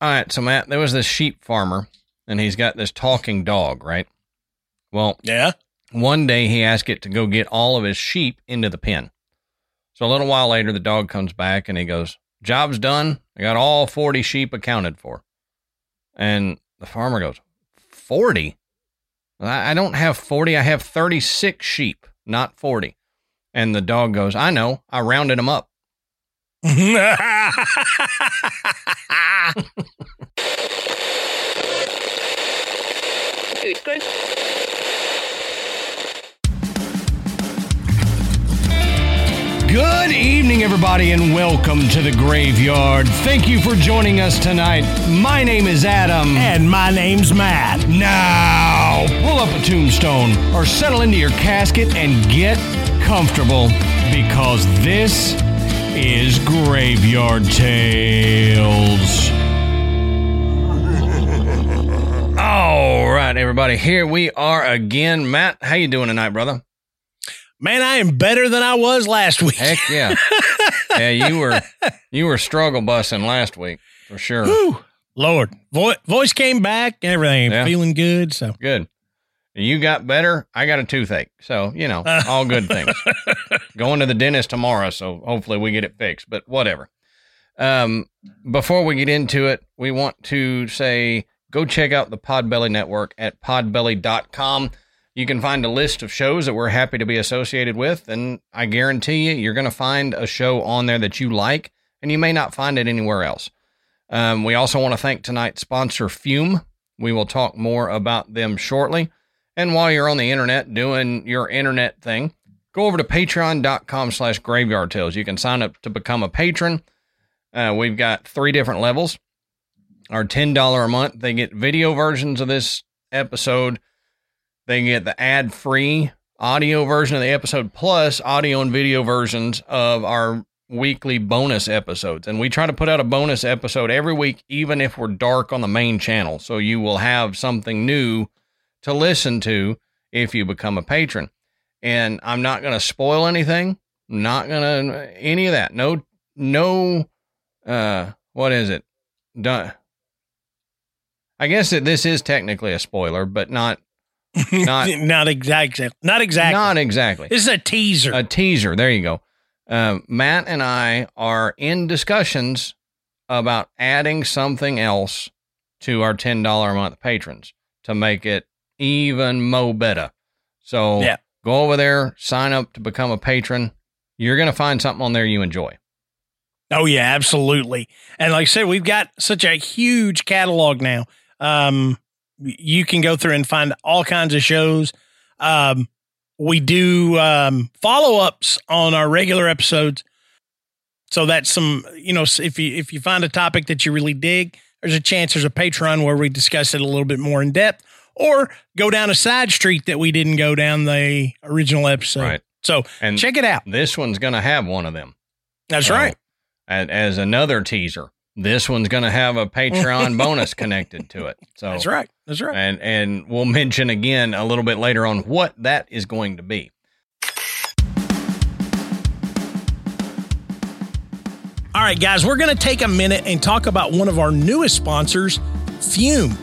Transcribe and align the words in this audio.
All 0.00 0.08
right, 0.08 0.30
so 0.30 0.40
Matt, 0.40 0.68
there 0.68 0.78
was 0.78 0.92
this 0.92 1.06
sheep 1.06 1.44
farmer, 1.44 1.88
and 2.26 2.38
he's 2.40 2.56
got 2.56 2.76
this 2.76 2.92
talking 2.92 3.42
dog, 3.44 3.82
right? 3.84 4.06
Well, 4.92 5.18
Yeah. 5.22 5.52
one 5.90 6.26
day 6.26 6.46
he 6.48 6.62
asked 6.62 6.88
it 6.88 7.02
to 7.02 7.08
go 7.08 7.26
get 7.26 7.46
all 7.48 7.76
of 7.76 7.84
his 7.84 7.96
sheep 7.96 8.40
into 8.46 8.68
the 8.68 8.78
pen. 8.78 9.10
So 9.94 10.06
a 10.06 10.08
little 10.08 10.28
while 10.28 10.48
later, 10.48 10.70
the 10.72 10.78
dog 10.78 11.08
comes 11.08 11.32
back 11.32 11.68
and 11.68 11.76
he 11.76 11.84
goes, 11.84 12.16
Job's 12.42 12.78
done. 12.78 13.20
I 13.36 13.42
got 13.42 13.56
all 13.56 13.88
40 13.88 14.22
sheep 14.22 14.52
accounted 14.52 14.98
for. 14.98 15.24
And 16.14 16.60
the 16.78 16.86
farmer 16.86 17.18
goes, 17.18 17.40
40? 17.90 18.56
I 19.40 19.70
I 19.70 19.74
don't 19.74 19.94
have 19.94 20.16
40. 20.16 20.56
I 20.56 20.62
have 20.62 20.82
36 20.82 21.66
sheep, 21.66 22.06
not 22.24 22.56
40. 22.56 22.96
And 23.52 23.74
the 23.74 23.80
dog 23.80 24.14
goes, 24.14 24.36
I 24.36 24.50
know. 24.50 24.82
I 24.88 25.00
rounded 25.00 25.38
them 25.38 25.48
up. 25.48 25.68
Good 26.64 26.74
evening, 40.10 40.64
everybody, 40.64 41.12
and 41.12 41.32
welcome 41.32 41.88
to 41.90 42.02
the 42.02 42.10
graveyard. 42.10 43.06
Thank 43.06 43.46
you 43.46 43.60
for 43.60 43.76
joining 43.76 44.18
us 44.18 44.40
tonight. 44.40 44.82
My 45.08 45.44
name 45.44 45.68
is 45.68 45.84
Adam. 45.84 46.36
and 46.36 46.68
my 46.68 46.90
name's 46.90 47.32
Matt. 47.32 47.86
Now, 47.88 49.06
pull 49.22 49.38
up 49.38 49.54
a 49.54 49.62
tombstone 49.64 50.36
or 50.52 50.66
settle 50.66 51.02
into 51.02 51.18
your 51.18 51.30
casket 51.30 51.94
and 51.94 52.28
get 52.28 52.58
comfortable 53.04 53.68
because 54.10 54.66
this 54.82 55.40
is 55.98 56.38
Graveyard 56.40 57.44
Tales. 57.44 59.30
All 62.38 63.10
right, 63.10 63.36
everybody, 63.36 63.76
here 63.76 64.06
we 64.06 64.30
are 64.30 64.64
again. 64.64 65.28
Matt, 65.30 65.58
how 65.60 65.74
you 65.74 65.88
doing 65.88 66.06
tonight, 66.06 66.30
brother? 66.30 66.62
Man, 67.60 67.82
I 67.82 67.96
am 67.96 68.16
better 68.16 68.48
than 68.48 68.62
I 68.62 68.76
was 68.76 69.08
last 69.08 69.42
week. 69.42 69.56
Heck 69.56 69.78
yeah. 69.90 70.14
yeah, 70.96 71.10
you 71.10 71.40
were 71.40 71.60
you 72.12 72.26
were 72.26 72.38
struggle 72.38 72.80
bussing 72.80 73.26
last 73.26 73.56
week 73.56 73.80
for 74.06 74.18
sure. 74.18 74.44
Whew. 74.44 74.78
Lord, 75.16 75.52
Vo- 75.72 75.96
voice 76.06 76.32
came 76.32 76.62
back 76.62 76.98
and 77.02 77.12
everything. 77.12 77.50
Yeah. 77.50 77.64
Feeling 77.64 77.94
good. 77.94 78.32
So 78.32 78.54
Good. 78.60 78.86
You 79.58 79.78
got 79.78 80.06
better. 80.06 80.46
I 80.54 80.66
got 80.66 80.78
a 80.78 80.84
toothache. 80.84 81.30
So, 81.40 81.72
you 81.74 81.88
know, 81.88 82.02
all 82.26 82.44
good 82.44 82.68
things. 82.68 82.94
Going 83.76 84.00
to 84.00 84.06
the 84.06 84.14
dentist 84.14 84.50
tomorrow, 84.50 84.90
so 84.90 85.20
hopefully 85.24 85.58
we 85.58 85.72
get 85.72 85.84
it 85.84 85.98
fixed, 85.98 86.30
but 86.30 86.48
whatever. 86.48 86.88
Um, 87.58 88.06
before 88.48 88.84
we 88.84 88.94
get 88.94 89.08
into 89.08 89.46
it, 89.46 89.64
we 89.76 89.90
want 89.90 90.22
to 90.24 90.68
say 90.68 91.26
go 91.50 91.64
check 91.64 91.92
out 91.92 92.10
the 92.10 92.18
Podbelly 92.18 92.70
Network 92.70 93.14
at 93.18 93.40
podbelly.com. 93.40 94.70
You 95.14 95.26
can 95.26 95.40
find 95.40 95.64
a 95.64 95.68
list 95.68 96.04
of 96.04 96.12
shows 96.12 96.46
that 96.46 96.54
we're 96.54 96.68
happy 96.68 96.98
to 96.98 97.06
be 97.06 97.16
associated 97.16 97.74
with, 97.76 98.08
and 98.08 98.38
I 98.52 98.66
guarantee 98.66 99.28
you, 99.28 99.34
you're 99.34 99.54
going 99.54 99.64
to 99.64 99.70
find 99.72 100.14
a 100.14 100.28
show 100.28 100.62
on 100.62 100.86
there 100.86 101.00
that 101.00 101.18
you 101.18 101.30
like, 101.30 101.72
and 102.00 102.12
you 102.12 102.18
may 102.18 102.32
not 102.32 102.54
find 102.54 102.78
it 102.78 102.86
anywhere 102.86 103.24
else. 103.24 103.50
Um, 104.10 104.44
we 104.44 104.54
also 104.54 104.80
want 104.80 104.92
to 104.92 104.98
thank 104.98 105.22
tonight's 105.22 105.60
sponsor, 105.60 106.08
Fum. 106.08 106.62
We 107.00 107.10
will 107.12 107.26
talk 107.26 107.56
more 107.56 107.88
about 107.88 108.32
them 108.32 108.56
shortly. 108.56 109.10
And 109.58 109.74
while 109.74 109.90
you're 109.90 110.08
on 110.08 110.18
the 110.18 110.30
internet 110.30 110.72
doing 110.72 111.26
your 111.26 111.48
internet 111.48 112.00
thing, 112.00 112.32
go 112.72 112.86
over 112.86 112.96
to 112.96 113.02
patreon.com 113.02 114.12
slash 114.12 114.38
graveyard 114.38 114.92
tales. 114.92 115.16
You 115.16 115.24
can 115.24 115.36
sign 115.36 115.62
up 115.62 115.76
to 115.82 115.90
become 115.90 116.22
a 116.22 116.28
patron. 116.28 116.80
Uh, 117.52 117.74
we've 117.76 117.96
got 117.96 118.28
three 118.28 118.52
different 118.52 118.80
levels. 118.80 119.18
Our 120.10 120.24
$10 120.24 120.84
a 120.84 120.88
month, 120.88 121.14
they 121.18 121.32
get 121.32 121.52
video 121.52 121.92
versions 121.92 122.40
of 122.40 122.46
this 122.46 122.84
episode. 123.10 123.80
They 124.68 124.84
get 124.84 125.04
the 125.04 125.20
ad 125.20 125.52
free 125.52 126.12
audio 126.38 126.84
version 126.84 127.16
of 127.16 127.22
the 127.22 127.28
episode, 127.30 127.74
plus 127.74 128.20
audio 128.24 128.60
and 128.60 128.70
video 128.70 129.02
versions 129.02 129.60
of 129.66 130.04
our 130.04 130.46
weekly 130.68 131.18
bonus 131.18 131.66
episodes. 131.66 132.28
And 132.28 132.38
we 132.38 132.48
try 132.48 132.66
to 132.66 132.72
put 132.72 132.88
out 132.88 133.00
a 133.00 133.04
bonus 133.04 133.42
episode 133.42 133.90
every 133.90 134.12
week, 134.12 134.44
even 134.48 134.80
if 134.80 134.96
we're 134.96 135.08
dark 135.08 135.52
on 135.52 135.62
the 135.62 135.68
main 135.68 135.98
channel. 135.98 136.38
So 136.38 136.58
you 136.58 136.78
will 136.78 136.98
have 136.98 137.36
something 137.36 137.84
new 137.84 138.28
to 138.82 138.92
listen 138.92 139.40
to 139.40 139.76
if 140.12 140.34
you 140.34 140.44
become 140.44 140.78
a 140.78 140.82
patron. 140.82 141.30
And 141.82 142.20
I'm 142.22 142.42
not 142.42 142.62
going 142.62 142.74
to 142.74 142.80
spoil 142.80 143.26
anything. 143.26 143.78
Not 144.08 144.48
going 144.48 144.90
to 144.90 145.16
any 145.20 145.46
of 145.46 145.52
that. 145.52 145.74
No, 145.74 146.02
no, 146.34 147.08
uh, 147.66 148.12
what 148.32 148.52
is 148.52 148.70
it? 148.70 148.84
Done. 149.38 149.72
I 151.38 151.46
guess 151.46 151.70
that 151.70 151.84
this 151.84 152.04
is 152.04 152.22
technically 152.22 152.72
a 152.72 152.78
spoiler, 152.78 153.24
but 153.26 153.50
not, 153.50 153.80
not, 154.52 154.88
not 154.98 155.28
exactly. 155.28 155.90
Not 156.02 156.20
exactly. 156.20 156.54
not 156.54 156.76
exactly. 156.78 157.28
this 157.28 157.42
is 157.42 157.48
a 157.48 157.58
teaser. 157.58 158.12
A 158.12 158.24
teaser. 158.24 158.74
There 158.74 158.90
you 158.90 159.02
go. 159.02 159.20
Um, 159.68 160.04
Matt 160.08 160.48
and 160.48 160.62
I 160.62 161.08
are 161.16 161.54
in 161.58 161.86
discussions 161.86 162.74
about 163.28 163.68
adding 163.78 164.24
something 164.24 164.80
else 164.80 165.28
to 165.80 166.02
our 166.02 166.14
$10 166.14 166.70
a 166.70 166.74
month 166.74 166.98
patrons 166.98 167.52
to 167.84 167.94
make 167.94 168.24
it 168.26 168.46
even 168.78 169.40
mo 169.42 169.72
better. 169.72 170.10
So 170.62 171.00
Yeah. 171.00 171.16
go 171.44 171.62
over 171.64 171.76
there, 171.76 172.14
sign 172.18 172.52
up 172.52 172.72
to 172.74 172.80
become 172.80 173.10
a 173.10 173.18
patron. 173.18 173.72
You're 174.16 174.36
going 174.36 174.48
to 174.48 174.52
find 174.56 174.80
something 174.82 175.04
on 175.04 175.12
there 175.12 175.24
you 175.26 175.42
enjoy. 175.42 175.78
oh 176.70 176.84
yeah, 176.84 177.14
absolutely. 177.14 177.88
And 178.18 178.32
like 178.32 178.42
I 178.42 178.44
said, 178.44 178.66
we've 178.66 178.84
got 178.84 179.08
such 179.18 179.42
a 179.44 179.54
huge 179.56 180.24
catalog 180.26 180.82
now. 180.82 181.06
Um, 181.40 181.96
you 182.38 182.84
can 182.84 183.00
go 183.00 183.16
through 183.16 183.32
and 183.34 183.46
find 183.46 183.72
all 183.82 184.04
kinds 184.04 184.34
of 184.34 184.42
shows. 184.42 184.92
Um, 185.40 185.88
we 186.38 186.60
do 186.60 187.18
um, 187.18 187.70
follow 187.80 188.18
ups 188.18 188.58
on 188.68 188.92
our 188.94 189.08
regular 189.08 189.48
episodes. 189.48 190.04
So 191.10 191.24
that's 191.26 191.50
some, 191.50 191.84
you 191.96 192.12
know, 192.12 192.22
if 192.22 192.58
you 192.58 192.76
if 192.76 192.92
you 192.92 193.00
find 193.00 193.24
a 193.24 193.28
topic 193.30 193.66
that 193.66 193.86
you 193.86 193.92
really 193.92 194.14
dig, 194.14 194.58
there's 194.82 194.94
a 194.94 195.00
chance 195.00 195.32
there's 195.34 195.44
a 195.46 195.50
Patreon 195.50 196.04
where 196.04 196.16
we 196.16 196.28
discuss 196.28 196.74
it 196.74 196.80
a 196.82 196.84
little 196.84 197.06
bit 197.06 197.18
more 197.18 197.40
in 197.40 197.50
depth, 197.50 197.82
or 198.18 198.50
go 198.76 198.90
down 198.90 199.10
a 199.10 199.14
side 199.14 199.50
street 199.52 199.86
that 199.86 199.98
we 199.98 200.12
didn't 200.12 200.36
go 200.36 200.54
down 200.54 200.84
the 200.84 201.32
original 201.42 201.86
episode. 201.88 202.22
Right. 202.22 202.40
So 202.62 202.82
And 203.00 203.18
check 203.18 203.36
it 203.36 203.44
out. 203.44 203.62
this 203.66 203.96
one's 203.96 204.18
going 204.18 204.32
to 204.34 204.40
have 204.40 204.66
one 204.66 204.84
of 204.86 204.92
them. 204.94 205.14
That's 205.68 205.86
So, 205.86 205.94
right. 205.94 206.16
As, 206.66 206.88
as 206.88 207.18
another 207.18 207.62
teaser, 207.62 208.10
this 208.36 208.68
one's 208.68 208.88
going 208.88 209.04
to 209.04 209.10
have 209.10 209.36
a 209.36 209.46
Patreon 209.46 210.18
bonus 210.22 210.54
connected 210.54 211.08
to 211.10 211.26
it. 211.26 211.38
So 211.56 211.70
That's 211.70 211.86
right. 211.86 212.10
That's 212.26 212.40
right. 212.40 212.54
and 212.54 212.80
and 212.80 213.28
we'll 213.28 213.44
mention 213.46 213.90
again 213.90 214.34
a 214.34 214.44
little 214.44 214.64
bit 214.64 214.78
later 214.78 215.06
on 215.06 215.20
what 215.20 215.54
that 215.58 215.88
is 215.90 216.04
going 216.06 216.36
to 216.36 216.42
be. 216.42 216.70
All 221.74 221.84
right, 221.84 221.98
guys, 221.98 222.26
we're 222.26 222.36
going 222.36 222.54
to 222.54 222.60
take 222.60 222.82
a 222.82 222.88
minute 222.88 223.24
and 223.26 223.40
talk 223.42 223.66
about 223.66 223.92
one 223.92 224.08
of 224.08 224.18
our 224.18 224.32
newest 224.32 224.74
sponsors, 224.74 225.38
Fum. 225.80 226.36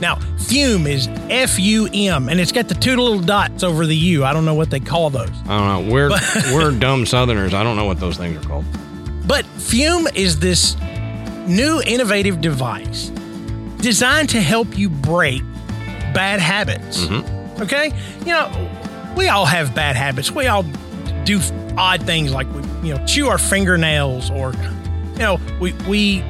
Now, 0.00 0.16
Fum 0.38 0.86
is 0.86 1.08
F 1.30 1.58
U 1.58 1.88
M, 1.92 2.28
and 2.28 2.40
it's 2.40 2.52
got 2.52 2.68
the 2.68 2.74
two 2.74 2.96
little 2.96 3.20
dots 3.20 3.62
over 3.62 3.86
the 3.86 3.96
U. 3.96 4.24
I 4.24 4.32
don't 4.32 4.44
know 4.44 4.54
what 4.54 4.70
they 4.70 4.80
call 4.80 5.10
those. 5.10 5.30
I 5.46 5.58
don't 5.58 5.86
know. 5.86 5.92
We're 5.92 6.10
we're 6.52 6.70
dumb 6.72 7.06
Southerners. 7.06 7.54
I 7.54 7.62
don't 7.62 7.76
know 7.76 7.86
what 7.86 8.00
those 8.00 8.16
things 8.16 8.44
are 8.44 8.48
called. 8.48 8.64
But 9.26 9.46
Fum 9.46 10.06
is 10.14 10.38
this 10.38 10.76
new 11.46 11.80
innovative 11.86 12.40
device 12.40 13.10
designed 13.78 14.30
to 14.30 14.40
help 14.40 14.76
you 14.76 14.88
break 14.88 15.42
bad 16.14 16.40
habits. 16.40 17.04
Mm-hmm. 17.04 17.62
Okay? 17.62 17.92
You 18.20 18.26
know, 18.26 19.14
we 19.16 19.28
all 19.28 19.46
have 19.46 19.74
bad 19.74 19.96
habits. 19.96 20.30
We 20.30 20.46
all 20.46 20.64
do 21.24 21.40
odd 21.76 22.02
things 22.02 22.32
like 22.32 22.52
we, 22.52 22.62
you 22.88 22.94
know, 22.94 23.04
chew 23.06 23.28
our 23.28 23.38
fingernails 23.38 24.30
or 24.30 24.52
you 25.12 25.18
know, 25.18 25.40
we 25.60 25.72
we 25.88 26.24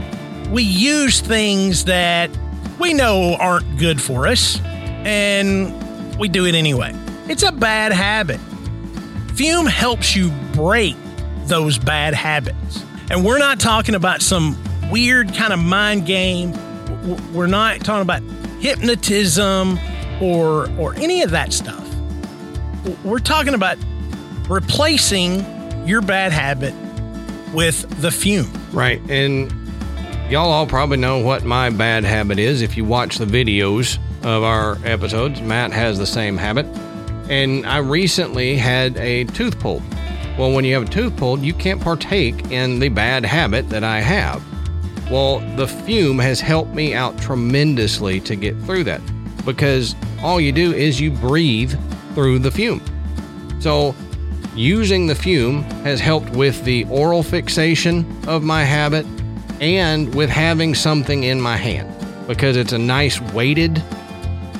we 0.51 0.63
use 0.63 1.21
things 1.21 1.85
that 1.85 2.31
we 2.79 2.95
know 2.95 3.35
aren't 3.35 3.79
good 3.79 4.01
for 4.01 4.27
us 4.27 4.61
and 4.65 6.19
we 6.19 6.29
do 6.29 6.47
it 6.47 6.55
anyway. 6.55 6.95
It's 7.29 7.43
a 7.43 7.53
bad 7.53 7.93
habit. 7.93 8.41
Fum 9.35 9.67
helps 9.67 10.15
you 10.15 10.31
break 10.53 10.97
those 11.47 11.79
bad 11.79 12.15
habits. 12.15 12.85
And 13.11 13.25
we're 13.25 13.39
not 13.39 13.61
talking 13.61 13.95
about 13.95 14.23
some 14.23 14.57
weird 14.91 15.35
kind 15.35 15.53
of 15.53 15.59
mind 15.59 16.07
game 16.07 16.53
we're 17.33 17.47
not 17.47 17.81
talking 17.81 18.03
about 18.03 18.23
hypnotism 18.61 19.79
or 20.21 20.71
or 20.79 20.95
any 20.97 21.23
of 21.23 21.31
that 21.31 21.53
stuff. 21.53 21.83
We're 23.05 23.19
talking 23.19 23.55
about 23.55 23.79
replacing 24.49 25.45
your 25.87 26.01
bad 26.01 26.33
habit 26.33 26.75
with 27.53 27.89
the 28.01 28.11
Fum. 28.11 28.51
Right. 28.73 29.01
And 29.09 29.53
y'all 30.35 30.51
all 30.51 30.67
probably 30.67 30.97
know 30.97 31.21
what 31.21 31.45
my 31.45 31.71
bad 31.71 32.03
habit 32.03 32.41
is 32.41 32.61
if 32.61 32.77
you 32.77 32.85
watch 32.85 33.19
the 33.19 33.25
videos 33.25 33.99
of 34.25 34.43
our 34.43 34.77
episodes. 34.85 35.41
Matt 35.41 35.71
has 35.71 35.97
the 35.97 36.07
same 36.09 36.37
habit. 36.37 36.67
And 37.31 37.65
I 37.65 37.77
recently 37.77 38.57
had 38.57 38.97
a 38.97 39.27
tooth 39.27 39.57
pulled. 39.61 39.85
Well, 40.37 40.51
when 40.51 40.65
you 40.65 40.75
have 40.75 40.89
a 40.89 40.91
tooth 40.91 41.17
pulled, 41.17 41.43
you 41.43 41.55
can't 41.55 41.81
partake 41.81 42.51
in 42.51 42.81
the 42.81 42.89
bad 42.89 43.25
habit 43.25 43.69
that 43.69 43.85
I 43.85 44.01
have. 44.01 44.43
Well, 45.09 45.39
the 45.55 45.69
Fum 45.69 46.19
has 46.19 46.41
helped 46.41 46.75
me 46.75 46.95
out 46.95 47.17
tremendously 47.19 48.19
to 48.23 48.35
get 48.35 48.61
through 48.63 48.83
that 48.85 49.03
because 49.45 49.95
all 50.21 50.41
you 50.41 50.51
do 50.51 50.73
is 50.73 51.01
you 51.01 51.13
breathe 51.13 51.79
through 52.15 52.41
the 52.41 52.51
Fum. 52.51 52.83
So, 53.61 53.95
using 54.57 55.07
the 55.07 55.15
Fum 55.15 55.63
has 55.85 56.01
helped 56.01 56.31
with 56.31 56.65
the 56.65 56.87
oral 56.87 57.23
fixation 57.23 58.05
of 58.27 58.43
my 58.43 58.65
habit 58.65 59.07
and 59.61 60.15
with 60.15 60.31
having 60.31 60.75
something 60.75 61.25
in 61.25 61.41
my 61.41 61.57
hand 61.57 61.89
because 62.27 62.57
it's 62.57 62.73
a 62.73 62.79
nice 62.79 63.21
weighted 63.21 63.83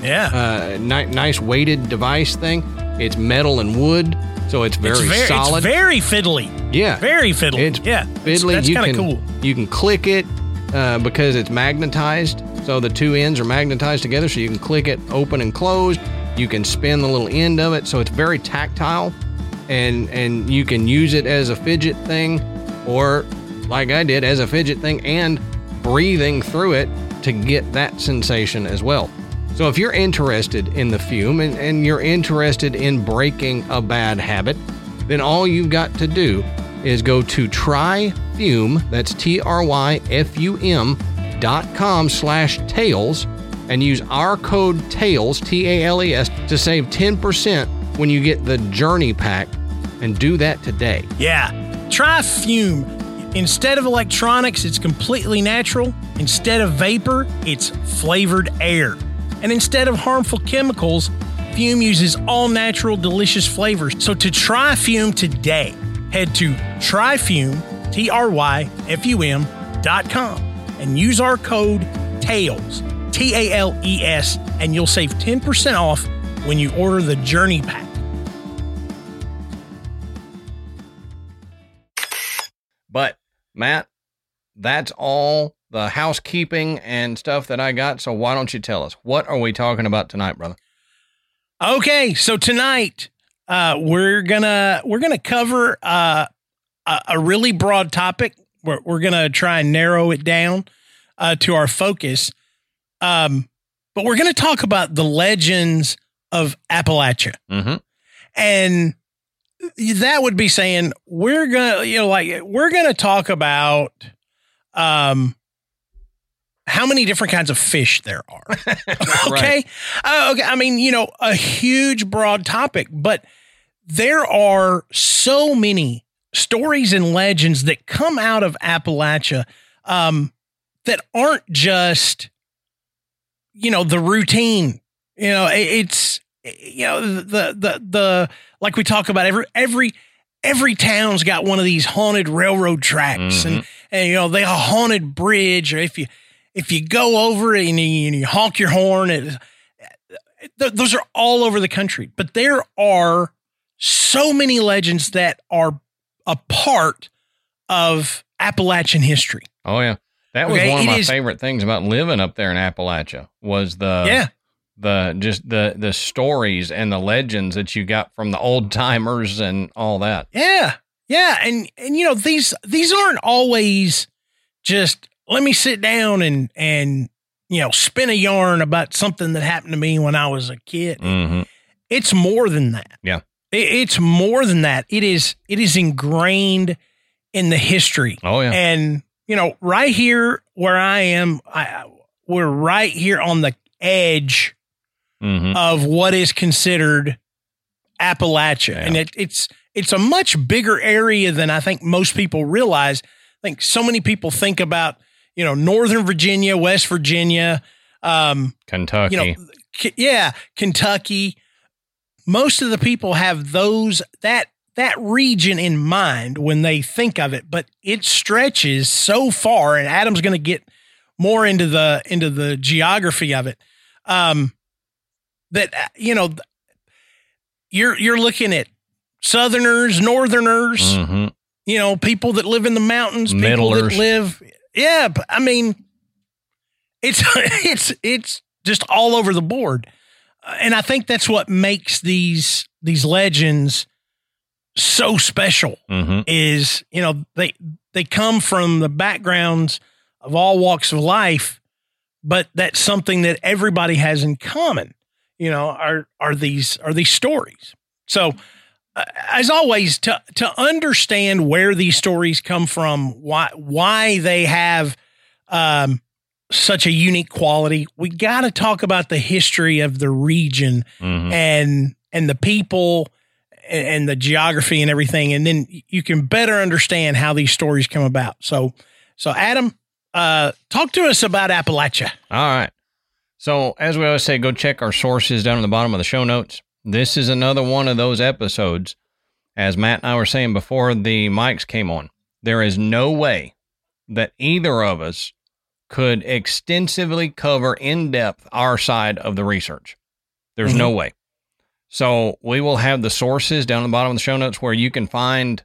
Yeah. 0.03 0.27
uh, 0.27 0.79
ni- 0.81 1.07
nice 1.07 1.41
weighted 1.41 1.89
device 1.89 2.37
thing. 2.37 2.63
It's 3.01 3.17
metal 3.17 3.61
and 3.61 3.75
wood, 3.81 4.17
so 4.49 4.63
it's 4.63 4.77
very, 4.77 4.99
it's 4.99 5.09
very, 5.09 5.27
solid. 5.27 5.59
It's 5.65 5.67
very 5.67 5.99
fiddly. 5.99 6.49
yeah, 6.73 6.97
Very 6.99 7.31
fiddly. 7.33 7.59
it's 7.61 7.81
yeah. 7.81 8.03
It's- 8.25 8.43
fiddly. 8.43 8.53
That's 8.55 8.69
you 8.69 8.75
kind 8.77 8.91
of 8.91 8.97
cool. 8.97 9.23
you 9.43 9.55
can 9.55 9.67
click 9.67 10.07
it 10.07 10.27
uh, 10.75 10.99
because 10.99 11.35
it's 11.37 11.51
magnetized. 11.51 12.43
So 12.65 12.81
the 12.81 12.89
two 12.89 13.15
ends 13.15 13.41
are 13.41 13.45
magnetized 13.45 14.03
together, 14.03 14.29
so 14.29 14.41
you 14.41 14.49
can 14.49 14.59
click 14.59 14.87
it 14.89 14.99
open 15.11 15.41
and 15.41 15.53
closed. 15.53 16.01
You 16.37 16.49
can 16.49 16.65
spin 16.65 17.01
the 17.01 17.09
little 17.09 17.29
end 17.29 17.61
of 17.61 17.75
it, 17.75 17.87
so 17.87 18.01
it's 18.01 18.11
very 18.11 18.39
tactile, 18.39 19.13
and 19.69 20.09
and 20.11 20.49
you 20.51 20.65
can 20.65 20.87
use 20.89 21.15
it 21.15 21.27
as 21.27 21.49
a 21.49 21.57
fidget 21.57 21.97
thing, 22.07 22.41
or 22.87 23.25
like 23.69 23.91
I 23.91 24.05
did 24.05 24.25
as 24.25 24.41
a 24.41 24.47
fidget 24.47 24.79
thing, 24.79 25.05
and 25.05 25.41
breathing 25.83 26.43
through 26.43 26.73
it 26.73 26.89
to 27.23 27.33
get 27.33 27.73
that 27.73 28.01
sensation 28.01 28.67
as 28.67 28.83
well. 28.83 29.11
So 29.55 29.69
if 29.69 29.79
you're 29.79 29.93
interested 29.93 30.69
in 30.77 30.89
the 30.89 30.99
Fum 30.99 31.41
and, 31.41 31.57
and 31.59 31.87
you're 31.87 32.01
interested 32.01 32.75
in 32.75 33.05
breaking 33.05 33.65
a 33.71 33.81
bad 33.81 34.19
habit, 34.19 34.57
then 35.07 35.21
all 35.21 35.47
you've 35.47 35.71
got 35.71 35.95
to 35.95 36.09
do 36.09 36.43
is 36.83 37.03
go 37.03 37.23
to 37.23 37.49
tryfum, 37.49 38.91
that's 38.91 39.15
T-R-Y-F-U-M 39.15 40.99
dot 41.41 41.75
com 41.75 42.09
slash 42.09 42.59
tales 42.67 43.27
and 43.69 43.83
use 43.83 44.03
our 44.11 44.37
code 44.37 44.79
TALES, 44.91 45.41
T-A-L-E-S, 45.41 46.29
to 46.49 46.59
save 46.59 46.87
10% 46.87 47.67
when 47.99 48.11
you 48.11 48.21
get 48.21 48.45
the 48.45 48.59
journey 48.59 49.15
pack 49.15 49.49
and 50.01 50.19
do 50.19 50.37
that 50.37 50.63
today. 50.63 51.07
Yeah. 51.19 51.89
Try 51.91 52.21
Fum. 52.23 53.04
Instead 53.35 53.79
of 53.79 53.85
electronics, 53.85 54.65
it's 54.65 54.79
completely 54.79 55.43
natural. 55.43 55.93
Instead 56.21 56.61
of 56.61 56.73
vapor, 56.73 57.27
it's 57.45 57.71
flavored 58.01 58.49
air. 58.61 58.97
And 59.43 59.51
instead 59.51 59.89
of 59.89 59.97
harmful 59.97 60.39
chemicals, 60.41 61.11
Fum 61.55 61.83
uses 61.83 62.17
all 62.29 62.49
natural, 62.49 62.97
delicious 62.97 63.47
flavors. 63.47 64.03
So 64.03 64.15
to 64.15 64.31
try 64.31 64.75
Fum 64.77 65.13
today, 65.13 65.75
head 66.13 66.35
to 66.37 66.55
tryfum, 66.79 67.93
T 67.93 68.09
R 68.09 68.31
Y 68.31 68.71
F 68.89 69.05
U 69.07 69.23
M 69.23 69.47
dot 69.83 70.09
com, 70.09 70.41
and 70.79 70.99
use 70.99 71.21
our 71.21 71.37
code 71.37 71.83
TALES, 72.21 72.83
T 73.13 73.35
A 73.35 73.53
L 73.53 73.79
E 73.85 74.03
S, 74.03 74.39
and 74.61 74.75
you'll 74.75 74.87
save 74.87 75.11
10% 75.15 75.75
off 75.75 76.07
when 76.47 76.59
you 76.59 76.73
order 76.75 77.03
the 77.03 77.17
Journey 77.17 77.63
Pack. 77.63 77.87
Matt, 83.55 83.89
that's 84.57 84.93
all 84.97 85.57
the 85.71 85.89
housekeeping 85.89 86.79
and 86.81 87.19
stuff 87.19 87.47
that 87.49 87.59
I 87.61 87.73
got. 87.73 88.01
So 88.01 88.13
why 88.13 88.35
don't 88.35 88.53
you 88.55 88.61
tell 88.61 88.83
us 88.85 88.95
what 89.03 89.27
are 89.29 89.39
we 89.39 89.53
talking 89.53 89.87
about 89.87 90.09
tonight, 90.09 90.37
brother? 90.39 90.57
Okay, 91.63 92.15
so 92.15 92.37
tonight 92.37 93.09
uh, 93.49 93.77
we're 93.79 94.23
gonna 94.23 94.83
we're 94.85 94.99
gonna 94.99 95.19
cover 95.19 95.77
uh, 95.83 96.27
a, 96.87 97.01
a 97.09 97.19
really 97.19 97.53
broad 97.53 97.93
topic. 97.93 98.35
We're, 98.63 98.81
we're 98.85 99.01
gonna 99.01 99.29
try 99.31 99.61
and 99.61 99.73
narrow 99.73 100.11
it 100.11 100.25
down 100.25 100.65
uh, 101.19 101.37
to 101.41 101.55
our 101.55 101.67
focus, 101.69 102.31
um, 103.01 103.49
but 103.95 104.05
we're 104.05 104.17
gonna 104.17 104.33
talk 104.35 104.63
about 104.63 104.95
the 104.95 105.05
legends 105.05 105.97
of 106.33 106.57
Appalachia, 106.71 107.35
Mm-hmm. 107.51 107.77
and 108.35 108.95
that 109.77 110.23
would 110.23 110.37
be 110.37 110.49
saying 110.49 110.93
we're 111.07 111.47
gonna 111.47 111.85
you 111.85 111.99
know 111.99 112.09
like 112.09 112.43
we're 112.43 112.71
gonna 112.71 112.95
talk 112.95 113.29
about 113.29 113.93
um 114.75 115.35
how 116.67 116.87
many 116.87 117.05
different 117.05 117.31
kinds 117.31 117.51
of 117.51 117.59
fish 117.59 118.01
there 118.03 118.23
are. 118.29 118.45
Okay? 119.29 119.65
Uh, 120.05 120.31
okay 120.33 120.43
i 120.43 120.55
mean 120.57 120.79
you 120.79 120.93
know 120.93 121.09
a 121.21 121.35
huge 121.35 122.07
broad 122.09 122.45
topic 122.47 122.89
but 122.91 123.25
there 123.87 124.25
are 124.25 124.85
so 124.93 125.55
many 125.55 126.05
stories 126.33 126.93
and 126.93 127.13
legends 127.13 127.65
that 127.65 127.87
come 127.87 128.19
out 128.19 128.43
of 128.43 128.57
appalachia 128.63 129.45
um, 129.85 130.33
that 130.87 131.01
aren't 131.15 131.49
just 131.51 132.31
you 133.53 133.71
know 133.71 133.85
the 133.85 134.01
routine. 134.01 134.81
You 135.17 135.29
know 135.29 135.47
it- 135.47 135.59
it's 135.69 136.21
you 136.45 136.87
know 136.87 137.01
the 137.01 137.55
the 137.55 137.83
the 137.89 138.31
like 138.61 138.77
we 138.77 138.85
talk 138.85 139.09
about 139.09 139.27
every 139.27 139.47
every 139.55 139.93
every 140.43 140.75
town's 140.75 141.25
got 141.25 141.45
one 141.45 141.59
of 141.59 141.65
these 141.65 141.87
haunted 141.87 142.29
railroad 142.29 142.83
tracks 142.83 143.45
and 143.45 143.59
mm-hmm. 143.59 143.87
and 143.91 144.09
you 144.09 144.15
know 144.15 144.29
they 144.29 144.43
a 144.43 144.47
haunted 144.47 145.15
bridge 145.15 145.73
or 145.73 145.79
if 145.79 145.99
you 145.99 146.07
if 146.55 146.71
you 146.71 146.87
go 146.87 147.31
over 147.31 147.55
it 147.55 147.67
and 147.67 147.81
you, 147.81 148.07
and 148.07 148.15
you 148.15 148.27
honk 148.27 148.59
your 148.59 148.71
horn 148.71 149.11
it, 149.11 149.37
th- 150.59 150.73
those 150.73 150.95
are 150.95 151.03
all 151.15 151.45
over 151.45 151.61
the 151.61 151.69
country. 151.69 152.11
But 152.15 152.35
there 152.35 152.63
are 152.79 153.33
so 153.77 154.33
many 154.33 154.61
legends 154.61 155.11
that 155.11 155.41
are 155.51 155.81
a 156.27 156.37
part 156.49 157.11
of 157.69 158.25
appalachian 158.39 159.03
history. 159.03 159.43
Oh 159.65 159.81
yeah. 159.81 159.97
That 160.35 160.49
was 160.49 160.59
Okay, 160.59 160.71
one 160.71 160.81
of 160.81 160.87
my 160.87 160.97
is- 160.99 161.09
favorite 161.09 161.41
things 161.41 161.63
about 161.63 161.85
living 161.85 162.21
up 162.21 162.35
there 162.35 162.51
in 162.51 162.57
Appalachia 162.57 163.29
was 163.41 163.77
the 163.79 164.05
yeah 164.07 164.29
the 164.77 165.15
just 165.19 165.49
the 165.49 165.75
the 165.77 165.93
stories 165.93 166.71
and 166.71 166.91
the 166.91 166.99
legends 166.99 167.55
that 167.55 167.75
you 167.75 167.85
got 167.85 168.15
from 168.15 168.31
the 168.31 168.39
old 168.39 168.73
timers 168.73 169.41
and 169.41 169.71
all 169.77 170.01
that. 170.01 170.29
Yeah. 170.33 170.77
Yeah. 171.09 171.37
And 171.43 171.71
and 171.77 171.97
you 171.97 172.05
know, 172.05 172.15
these 172.15 172.55
these 172.67 172.93
aren't 172.93 173.21
always 173.23 174.09
just 174.63 175.09
let 175.29 175.43
me 175.43 175.53
sit 175.53 175.81
down 175.81 176.23
and 176.23 176.51
and 176.57 177.09
you 177.49 177.61
know, 177.61 177.71
spin 177.71 178.11
a 178.11 178.15
yarn 178.15 178.63
about 178.63 178.95
something 178.95 179.35
that 179.35 179.43
happened 179.43 179.73
to 179.73 179.79
me 179.79 179.99
when 179.99 180.15
I 180.15 180.29
was 180.29 180.51
a 180.51 180.57
kid. 180.57 180.99
Mm-hmm. 180.99 181.43
It's 181.91 182.15
more 182.15 182.49
than 182.49 182.73
that. 182.73 182.99
Yeah. 183.03 183.21
It, 183.53 183.69
it's 183.73 184.01
more 184.01 184.45
than 184.45 184.63
that. 184.63 184.87
It 184.89 185.05
is 185.05 185.37
it 185.49 185.61
is 185.61 185.77
ingrained 185.77 186.77
in 187.33 187.51
the 187.51 187.59
history. 187.59 188.19
Oh 188.23 188.41
yeah. 188.41 188.53
And 188.53 189.03
you 189.27 189.37
know, 189.37 189.57
right 189.61 189.95
here 189.95 190.43
where 190.55 190.77
I 190.77 191.01
am, 191.01 191.41
I 191.47 191.85
we're 192.27 192.47
right 192.47 192.91
here 192.91 193.21
on 193.21 193.43
the 193.43 193.55
edge 193.81 194.54
Mm-hmm. 195.25 195.57
of 195.57 195.85
what 195.85 196.13
is 196.15 196.33
considered 196.33 197.19
Appalachia, 198.01 198.75
Yeah. 198.75 198.81
and 198.87 198.97
it, 198.97 199.11
it's 199.17 199.49
it's 199.75 199.93
a 199.93 199.99
much 199.99 200.37
bigger 200.47 200.81
area 200.81 201.33
than 201.33 201.49
I 201.51 201.61
think 201.61 201.83
most 201.83 202.15
people 202.15 202.45
realize. 202.45 203.03
I 203.03 203.09
think 203.49 203.63
so 203.63 203.83
many 203.83 204.01
people 204.01 204.31
think 204.31 204.61
about 204.61 204.97
you 205.37 205.45
know 205.45 205.55
Northern 205.55 206.05
Virginia, 206.05 206.57
West 206.57 206.87
Virginia, 206.89 207.63
um, 208.03 208.55
Kentucky. 208.67 209.15
you 209.17 209.25
know, 209.35 209.35
K- 209.73 209.95
yeah, 209.97 210.33
Kentucky. 210.57 211.37
Most 212.27 212.63
of 212.63 212.71
the 212.71 212.79
people 212.79 213.15
have 213.15 213.53
those 213.53 214.03
that 214.23 214.49
that 214.77 214.95
region 214.99 215.59
in 215.59 215.77
mind 215.79 216.37
when 216.39 216.63
they 216.63 216.83
think 216.83 217.19
of 217.19 217.33
it, 217.33 217.49
but 217.51 217.67
it 217.83 218.05
stretches 218.05 218.89
so 218.89 219.31
far. 219.31 219.77
And 219.77 219.87
Adam's 219.87 220.21
going 220.21 220.33
to 220.33 220.39
get 220.39 220.63
more 221.19 221.47
into 221.47 221.67
the 221.67 222.03
into 222.07 222.29
the 222.31 222.57
geography 222.57 223.35
of 223.35 223.47
it. 223.47 223.57
Um, 224.07 224.53
that 225.55 225.73
uh, 225.73 225.89
you 225.97 226.15
know, 226.15 226.31
you're 227.71 227.99
you're 227.99 228.19
looking 228.19 228.53
at 228.53 228.69
Southerners, 229.23 230.01
Northerners, 230.01 230.83
mm-hmm. 230.83 231.29
you 231.65 231.79
know, 231.79 231.97
people 231.97 232.35
that 232.35 232.45
live 232.45 232.67
in 232.67 232.75
the 232.75 232.81
mountains, 232.81 233.33
people 233.33 233.49
Middlers. 233.49 233.93
that 233.93 233.99
live. 233.99 234.43
Yeah, 234.75 235.09
I 235.29 235.39
mean, 235.41 235.75
it's 237.03 237.23
it's 237.65 237.93
it's 238.03 238.43
just 238.65 238.85
all 238.89 239.15
over 239.15 239.33
the 239.33 239.43
board, 239.43 239.91
Uh, 240.43 240.57
and 240.61 240.75
I 240.75 240.83
think 240.83 241.07
that's 241.07 241.29
what 241.29 241.49
makes 241.49 242.01
these 242.01 242.69
these 242.83 243.05
legends 243.05 243.87
so 244.77 245.17
special. 245.17 245.79
Mm-hmm. 245.89 246.23
Is 246.27 246.85
you 246.91 247.01
know 247.01 247.25
they 247.37 247.55
they 247.93 248.05
come 248.05 248.41
from 248.41 248.81
the 248.81 248.89
backgrounds 248.89 249.81
of 250.21 250.35
all 250.35 250.59
walks 250.59 250.93
of 250.93 250.99
life, 250.99 251.61
but 252.25 252.49
that's 252.55 252.81
something 252.81 253.23
that 253.23 253.39
everybody 253.43 253.95
has 253.95 254.25
in 254.25 254.37
common. 254.37 254.95
You 255.39 255.51
know, 255.51 255.69
are 255.71 256.07
are 256.21 256.35
these 256.35 256.77
are 256.79 256.93
these 256.93 257.11
stories? 257.11 257.75
So, 258.07 258.33
uh, 258.97 259.05
as 259.31 259.51
always, 259.51 259.99
to 260.01 260.23
to 260.37 260.61
understand 260.61 261.49
where 261.49 261.75
these 261.75 261.97
stories 261.97 262.41
come 262.41 262.67
from, 262.67 263.21
why 263.21 263.51
why 263.55 264.19
they 264.19 264.45
have 264.45 264.97
um, 265.49 266.01
such 266.53 266.87
a 266.87 266.91
unique 266.91 267.29
quality, 267.31 267.87
we 267.97 268.09
got 268.09 268.43
to 268.43 268.51
talk 268.51 268.83
about 268.83 269.09
the 269.09 269.19
history 269.19 269.81
of 269.81 269.99
the 269.99 270.11
region 270.11 270.85
Mhm. 271.01 271.33
and 271.33 271.95
and 272.13 272.29
the 272.29 272.35
people 272.37 273.09
and, 273.69 273.87
and 273.89 274.09
the 274.09 274.17
geography 274.17 274.83
and 274.83 274.91
everything, 274.91 275.33
and 275.33 275.47
then 275.47 275.67
you 275.89 276.03
can 276.03 276.27
better 276.27 276.55
understand 276.61 277.17
how 277.17 277.33
these 277.33 277.51
stories 277.51 277.87
come 277.89 278.05
about. 278.05 278.37
So, 278.41 278.73
so 279.17 279.31
Adam, 279.33 279.77
uh, 280.13 280.53
talk 280.71 280.93
to 280.93 281.05
us 281.07 281.23
about 281.25 281.51
Appalachia. 281.51 282.11
All 282.31 282.57
right. 282.57 282.71
So, 283.39 283.75
as 283.79 283.99
we 283.99 284.07
always 284.07 284.23
say, 284.23 284.39
go 284.39 284.53
check 284.53 284.81
our 284.81 284.93
sources 284.93 285.43
down 285.43 285.59
at 285.59 285.63
the 285.63 285.69
bottom 285.69 285.93
of 285.93 285.99
the 285.99 286.05
show 286.05 286.25
notes. 286.25 286.63
This 286.85 287.17
is 287.17 287.29
another 287.29 287.63
one 287.63 287.89
of 287.89 287.97
those 287.97 288.21
episodes. 288.21 288.97
As 289.57 289.77
Matt 289.77 290.01
and 290.03 290.13
I 290.13 290.17
were 290.17 290.27
saying 290.27 290.53
before 290.53 290.95
the 290.95 291.29
mics 291.29 291.67
came 291.67 291.91
on, 291.91 292.11
there 292.43 292.63
is 292.63 292.77
no 292.77 293.11
way 293.11 293.55
that 294.09 294.33
either 294.39 294.83
of 294.83 295.01
us 295.01 295.33
could 295.89 296.23
extensively 296.25 297.29
cover 297.29 297.75
in 297.75 298.11
depth 298.11 298.49
our 298.53 298.77
side 298.77 299.19
of 299.19 299.37
the 299.37 299.45
research. 299.45 299.97
There's 300.57 300.75
no 300.75 300.89
mm-hmm. 300.89 300.99
way. 300.99 301.13
So, 301.89 302.39
we 302.43 302.61
will 302.61 302.79
have 302.79 303.03
the 303.03 303.11
sources 303.11 303.67
down 303.67 303.83
at 303.83 303.87
the 303.87 303.93
bottom 303.93 304.11
of 304.11 304.17
the 304.17 304.21
show 304.21 304.37
notes 304.37 304.63
where 304.63 304.73
you 304.73 304.91
can 304.91 305.07
find 305.07 305.63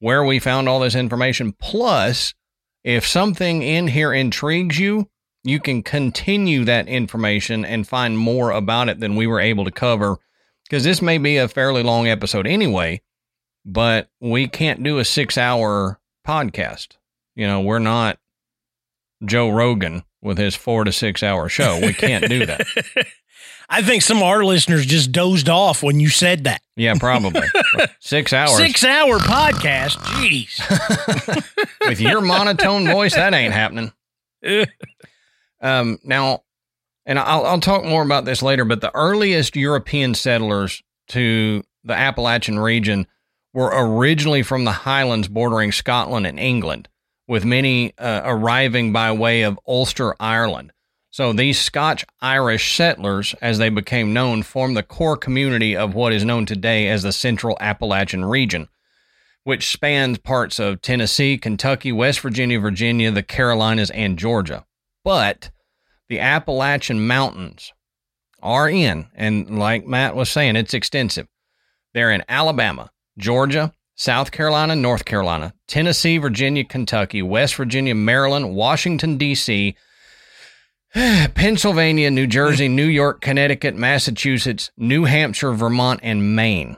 where 0.00 0.24
we 0.24 0.38
found 0.38 0.68
all 0.68 0.80
this 0.80 0.94
information. 0.94 1.52
Plus, 1.52 2.34
if 2.82 3.06
something 3.06 3.62
in 3.62 3.88
here 3.88 4.12
intrigues 4.12 4.78
you, 4.78 5.08
you 5.44 5.60
can 5.60 5.82
continue 5.82 6.64
that 6.64 6.88
information 6.88 7.64
and 7.64 7.86
find 7.86 8.18
more 8.18 8.50
about 8.50 8.88
it 8.88 8.98
than 8.98 9.14
we 9.14 9.26
were 9.26 9.40
able 9.40 9.64
to 9.64 9.70
cover. 9.70 10.16
Because 10.64 10.84
this 10.84 11.02
may 11.02 11.18
be 11.18 11.36
a 11.36 11.46
fairly 11.46 11.82
long 11.82 12.08
episode 12.08 12.46
anyway, 12.46 13.02
but 13.64 14.08
we 14.20 14.48
can't 14.48 14.82
do 14.82 14.98
a 14.98 15.04
six 15.04 15.36
hour 15.36 16.00
podcast. 16.26 16.96
You 17.36 17.46
know, 17.46 17.60
we're 17.60 17.78
not 17.78 18.18
Joe 19.24 19.50
Rogan 19.50 20.04
with 20.22 20.38
his 20.38 20.54
four 20.54 20.84
to 20.84 20.92
six 20.92 21.22
hour 21.22 21.48
show. 21.48 21.78
We 21.80 21.92
can't 21.92 22.28
do 22.28 22.46
that. 22.46 22.66
I 23.68 23.82
think 23.82 24.02
some 24.02 24.18
of 24.18 24.24
our 24.24 24.44
listeners 24.44 24.84
just 24.84 25.10
dozed 25.10 25.48
off 25.48 25.82
when 25.82 25.98
you 25.98 26.08
said 26.08 26.44
that. 26.44 26.60
Yeah, 26.76 26.94
probably. 26.98 27.46
Six 28.00 28.32
hours. 28.32 28.56
Six 28.56 28.84
hour 28.84 29.18
podcast. 29.18 29.96
Jeez. 29.96 30.60
With 31.88 32.00
your 32.00 32.20
monotone 32.20 32.86
voice, 32.86 33.14
that 33.14 33.32
ain't 33.32 33.54
happening. 33.54 33.92
Um, 35.64 35.98
now, 36.04 36.42
and 37.06 37.18
I'll, 37.18 37.46
I'll 37.46 37.60
talk 37.60 37.84
more 37.84 38.02
about 38.02 38.26
this 38.26 38.42
later, 38.42 38.66
but 38.66 38.82
the 38.82 38.94
earliest 38.94 39.56
European 39.56 40.14
settlers 40.14 40.82
to 41.08 41.64
the 41.82 41.94
Appalachian 41.94 42.58
region 42.58 43.06
were 43.54 43.70
originally 43.72 44.42
from 44.42 44.64
the 44.64 44.72
highlands 44.72 45.26
bordering 45.26 45.72
Scotland 45.72 46.26
and 46.26 46.38
England, 46.38 46.88
with 47.26 47.46
many 47.46 47.96
uh, 47.98 48.20
arriving 48.24 48.92
by 48.92 49.10
way 49.12 49.42
of 49.42 49.58
Ulster, 49.66 50.14
Ireland. 50.20 50.70
So 51.10 51.32
these 51.32 51.58
Scotch 51.58 52.04
Irish 52.20 52.76
settlers, 52.76 53.34
as 53.40 53.56
they 53.56 53.70
became 53.70 54.12
known, 54.12 54.42
formed 54.42 54.76
the 54.76 54.82
core 54.82 55.16
community 55.16 55.74
of 55.74 55.94
what 55.94 56.12
is 56.12 56.26
known 56.26 56.44
today 56.44 56.88
as 56.88 57.04
the 57.04 57.12
Central 57.12 57.56
Appalachian 57.58 58.24
region, 58.24 58.68
which 59.44 59.70
spans 59.70 60.18
parts 60.18 60.58
of 60.58 60.82
Tennessee, 60.82 61.38
Kentucky, 61.38 61.90
West 61.90 62.20
Virginia, 62.20 62.60
Virginia, 62.60 63.10
the 63.10 63.22
Carolinas, 63.22 63.90
and 63.90 64.18
Georgia. 64.18 64.66
But 65.04 65.50
the 66.08 66.20
Appalachian 66.20 67.06
Mountains 67.06 67.72
are 68.42 68.68
in, 68.68 69.06
and 69.14 69.58
like 69.58 69.86
Matt 69.86 70.16
was 70.16 70.30
saying, 70.30 70.56
it's 70.56 70.74
extensive. 70.74 71.28
They're 71.92 72.10
in 72.10 72.24
Alabama, 72.28 72.90
Georgia, 73.18 73.72
South 73.94 74.32
Carolina, 74.32 74.74
North 74.74 75.04
Carolina, 75.04 75.54
Tennessee, 75.68 76.18
Virginia, 76.18 76.64
Kentucky, 76.64 77.22
West 77.22 77.54
Virginia, 77.54 77.94
Maryland, 77.94 78.54
Washington, 78.54 79.16
D.C., 79.16 79.76
Pennsylvania, 80.94 82.10
New 82.10 82.26
Jersey, 82.26 82.68
New 82.68 82.86
York, 82.86 83.20
Connecticut, 83.20 83.74
Massachusetts, 83.74 84.70
New 84.76 85.04
Hampshire, 85.04 85.52
Vermont, 85.52 86.00
and 86.02 86.34
Maine. 86.34 86.76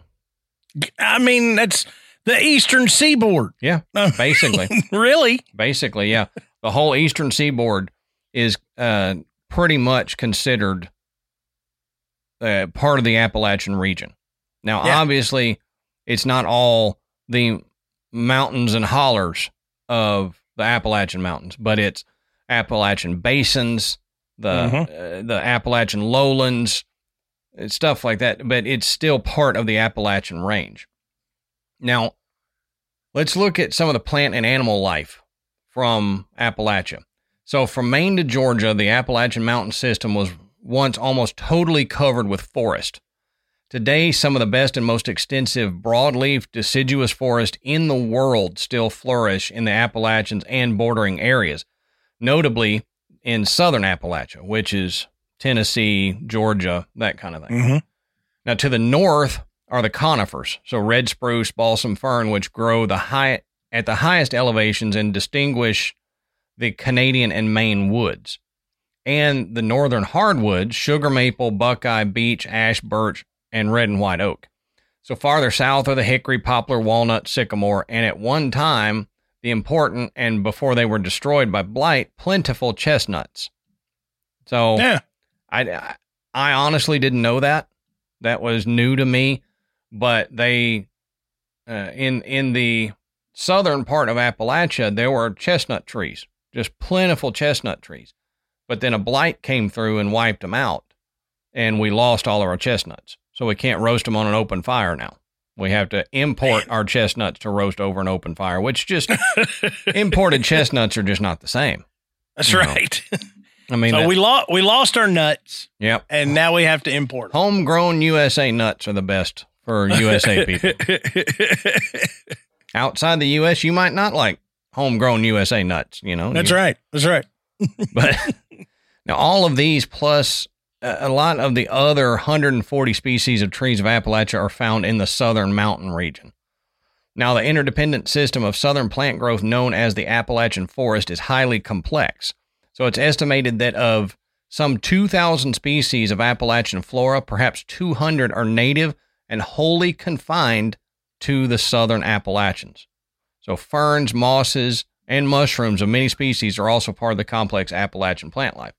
I 0.99 1.19
mean, 1.19 1.57
that's 1.57 1.87
the 2.25 2.43
Eastern 2.43 2.89
Seaboard. 2.89 3.53
Yeah, 3.61 3.81
basically. 4.19 4.69
really? 4.93 5.41
Basically, 5.55 6.11
yeah. 6.11 6.27
The 6.63 6.71
whole 6.71 6.97
eastern 6.97 7.31
seaboard 7.31 7.91
is 8.37 8.59
uh, 8.77 9.15
pretty 9.49 9.79
much 9.79 10.17
considered 10.19 10.91
uh, 12.41 12.67
part 12.75 12.99
of 12.99 13.05
the 13.05 13.17
Appalachian 13.17 13.75
region. 13.77 14.13
Now, 14.63 14.85
Yeah. 14.85 15.01
obviously, 15.01 15.59
it's 16.07 16.27
not 16.27 16.45
all 16.45 17.01
the 17.29 17.63
mountains 18.13 18.75
and 18.75 18.85
hollers 18.85 19.51
of 19.89 20.41
the 20.57 20.65
Appalachian 20.65 21.23
Mountains, 21.23 21.57
but 21.57 21.79
it's 21.79 22.05
Appalachian 22.49 23.21
basins, 23.21 23.99
the 24.39 24.51
uh, 24.51 25.23
the 25.23 25.41
Appalachian 25.43 26.03
lowlands, 26.03 26.85
uh, 27.59 27.69
stuff 27.69 28.05
like 28.05 28.19
that. 28.19 28.47
But 28.47 28.67
it's 28.67 28.87
still 28.87 29.19
part 29.19 29.57
of 29.57 29.67
the 29.67 29.79
Appalachian 29.79 30.43
Range. 30.43 30.87
Now, 31.81 32.13
let's 33.15 33.35
look 33.35 33.59
at 33.59 33.73
some 33.73 33.89
of 33.89 33.95
the 33.95 34.01
plant 34.01 34.35
and 34.35 34.45
animal 34.45 34.81
life 34.83 35.23
from 35.71 36.27
Appalachia. 36.39 37.03
So, 37.47 37.69
from 37.69 37.91
Maine 37.91 38.17
to 38.17 38.25
Georgia, 38.25 38.75
the 38.75 38.89
Appalachian 38.89 39.45
Mountain 39.45 39.71
System 39.71 40.17
was 40.17 40.31
once 40.61 40.99
almost 40.99 41.37
totally 41.37 41.85
covered 41.85 42.27
with 42.27 42.41
forest. 42.41 43.01
Today, 43.71 44.11
some 44.11 44.35
of 44.35 44.41
the 44.41 44.47
best 44.47 44.77
and 44.77 44.85
most 44.85 45.09
extensive 45.09 45.75
broadleaf 45.75 46.49
deciduous 46.51 47.13
forest 47.13 47.57
in 47.63 47.87
the 47.87 47.95
world 47.95 48.59
still 48.59 48.91
flourish 48.91 49.53
in 49.53 49.65
the 49.65 49.71
Appalachians 49.71 50.43
and 50.49 50.77
bordering 50.77 51.21
areas, 51.21 51.65
notably 52.19 52.83
in 53.23 53.45
southern 53.45 53.83
Appalachia, 53.83 54.45
which 54.45 54.75
is 54.75 55.07
Tennessee, 55.39 56.19
Georgia, 56.27 56.89
that 56.97 57.17
kind 57.17 57.37
of 57.37 57.47
thing. 57.47 57.59
Mm-hmm. 57.59 57.79
Now, 58.45 58.55
to 58.55 58.69
the 58.69 58.79
north 58.81 59.39
are 59.69 59.83
the 59.83 59.91
conifers, 59.91 60.59
so 60.65 60.79
red 60.79 61.09
spruce, 61.09 61.53
balsam 61.53 61.95
fern, 61.95 62.31
which 62.31 62.53
grow 62.53 62.87
the 62.87 62.99
high 62.99 63.43
at 63.71 63.87
the 63.87 63.97
highest 63.97 64.35
elevations 64.35 64.97
and 64.97 65.15
distinguish 65.15 65.95
the 66.59 66.73
Canadian 66.73 67.33
and 67.33 67.53
Maine 67.53 67.91
woods. 67.91 68.39
And 69.05 69.55
the 69.55 69.63
northern 69.63 70.03
hardwoods, 70.03 70.75
sugar 70.75 71.11
maple, 71.11 71.53
buckeye, 71.53 72.05
beech, 72.05 72.47
ash, 72.47 72.81
birch, 72.81 73.25
and 73.53 73.73
red 73.73 73.89
and 73.89 74.01
white 74.01 74.21
oak. 74.21 74.49
So 75.03 75.15
farther 75.15 75.53
south 75.53 75.87
are 75.87 75.95
the 75.95 76.03
hickory, 76.03 76.39
poplar, 76.41 76.81
walnut, 76.81 77.29
sycamore, 77.29 77.85
and 77.89 78.05
at 78.05 78.19
one 78.19 78.51
time, 78.51 79.07
the 79.43 79.51
important 79.51 80.13
and 80.17 80.43
before 80.43 80.75
they 80.75 80.85
were 80.85 80.99
destroyed 80.99 81.53
by 81.53 81.63
blight, 81.63 82.11
plentiful 82.17 82.73
chestnuts. 82.75 83.51
So 84.47 84.77
Yeah. 84.79 85.01
I, 85.51 85.95
I 86.35 86.53
honestly 86.53 86.99
didn't 86.99 87.23
know 87.23 87.39
that. 87.39 87.69
That 88.23 88.43
was 88.43 88.67
new 88.67 88.97
to 88.97 89.05
me. 89.05 89.43
But 89.93 90.35
they, 90.37 90.89
uh, 91.69 91.91
in 91.95 92.23
in 92.23 92.53
the 92.53 92.91
southern 93.33 93.85
part 93.85 94.09
of 94.09 94.17
Appalachia, 94.17 94.95
there 94.95 95.13
were 95.13 95.31
chestnut 95.31 95.87
trees, 95.87 96.27
just 96.57 96.79
plentiful 96.79 97.31
chestnut 97.33 97.83
trees. 97.83 98.15
But 98.69 98.81
then 98.81 98.95
a 98.95 98.99
blight 98.99 99.43
came 99.43 99.69
through 99.69 99.99
and 100.01 100.11
wiped 100.13 100.41
them 100.41 100.55
out, 100.55 100.85
and 101.53 101.79
we 101.79 101.91
lost 101.91 102.27
all 102.27 102.43
of 102.43 102.49
our 102.49 102.57
chestnuts. 102.57 103.17
So 103.33 103.47
we 103.47 103.55
can't 103.55 103.81
roast 103.81 104.07
them 104.07 104.17
on 104.17 104.27
an 104.27 104.35
open 104.35 104.63
fire 104.63 104.97
now. 104.97 105.19
We 105.59 105.71
have 105.71 105.89
to 105.91 106.05
import 106.13 106.67
our 106.69 106.85
chestnuts 106.85 107.39
to 107.41 107.51
roast 107.51 107.81
over 107.81 108.01
an 108.01 108.09
open 108.09 108.35
fire, 108.35 108.61
which 108.61 108.87
just 108.87 109.11
imported 109.95 110.43
chestnuts 110.53 110.97
are 110.97 111.03
just 111.03 111.21
not 111.21 111.41
the 111.41 111.49
same. 111.49 111.85
That's 112.37 112.53
No. 112.53 112.59
right. 112.61 113.03
I 113.71 113.77
mean, 113.77 113.93
so 113.93 114.01
that- 114.01 114.09
we 114.09 114.15
lost 114.17 114.47
we 114.51 114.63
lost 114.63 114.97
our 114.97 115.09
nuts, 115.09 115.69
yep. 115.81 116.05
and 116.11 116.35
now 116.35 116.55
we 116.55 116.63
have 116.65 116.83
to 116.85 116.91
import. 116.91 117.31
'em. 117.35 117.41
Homegrown 117.41 118.01
USA 118.03 118.53
nuts 118.53 118.87
are 118.89 118.93
the 118.93 119.03
best 119.03 119.45
for 119.65 119.89
USA 119.89 120.45
people. 120.47 120.73
Outside 122.75 123.21
the 123.21 123.29
US, 123.41 123.65
you 123.65 123.73
might 123.73 123.93
not 123.93 124.13
like 124.15 124.39
homegrown 124.77 125.25
USA 125.25 125.65
nuts, 125.65 126.01
you 126.03 126.15
know. 126.15 126.33
That's 126.33 126.51
You- 126.51 126.57
right. 126.57 126.77
That's 126.93 127.07
right. 127.07 127.25
But 127.95 128.15
now 129.05 129.17
all 129.17 129.45
of 129.45 129.57
these 129.57 129.87
plus 129.87 130.47
a 130.83 130.99
a 131.01 131.09
lot 131.09 131.41
of 131.41 131.55
the 131.55 131.69
other 131.69 132.11
140 132.11 132.93
species 132.93 133.43
of 133.43 133.51
trees 133.51 133.81
of 133.81 133.87
Appalachia 133.87 134.39
are 134.39 134.51
found 134.51 134.85
in 134.87 134.99
the 134.99 135.07
southern 135.07 135.55
mountain 135.55 135.91
region. 135.91 136.33
Now, 137.19 137.33
the 137.33 137.43
interdependent 137.43 138.09
system 138.09 138.45
of 138.45 138.55
southern 138.57 138.91
plant 138.91 139.19
growth 139.19 139.43
known 139.43 139.73
as 139.73 139.95
the 139.95 140.07
Appalachian 140.07 140.67
forest 140.67 141.11
is 141.11 141.21
highly 141.21 141.61
complex. 141.61 142.35
So 142.75 142.85
it's 142.85 142.99
estimated 142.99 143.59
that 143.59 143.75
of 143.75 144.19
some 144.51 144.77
2,000 144.77 145.55
species 145.55 146.11
of 146.11 146.21
Appalachian 146.21 146.83
flora, 146.83 147.23
perhaps 147.23 147.65
200 147.65 148.31
are 148.33 148.45
native 148.45 148.95
and 149.31 149.41
wholly 149.41 149.95
confined 149.95 150.77
to 151.21 151.47
the 151.47 151.57
southern 151.57 152.03
Appalachians. 152.03 152.87
So 153.47 153.55
ferns, 153.57 154.13
mosses, 154.13 154.85
and 155.07 155.29
mushrooms 155.29 155.81
of 155.81 155.89
many 155.89 156.09
species 156.09 156.59
are 156.59 156.69
also 156.69 156.93
part 156.93 157.13
of 157.13 157.19
the 157.19 157.25
complex 157.25 157.73
Appalachian 157.73 158.31
plant 158.33 158.57
life. 158.57 158.75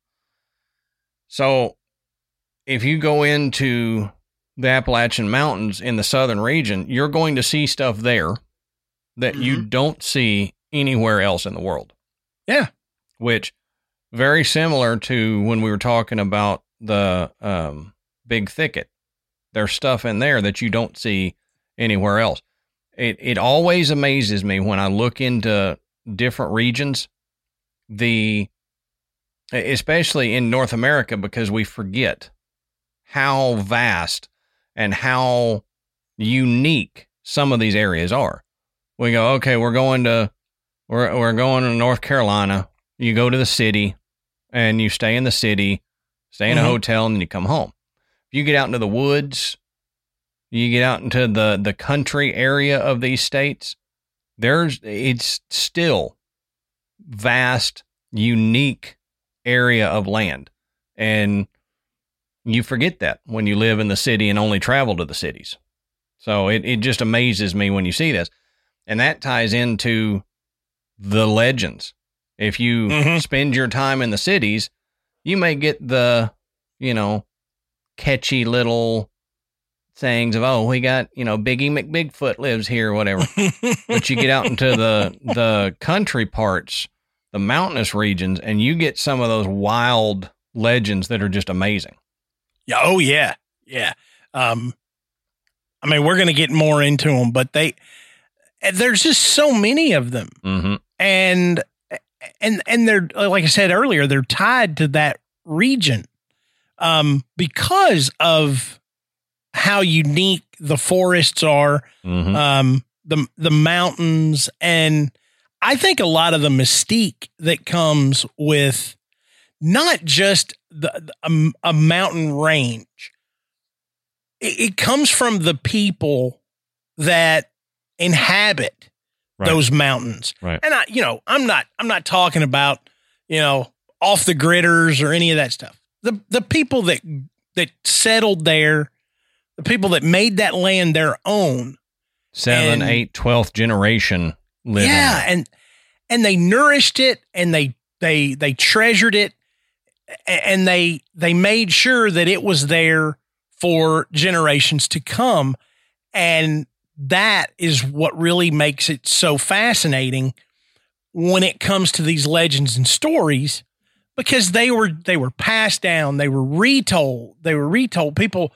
So 1.28 1.78
if 2.66 2.84
you 2.84 2.98
go 2.98 3.24
into 3.24 4.12
the 4.58 4.68
Appalachian 4.68 5.30
Mountains 5.30 5.80
in 5.80 5.96
the 5.96 6.04
southern 6.04 6.42
region, 6.42 6.86
you're 6.90 7.08
going 7.08 7.38
to 7.38 7.44
see 7.44 7.66
stuff 7.66 7.98
there 8.00 8.36
that 9.16 9.36
you 9.36 9.58
Mhm. 9.58 9.70
don't 9.70 10.04
see 10.04 10.54
anywhere 10.74 11.22
else 11.22 11.46
in 11.46 11.54
the 11.54 11.62
world. 11.62 11.94
Yeah. 12.46 12.68
Which 13.20 13.54
very 14.12 14.44
similar 14.44 14.98
to 14.98 15.42
when 15.44 15.62
we 15.62 15.70
were 15.72 15.78
talking 15.78 16.20
about 16.20 16.64
the 16.82 17.32
um, 17.40 17.94
big 18.26 18.50
thicket. 18.50 18.90
There's 19.54 19.72
stuff 19.72 20.04
in 20.04 20.20
there 20.20 20.42
that 20.42 20.62
you 20.62 20.70
don't 20.70 20.98
see 20.98 21.36
anywhere 21.78 22.20
else. 22.20 22.42
It 22.98 23.18
it 23.20 23.38
always 23.38 23.92
amazes 23.92 24.44
me 24.44 24.60
when 24.60 24.80
I 24.80 24.88
look 24.88 25.22
into 25.22 25.78
different 26.16 26.52
regions, 26.54 27.08
the 27.88 28.50
especially 29.54 30.34
in 30.36 30.50
North 30.50 30.74
America 30.74 31.16
because 31.16 31.50
we 31.50 31.64
forget 31.64 32.30
how 33.06 33.56
vast 33.56 34.28
and 34.76 34.94
how 34.94 35.64
unique 36.18 37.08
some 37.24 37.52
of 37.52 37.60
these 37.60 37.76
areas 37.76 38.12
are. 38.12 38.44
We 38.98 39.12
go, 39.12 39.34
okay, 39.34 39.56
we're 39.58 39.72
going 39.72 40.04
to 40.06 40.32
we're 40.88 41.18
we're 41.18 41.34
going 41.34 41.64
to 41.64 41.74
North 41.76 42.02
Carolina. 42.02 42.68
You 42.98 43.14
go 43.14 43.30
to 43.30 43.38
the 43.38 43.46
city 43.46 43.96
and 44.52 44.82
you 44.82 44.90
stay 44.90 45.16
in 45.16 45.24
the 45.24 45.32
city, 45.32 45.84
stay 46.32 46.50
in 46.52 46.58
a 46.58 46.62
Mhm. 46.62 46.66
hotel, 46.66 47.06
and 47.06 47.16
then 47.16 47.22
you 47.22 47.28
come 47.28 47.46
home. 47.46 47.74
If 48.32 48.38
you 48.38 48.44
get 48.44 48.56
out 48.56 48.66
into 48.66 48.80
the 48.80 48.88
woods, 48.88 49.58
you 50.50 50.70
get 50.70 50.84
out 50.84 51.02
into 51.02 51.28
the 51.28 51.60
the 51.62 51.74
country 51.74 52.34
area 52.34 52.80
of 52.80 53.02
these 53.02 53.22
states, 53.22 53.76
there's 54.38 54.80
it's 54.84 55.42
still 55.50 56.18
vast, 57.08 57.84
unique 58.12 58.98
area 59.46 59.88
of 59.88 60.08
land. 60.08 60.50
And 60.96 61.48
you 62.44 62.64
forget 62.64 63.00
that 63.00 63.20
when 63.26 63.48
you 63.48 63.56
live 63.56 63.80
in 63.80 63.88
the 63.88 63.96
city 63.96 64.30
and 64.30 64.40
only 64.40 64.60
travel 64.60 64.96
to 64.98 65.06
the 65.06 65.14
cities. 65.14 65.58
So 66.18 66.48
it, 66.50 66.66
it 66.66 66.80
just 66.80 67.02
amazes 67.02 67.54
me 67.54 67.70
when 67.70 67.86
you 67.86 67.92
see 67.92 68.12
this. 68.12 68.30
And 68.88 69.00
that 69.00 69.22
ties 69.22 69.54
into 69.54 70.24
the 70.98 71.28
legends. 71.28 71.94
If 72.38 72.60
you 72.60 72.88
Mhm. 72.88 73.22
spend 73.22 73.56
your 73.56 73.68
time 73.68 74.02
in 74.02 74.10
the 74.12 74.18
cities, 74.18 74.70
you 75.24 75.38
may 75.38 75.56
get 75.56 75.86
the, 75.86 76.34
you 76.80 76.94
know, 76.94 77.26
catchy 77.98 78.46
little 78.46 79.12
sayings 79.98 80.36
of, 80.36 80.44
oh, 80.44 80.64
we 80.66 80.80
got, 80.80 81.10
you 81.16 81.26
know, 81.26 81.38
Biggie 81.38 81.72
McBigfoot 81.72 82.38
lives 82.38 82.68
here 82.68 82.92
or 82.92 82.94
whatever. 82.94 83.26
but 83.88 84.10
you 84.10 84.16
get 84.16 84.30
out 84.30 84.46
into 84.46 84.76
the 84.76 85.18
the 85.24 85.76
country 85.80 86.26
parts, 86.26 86.88
the 87.34 87.40
mountainous 87.40 87.94
regions, 87.94 88.40
and 88.40 88.62
you 88.62 88.76
get 88.76 88.98
some 89.00 89.20
of 89.22 89.28
those 89.28 89.48
wild 89.48 90.30
legends 90.54 91.08
that 91.10 91.22
are 91.22 91.30
just 91.30 91.50
amazing. 91.50 91.96
Yeah. 92.68 92.80
Oh 92.84 93.00
yeah. 93.00 93.36
Yeah. 93.66 93.94
Um, 94.34 94.74
I 95.82 95.88
mean, 95.88 96.04
we're 96.04 96.18
gonna 96.18 96.34
get 96.34 96.52
more 96.52 96.82
into 96.84 97.10
them, 97.10 97.32
but 97.32 97.54
they 97.54 97.74
there's 98.74 99.04
just 99.04 99.22
so 99.22 99.54
many 99.54 99.94
of 99.94 100.12
them, 100.12 100.30
Mm-hmm. 100.44 100.76
and 101.00 101.64
and 102.42 102.62
and 102.68 102.88
they're 102.88 103.08
like 103.16 103.44
I 103.44 103.48
said 103.48 103.72
earlier, 103.72 104.06
they're 104.08 104.22
tied 104.22 104.78
to 104.78 104.88
that 104.90 105.20
region, 105.46 106.06
um, 106.80 107.24
because 107.38 108.12
of 108.20 108.80
how 109.58 109.82
unique 109.82 110.44
the 110.60 110.78
forests 110.78 111.44
are, 111.44 111.84
Mm-hmm. 112.06 112.36
um, 112.36 112.84
the 113.06 113.28
the 113.38 113.52
mountains, 113.52 114.50
and 114.62 115.12
I 115.62 115.76
think 115.76 116.00
a 116.00 116.06
lot 116.06 116.34
of 116.34 116.42
the 116.42 116.50
mystique 116.50 117.30
that 117.40 117.66
comes 117.66 118.26
with 118.38 118.96
not 119.60 120.04
just 120.06 120.54
the, 120.70 121.12
a, 121.24 121.52
a 121.70 121.74
mountain 121.74 122.34
range. 122.34 123.12
It, 124.40 124.60
it 124.60 124.78
comes 124.78 125.10
from 125.10 125.40
the 125.40 125.54
people 125.56 126.42
that 126.98 127.52
inhabit 127.98 128.74
Right. 129.40 129.50
those 129.50 129.70
mountains. 129.72 130.34
Right. 130.42 130.60
And 130.64 130.74
I, 130.74 130.86
you 130.88 131.02
know, 131.04 131.22
I'm 131.28 131.46
not 131.46 131.68
I'm 131.78 131.88
not 131.88 132.06
talking 132.06 132.42
about, 132.42 132.90
you 133.28 133.38
know, 133.38 133.72
off 134.02 134.26
the 134.26 134.34
gridders 134.34 135.00
or 135.04 135.14
any 135.14 135.30
of 135.30 135.38
that 135.38 135.54
stuff. 135.54 135.80
The 136.02 136.20
the 136.30 136.42
people 136.42 136.82
that 136.84 137.02
that 137.56 137.70
settled 137.84 138.46
there, 138.46 138.90
the 139.58 139.64
people 139.64 139.90
that 139.90 140.04
made 140.04 140.38
that 140.38 140.54
land 140.54 140.96
their 140.96 141.18
own. 141.26 141.78
Seven, 142.32 142.82
and- 142.82 142.90
eight, 142.90 143.14
twelfth 143.14 143.54
generation 143.54 144.36
living. 144.64 144.90
Yeah, 144.90 145.24
and 145.28 145.50
and 146.10 146.24
they 146.24 146.36
nourished 146.36 147.00
it 147.00 147.20
and 147.34 147.54
they 147.54 147.76
they 148.00 148.36
they 148.36 148.54
treasured 148.54 149.16
it 149.16 149.34
and 150.26 150.68
they 150.68 151.02
they 151.16 151.34
made 151.34 151.72
sure 151.72 152.10
that 152.10 152.28
it 152.28 152.44
was 152.44 152.68
there 152.68 153.18
for 153.52 154.08
generations 154.12 154.88
to 154.88 155.00
come 155.00 155.56
and 156.14 156.68
that 156.98 157.48
is 157.58 157.84
what 157.84 158.18
really 158.18 158.52
makes 158.52 158.90
it 158.90 159.08
so 159.08 159.38
fascinating 159.38 160.34
when 161.14 161.44
it 161.44 161.60
comes 161.60 161.92
to 161.92 162.02
these 162.02 162.26
legends 162.26 162.78
and 162.78 162.88
stories 162.88 163.64
because 164.16 164.52
they 164.52 164.72
were 164.72 164.90
they 164.90 165.18
were 165.18 165.32
passed 165.32 165.82
down 165.82 166.18
they 166.18 166.30
were 166.30 166.44
retold 166.44 167.36
they 167.42 167.56
were 167.56 167.68
retold 167.68 168.16
people 168.16 168.54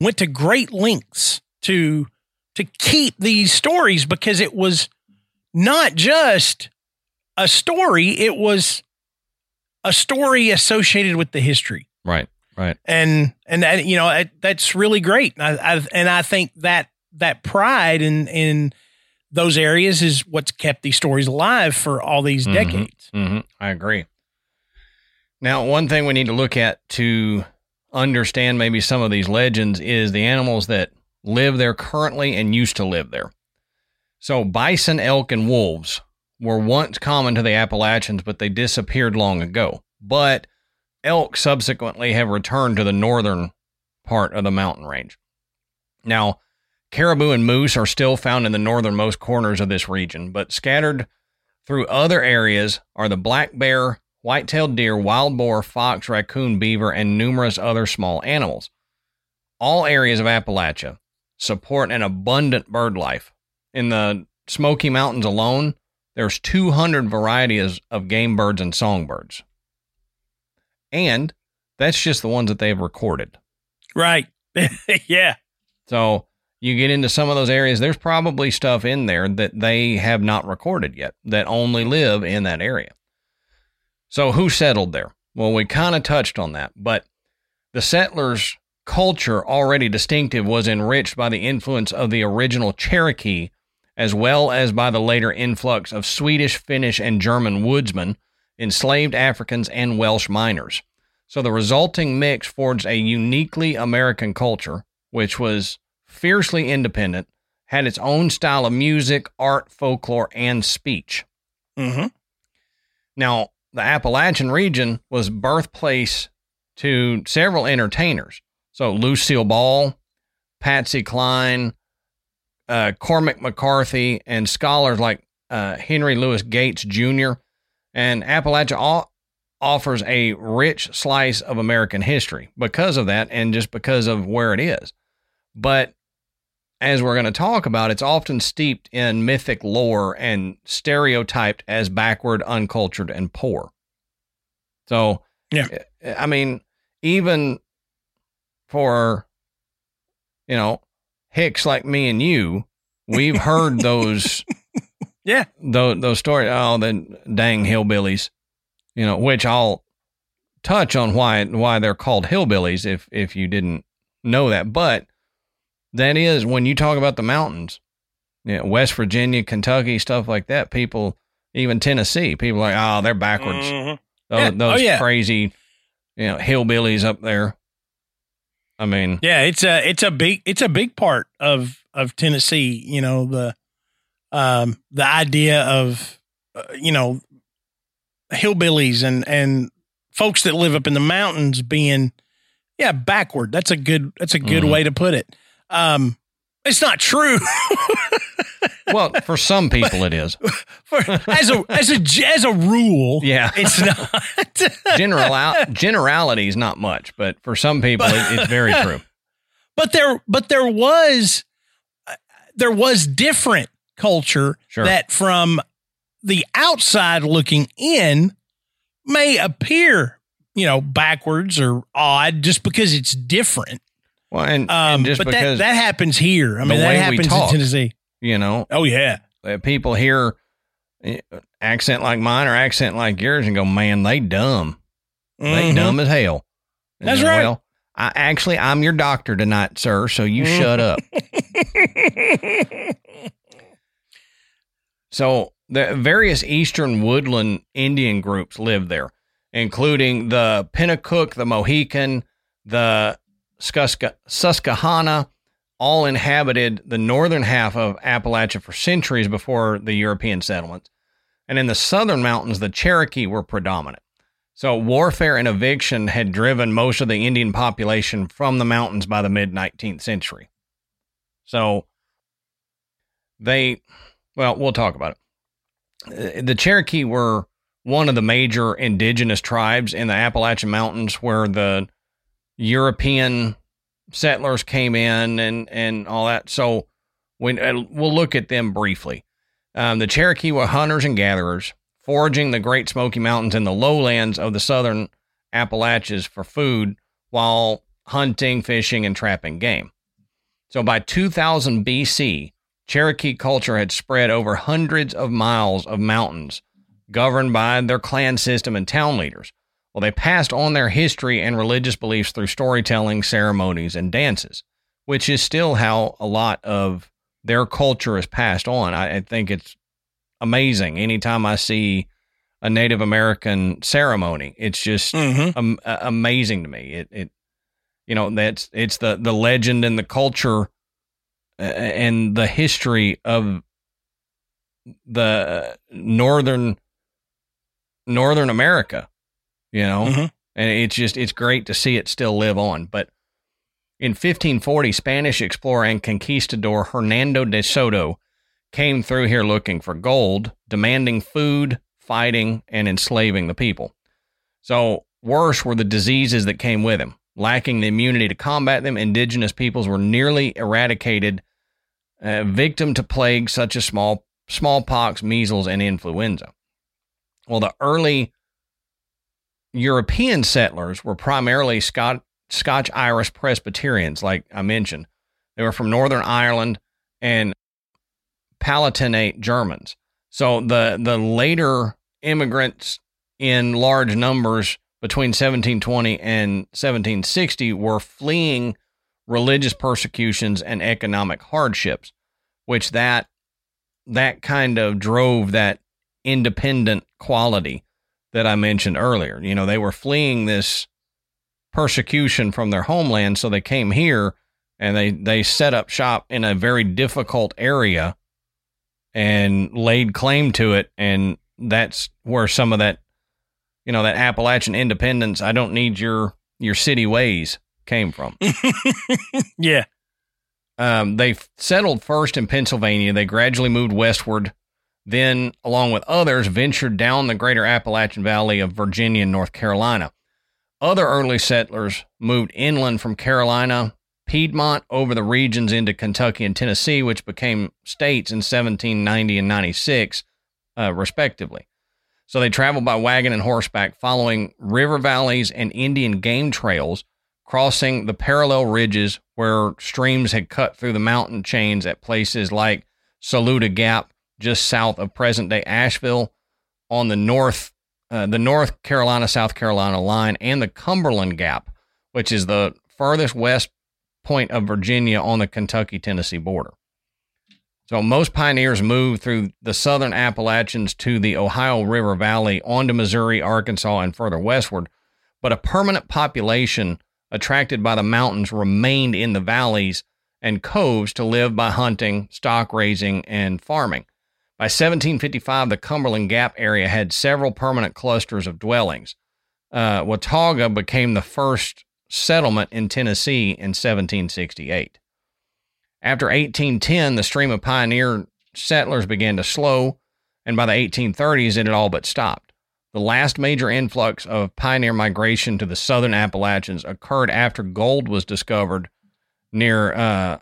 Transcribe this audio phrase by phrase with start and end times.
[0.00, 2.06] went to great lengths to
[2.54, 4.88] to keep these stories because it was
[5.54, 6.70] not just
[7.36, 8.82] a story it was
[9.84, 12.28] a story associated with the history Right.
[12.56, 12.76] Right.
[12.84, 16.88] and and that, you know that, that's really great I, I, and i think that
[17.14, 18.72] that pride in in
[19.30, 22.54] those areas is what's kept these stories alive for all these Mhm.
[22.54, 23.38] decades Mm-hmm.
[23.60, 24.04] I agree.
[25.40, 27.44] Now, one thing we need to look at to
[27.92, 30.90] understand maybe some of these legends is the animals that
[31.24, 33.32] live there currently and used to live there.
[34.18, 36.00] So, bison, elk, and wolves
[36.40, 39.82] were once common to the Appalachians, but they disappeared long ago.
[40.00, 40.46] But
[41.04, 43.50] elk subsequently have returned to the northern
[44.04, 45.18] part of the mountain range.
[46.04, 46.40] Now,
[46.90, 51.06] caribou and moose are still found in the northernmost corners of this region, but scattered
[51.66, 57.16] through other areas are the black bear, white-tailed deer, wild boar, fox, raccoon, beaver, and
[57.16, 58.70] numerous other small animals.
[59.60, 60.98] All areas of Appalachia
[61.38, 63.32] support an abundant bird life.
[63.72, 65.74] In the Smoky Mountains alone,
[66.16, 69.42] there's 200 varieties of game birds and songbirds.
[70.90, 71.32] And
[71.78, 73.38] that's just the ones that they've recorded.
[73.94, 74.26] right
[75.06, 75.36] yeah
[75.86, 76.26] So
[76.60, 80.22] you get into some of those areas, there's probably stuff in there that they have
[80.22, 82.90] not recorded yet that only live in that area.
[84.08, 85.14] So who settled there?
[85.34, 87.04] Well, we kind of touched on that, but
[87.72, 93.50] the settlers' culture, already distinctive, was enriched by the influence of the original Cherokee,
[93.96, 98.16] as well as by the later influx of Swedish, Finnish, and German woodsmen,
[98.58, 100.82] enslaved Africans, and Welsh miners.
[101.26, 107.28] So the resulting mix forged a uniquely American culture, which was fiercely independent,
[107.66, 111.26] had its own style of music, art, folklore, and speech.
[111.78, 112.06] mm-hmm.
[113.14, 116.28] Now, the Appalachian region was birthplace
[116.78, 118.42] to several entertainers.
[118.72, 119.96] So Lucille Ball,
[120.60, 121.74] Patsy Cline,
[122.68, 127.34] uh, Cormac McCarthy, and scholars like uh, Henry Louis Gates Jr.
[127.94, 129.12] And Appalachia all
[129.60, 134.54] offers a rich slice of American history because of that and just because of where
[134.54, 134.92] it is.
[135.54, 135.94] But
[136.80, 141.88] as we're going to talk about, it's often steeped in mythic lore and stereotyped as
[141.88, 143.72] backward, uncultured, and poor.
[144.88, 145.66] So, Yeah.
[146.00, 146.60] Eh, I mean,
[147.02, 147.58] even
[148.68, 149.26] for,
[150.46, 150.80] you know,
[151.30, 152.64] hicks like me and you,
[153.08, 154.44] we've heard those,
[155.24, 155.44] Yeah.
[155.60, 156.48] those, those stories.
[156.50, 158.30] Oh, the dang hillbillies,
[158.94, 159.82] you know, which I'll
[160.62, 163.84] touch on why, why they're called hillbillies if, if you didn't
[164.22, 164.72] know that.
[164.72, 165.07] But,
[165.98, 167.78] that is when you talk about the mountains,
[168.44, 170.70] you know, West Virginia, Kentucky, stuff like that.
[170.70, 171.16] People,
[171.54, 173.66] even Tennessee, people are like, oh, they're backwards.
[173.66, 173.98] Mhm.
[174.30, 174.50] Those, Yeah.
[174.50, 174.98] those Oh, yeah.
[174.98, 175.52] crazy,
[176.16, 177.54] you know, hillbillies up there.
[178.78, 182.82] I mean, Yeah, it's a it's a big it's a big part of of Tennessee.
[182.86, 183.54] You know the
[184.30, 186.18] um the idea of
[186.54, 187.20] uh, you know
[188.32, 189.70] hillbillies and and
[190.12, 192.12] folks that live up in the mountains being
[192.78, 193.52] yeah backward.
[193.52, 194.70] That's a good that's a good Mhm.
[194.72, 195.34] way to put it.
[195.70, 196.16] Um,
[196.64, 197.38] it's not true.
[198.92, 200.36] well, for some people it is.
[200.84, 203.50] For, as a as a as a rule, Yeah.
[203.56, 204.22] it's not.
[204.96, 209.00] General generalities, not much, but for some people, it, it's very true.
[209.76, 211.44] but there but there was
[212.06, 212.14] uh,
[212.54, 214.84] there was different culture Sure.
[214.86, 215.60] that from
[216.22, 218.34] the outside looking in
[219.04, 220.18] may appear
[220.54, 223.80] you know backwards or odd just because it's different
[224.30, 227.32] Well, and, um and just but because, that that happens here i mean that happens
[227.32, 230.36] in tennessee you know, oh yeah uh, people hear
[231.04, 231.16] uh,
[231.60, 234.76] accent like mine or accent like yours and go, man, they dumb.
[235.38, 235.76] They Mhm.
[235.76, 236.44] dumb as hell.
[236.98, 237.42] And That's then, right.
[237.44, 237.62] Well,
[237.94, 240.08] I actually I'm your doctor tonight, sir.
[240.08, 240.58] So you Mhm.
[240.58, 240.98] shut up.
[245.10, 249.10] So the various eastern woodland Indian groups lived there,
[249.52, 252.24] including the Pennacook, the Mohican,
[252.64, 253.18] the
[253.60, 255.28] Susquehanna,
[255.78, 260.90] all inhabited the northern half of Appalachia for centuries before the European settlements.
[261.46, 264.02] And in the southern mountains, the Cherokee were predominant.
[264.54, 269.22] So warfare and eviction had driven most of the Indian population from the mountains by
[269.22, 270.50] the mid 19th century.
[271.44, 271.86] So
[273.38, 273.82] they,
[274.34, 276.38] well, we'll talk about it.
[276.38, 277.46] Uh, The Cherokee were
[277.84, 281.88] one of the major indigenous tribes in the Appalachian Mountains where the
[282.58, 283.56] European
[284.12, 286.50] settlers came in and, and all that.
[286.50, 286.86] So
[287.38, 289.24] when, uh, we'll look at them briefly.
[289.74, 294.38] Um, the Cherokee were hunters and gatherers, foraging the Great Smoky Mountains and the lowlands
[294.38, 295.08] of the southern
[295.52, 296.96] Appalachians for food
[297.30, 299.92] while hunting, fishing, and trapping game.
[300.70, 302.52] So by 2000 BC,
[302.86, 306.62] Cherokee culture had spread over hundreds of miles of mountains,
[307.10, 309.52] governed by their clan system and town leaders.
[309.98, 314.62] Well, they passed on their history and religious beliefs through storytelling, ceremonies, and dances,
[315.06, 317.10] which is still how a lot of
[317.42, 318.94] their culture is passed on.
[318.94, 319.74] I, I think it's
[320.40, 320.98] amazing.
[321.00, 322.06] Anytime I see
[322.62, 325.78] a Native American ceremony, it's just Mhm.
[325.84, 326.92] uh, amazing to me.
[326.92, 327.30] It, it,
[328.06, 330.70] you know, that's it's the the legend and the culture
[331.58, 333.64] and the history of
[335.04, 336.78] the northern
[338.06, 339.08] northern America.
[339.72, 340.30] You know, Mhm.
[340.56, 342.86] and it's just it's great to see it still live on.
[342.86, 343.10] But
[344.00, 348.18] in 1540, Spanish explorer and conquistador Hernando de Soto
[348.72, 353.94] came through here looking for gold, demanding food, fighting, and enslaving the people.
[354.62, 357.14] So, worse were the diseases that came with him.
[357.36, 361.42] Lacking the immunity to combat them, indigenous peoples were nearly eradicated,
[362.20, 366.52] uh, victim to plagues such as small, smallpox, measles, and influenza.
[367.46, 368.32] Well, the early
[369.78, 375.06] European settlers were primarily Scot- Scotch Irish Presbyterians, like I mentioned.
[375.56, 376.78] They were from Northern Ireland
[377.20, 377.52] and
[378.60, 379.96] Palatinate Germans.
[380.30, 383.00] So the the later immigrants
[383.38, 388.76] in large numbers between 1720 and 1760 were fleeing
[389.26, 392.12] religious persecutions and economic hardships,
[392.66, 393.26] which that
[394.06, 395.80] that kind of drove that
[396.24, 397.84] independent quality
[398.32, 399.40] that I mentioned earlier.
[399.42, 400.86] You know, they were fleeing this
[401.72, 404.34] persecution from their homeland, so they came here
[404.78, 408.16] and they they set up shop in a very difficult area
[409.14, 413.00] and laid claim to it and that's where some of that
[413.84, 418.36] you know that Appalachian independence I don't need your your city ways came from.
[419.58, 419.84] yeah
[420.76, 423.12] Um, they settled first in Pennsylvania.
[423.12, 424.52] They gradually moved westward.
[425.10, 430.12] Then, along with others, ventured down the greater Appalachian Valley of Virginia and North Carolina.
[430.82, 433.94] Other early settlers moved inland from Carolina,
[434.26, 440.24] Piedmont, over the regions into Kentucky and Tennessee, which became states in 1790 and 96,
[440.78, 441.66] uh, respectively.
[442.26, 447.04] So they traveled by wagon and horseback, following river valleys and Indian game trails,
[447.46, 452.86] crossing the parallel ridges where streams had cut through the mountain chains at places like
[453.20, 456.32] Saluda Gap, just south of present day Asheville,
[456.90, 457.72] on the north,
[458.10, 461.70] uh, the North Carolina South Carolina line, and the Cumberland Gap,
[462.12, 463.70] which is the furthest west
[464.24, 466.72] point of Virginia on the Kentucky Tennessee border.
[467.88, 473.40] So most pioneers moved through the southern Appalachians to the Ohio River Valley onto Missouri,
[473.40, 474.90] Arkansas, and further westward,
[475.40, 480.04] but a permanent population attracted by the mountains remained in the valleys
[480.42, 484.04] and coves to live by hunting, stock raising, and farming.
[484.58, 489.14] By 1755, the Cumberland Gap area had several permanent clusters of dwellings.
[489.70, 494.98] Uh, Watauga became the first settlement in Tennessee in 1768.
[496.02, 500.00] After 1810, the stream of pioneer settlers began to slow,
[500.44, 502.52] and by the 1830s, it had all but stopped.
[502.92, 508.24] The last major influx of pioneer migration to the southern Appalachians occurred after gold was
[508.24, 508.88] discovered
[509.52, 510.38] near uh,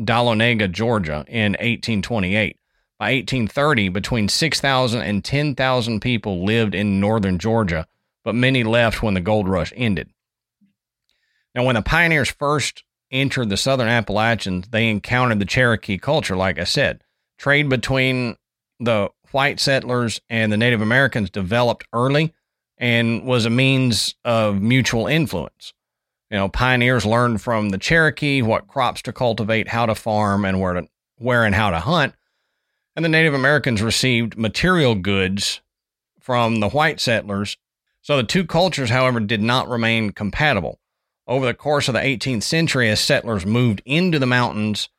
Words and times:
Dahlonega, 0.00 0.70
Georgia, 0.70 1.26
in 1.28 1.52
1828. 1.52 2.56
By 2.98 3.12
1830, 3.12 3.88
between 3.88 4.28
6,000 4.28 5.00
and 5.02 5.24
10,000 5.24 6.00
people 6.00 6.44
lived 6.44 6.74
in 6.74 7.00
northern 7.00 7.38
Georgia, 7.38 7.86
but 8.24 8.34
many 8.34 8.62
left 8.62 9.02
when 9.02 9.14
the 9.14 9.20
gold 9.20 9.48
rush 9.48 9.72
ended. 9.76 10.10
Now, 11.54 11.64
when 11.64 11.74
the 11.74 11.82
pioneers 11.82 12.30
first 12.30 12.84
entered 13.10 13.48
the 13.48 13.56
southern 13.56 13.88
Appalachians, 13.88 14.68
they 14.68 14.88
encountered 14.88 15.38
the 15.38 15.44
Cherokee 15.44 15.98
culture, 15.98 16.36
like 16.36 16.58
I 16.58 16.64
said. 16.64 17.02
Trade 17.38 17.68
between 17.68 18.36
the 18.80 19.10
white 19.32 19.60
settlers 19.60 20.20
and 20.28 20.52
the 20.52 20.56
Native 20.56 20.80
Americans 20.80 21.30
developed 21.30 21.86
early 21.92 22.32
and 22.78 23.24
was 23.24 23.44
a 23.44 23.50
means 23.50 24.14
of 24.24 24.60
mutual 24.60 25.06
influence. 25.06 25.72
You 26.30 26.38
know, 26.38 26.48
pioneers 26.48 27.04
learned 27.04 27.42
from 27.42 27.70
the 27.70 27.78
Cherokee 27.78 28.42
what 28.42 28.66
crops 28.66 29.02
to 29.02 29.12
cultivate, 29.12 29.68
how 29.68 29.86
to 29.86 29.94
farm, 29.94 30.44
and 30.44 30.60
where 30.60 30.74
to 30.74 30.88
where 31.16 31.44
and 31.44 31.54
how 31.54 31.70
to 31.70 31.80
hunt. 31.80 32.14
And 32.96 33.04
the 33.04 33.08
Native 33.08 33.34
Americans 33.34 33.82
received 33.82 34.38
material 34.38 34.94
goods 34.94 35.60
from 36.20 36.60
the 36.60 36.68
white 36.68 37.00
settlers. 37.00 37.56
So 38.02 38.16
the 38.16 38.22
two 38.22 38.44
cultures, 38.44 38.90
however, 38.90 39.20
did 39.20 39.42
not 39.42 39.68
remain 39.68 40.10
compatible. 40.10 40.78
Over 41.26 41.46
the 41.46 41.54
course 41.54 41.88
of 41.88 41.94
the 41.94 42.00
18th 42.00 42.42
century, 42.42 42.90
as 42.90 43.00
settlers 43.00 43.46
moved 43.46 43.82
into 43.84 44.18
the 44.18 44.26
mountains, 44.26 44.90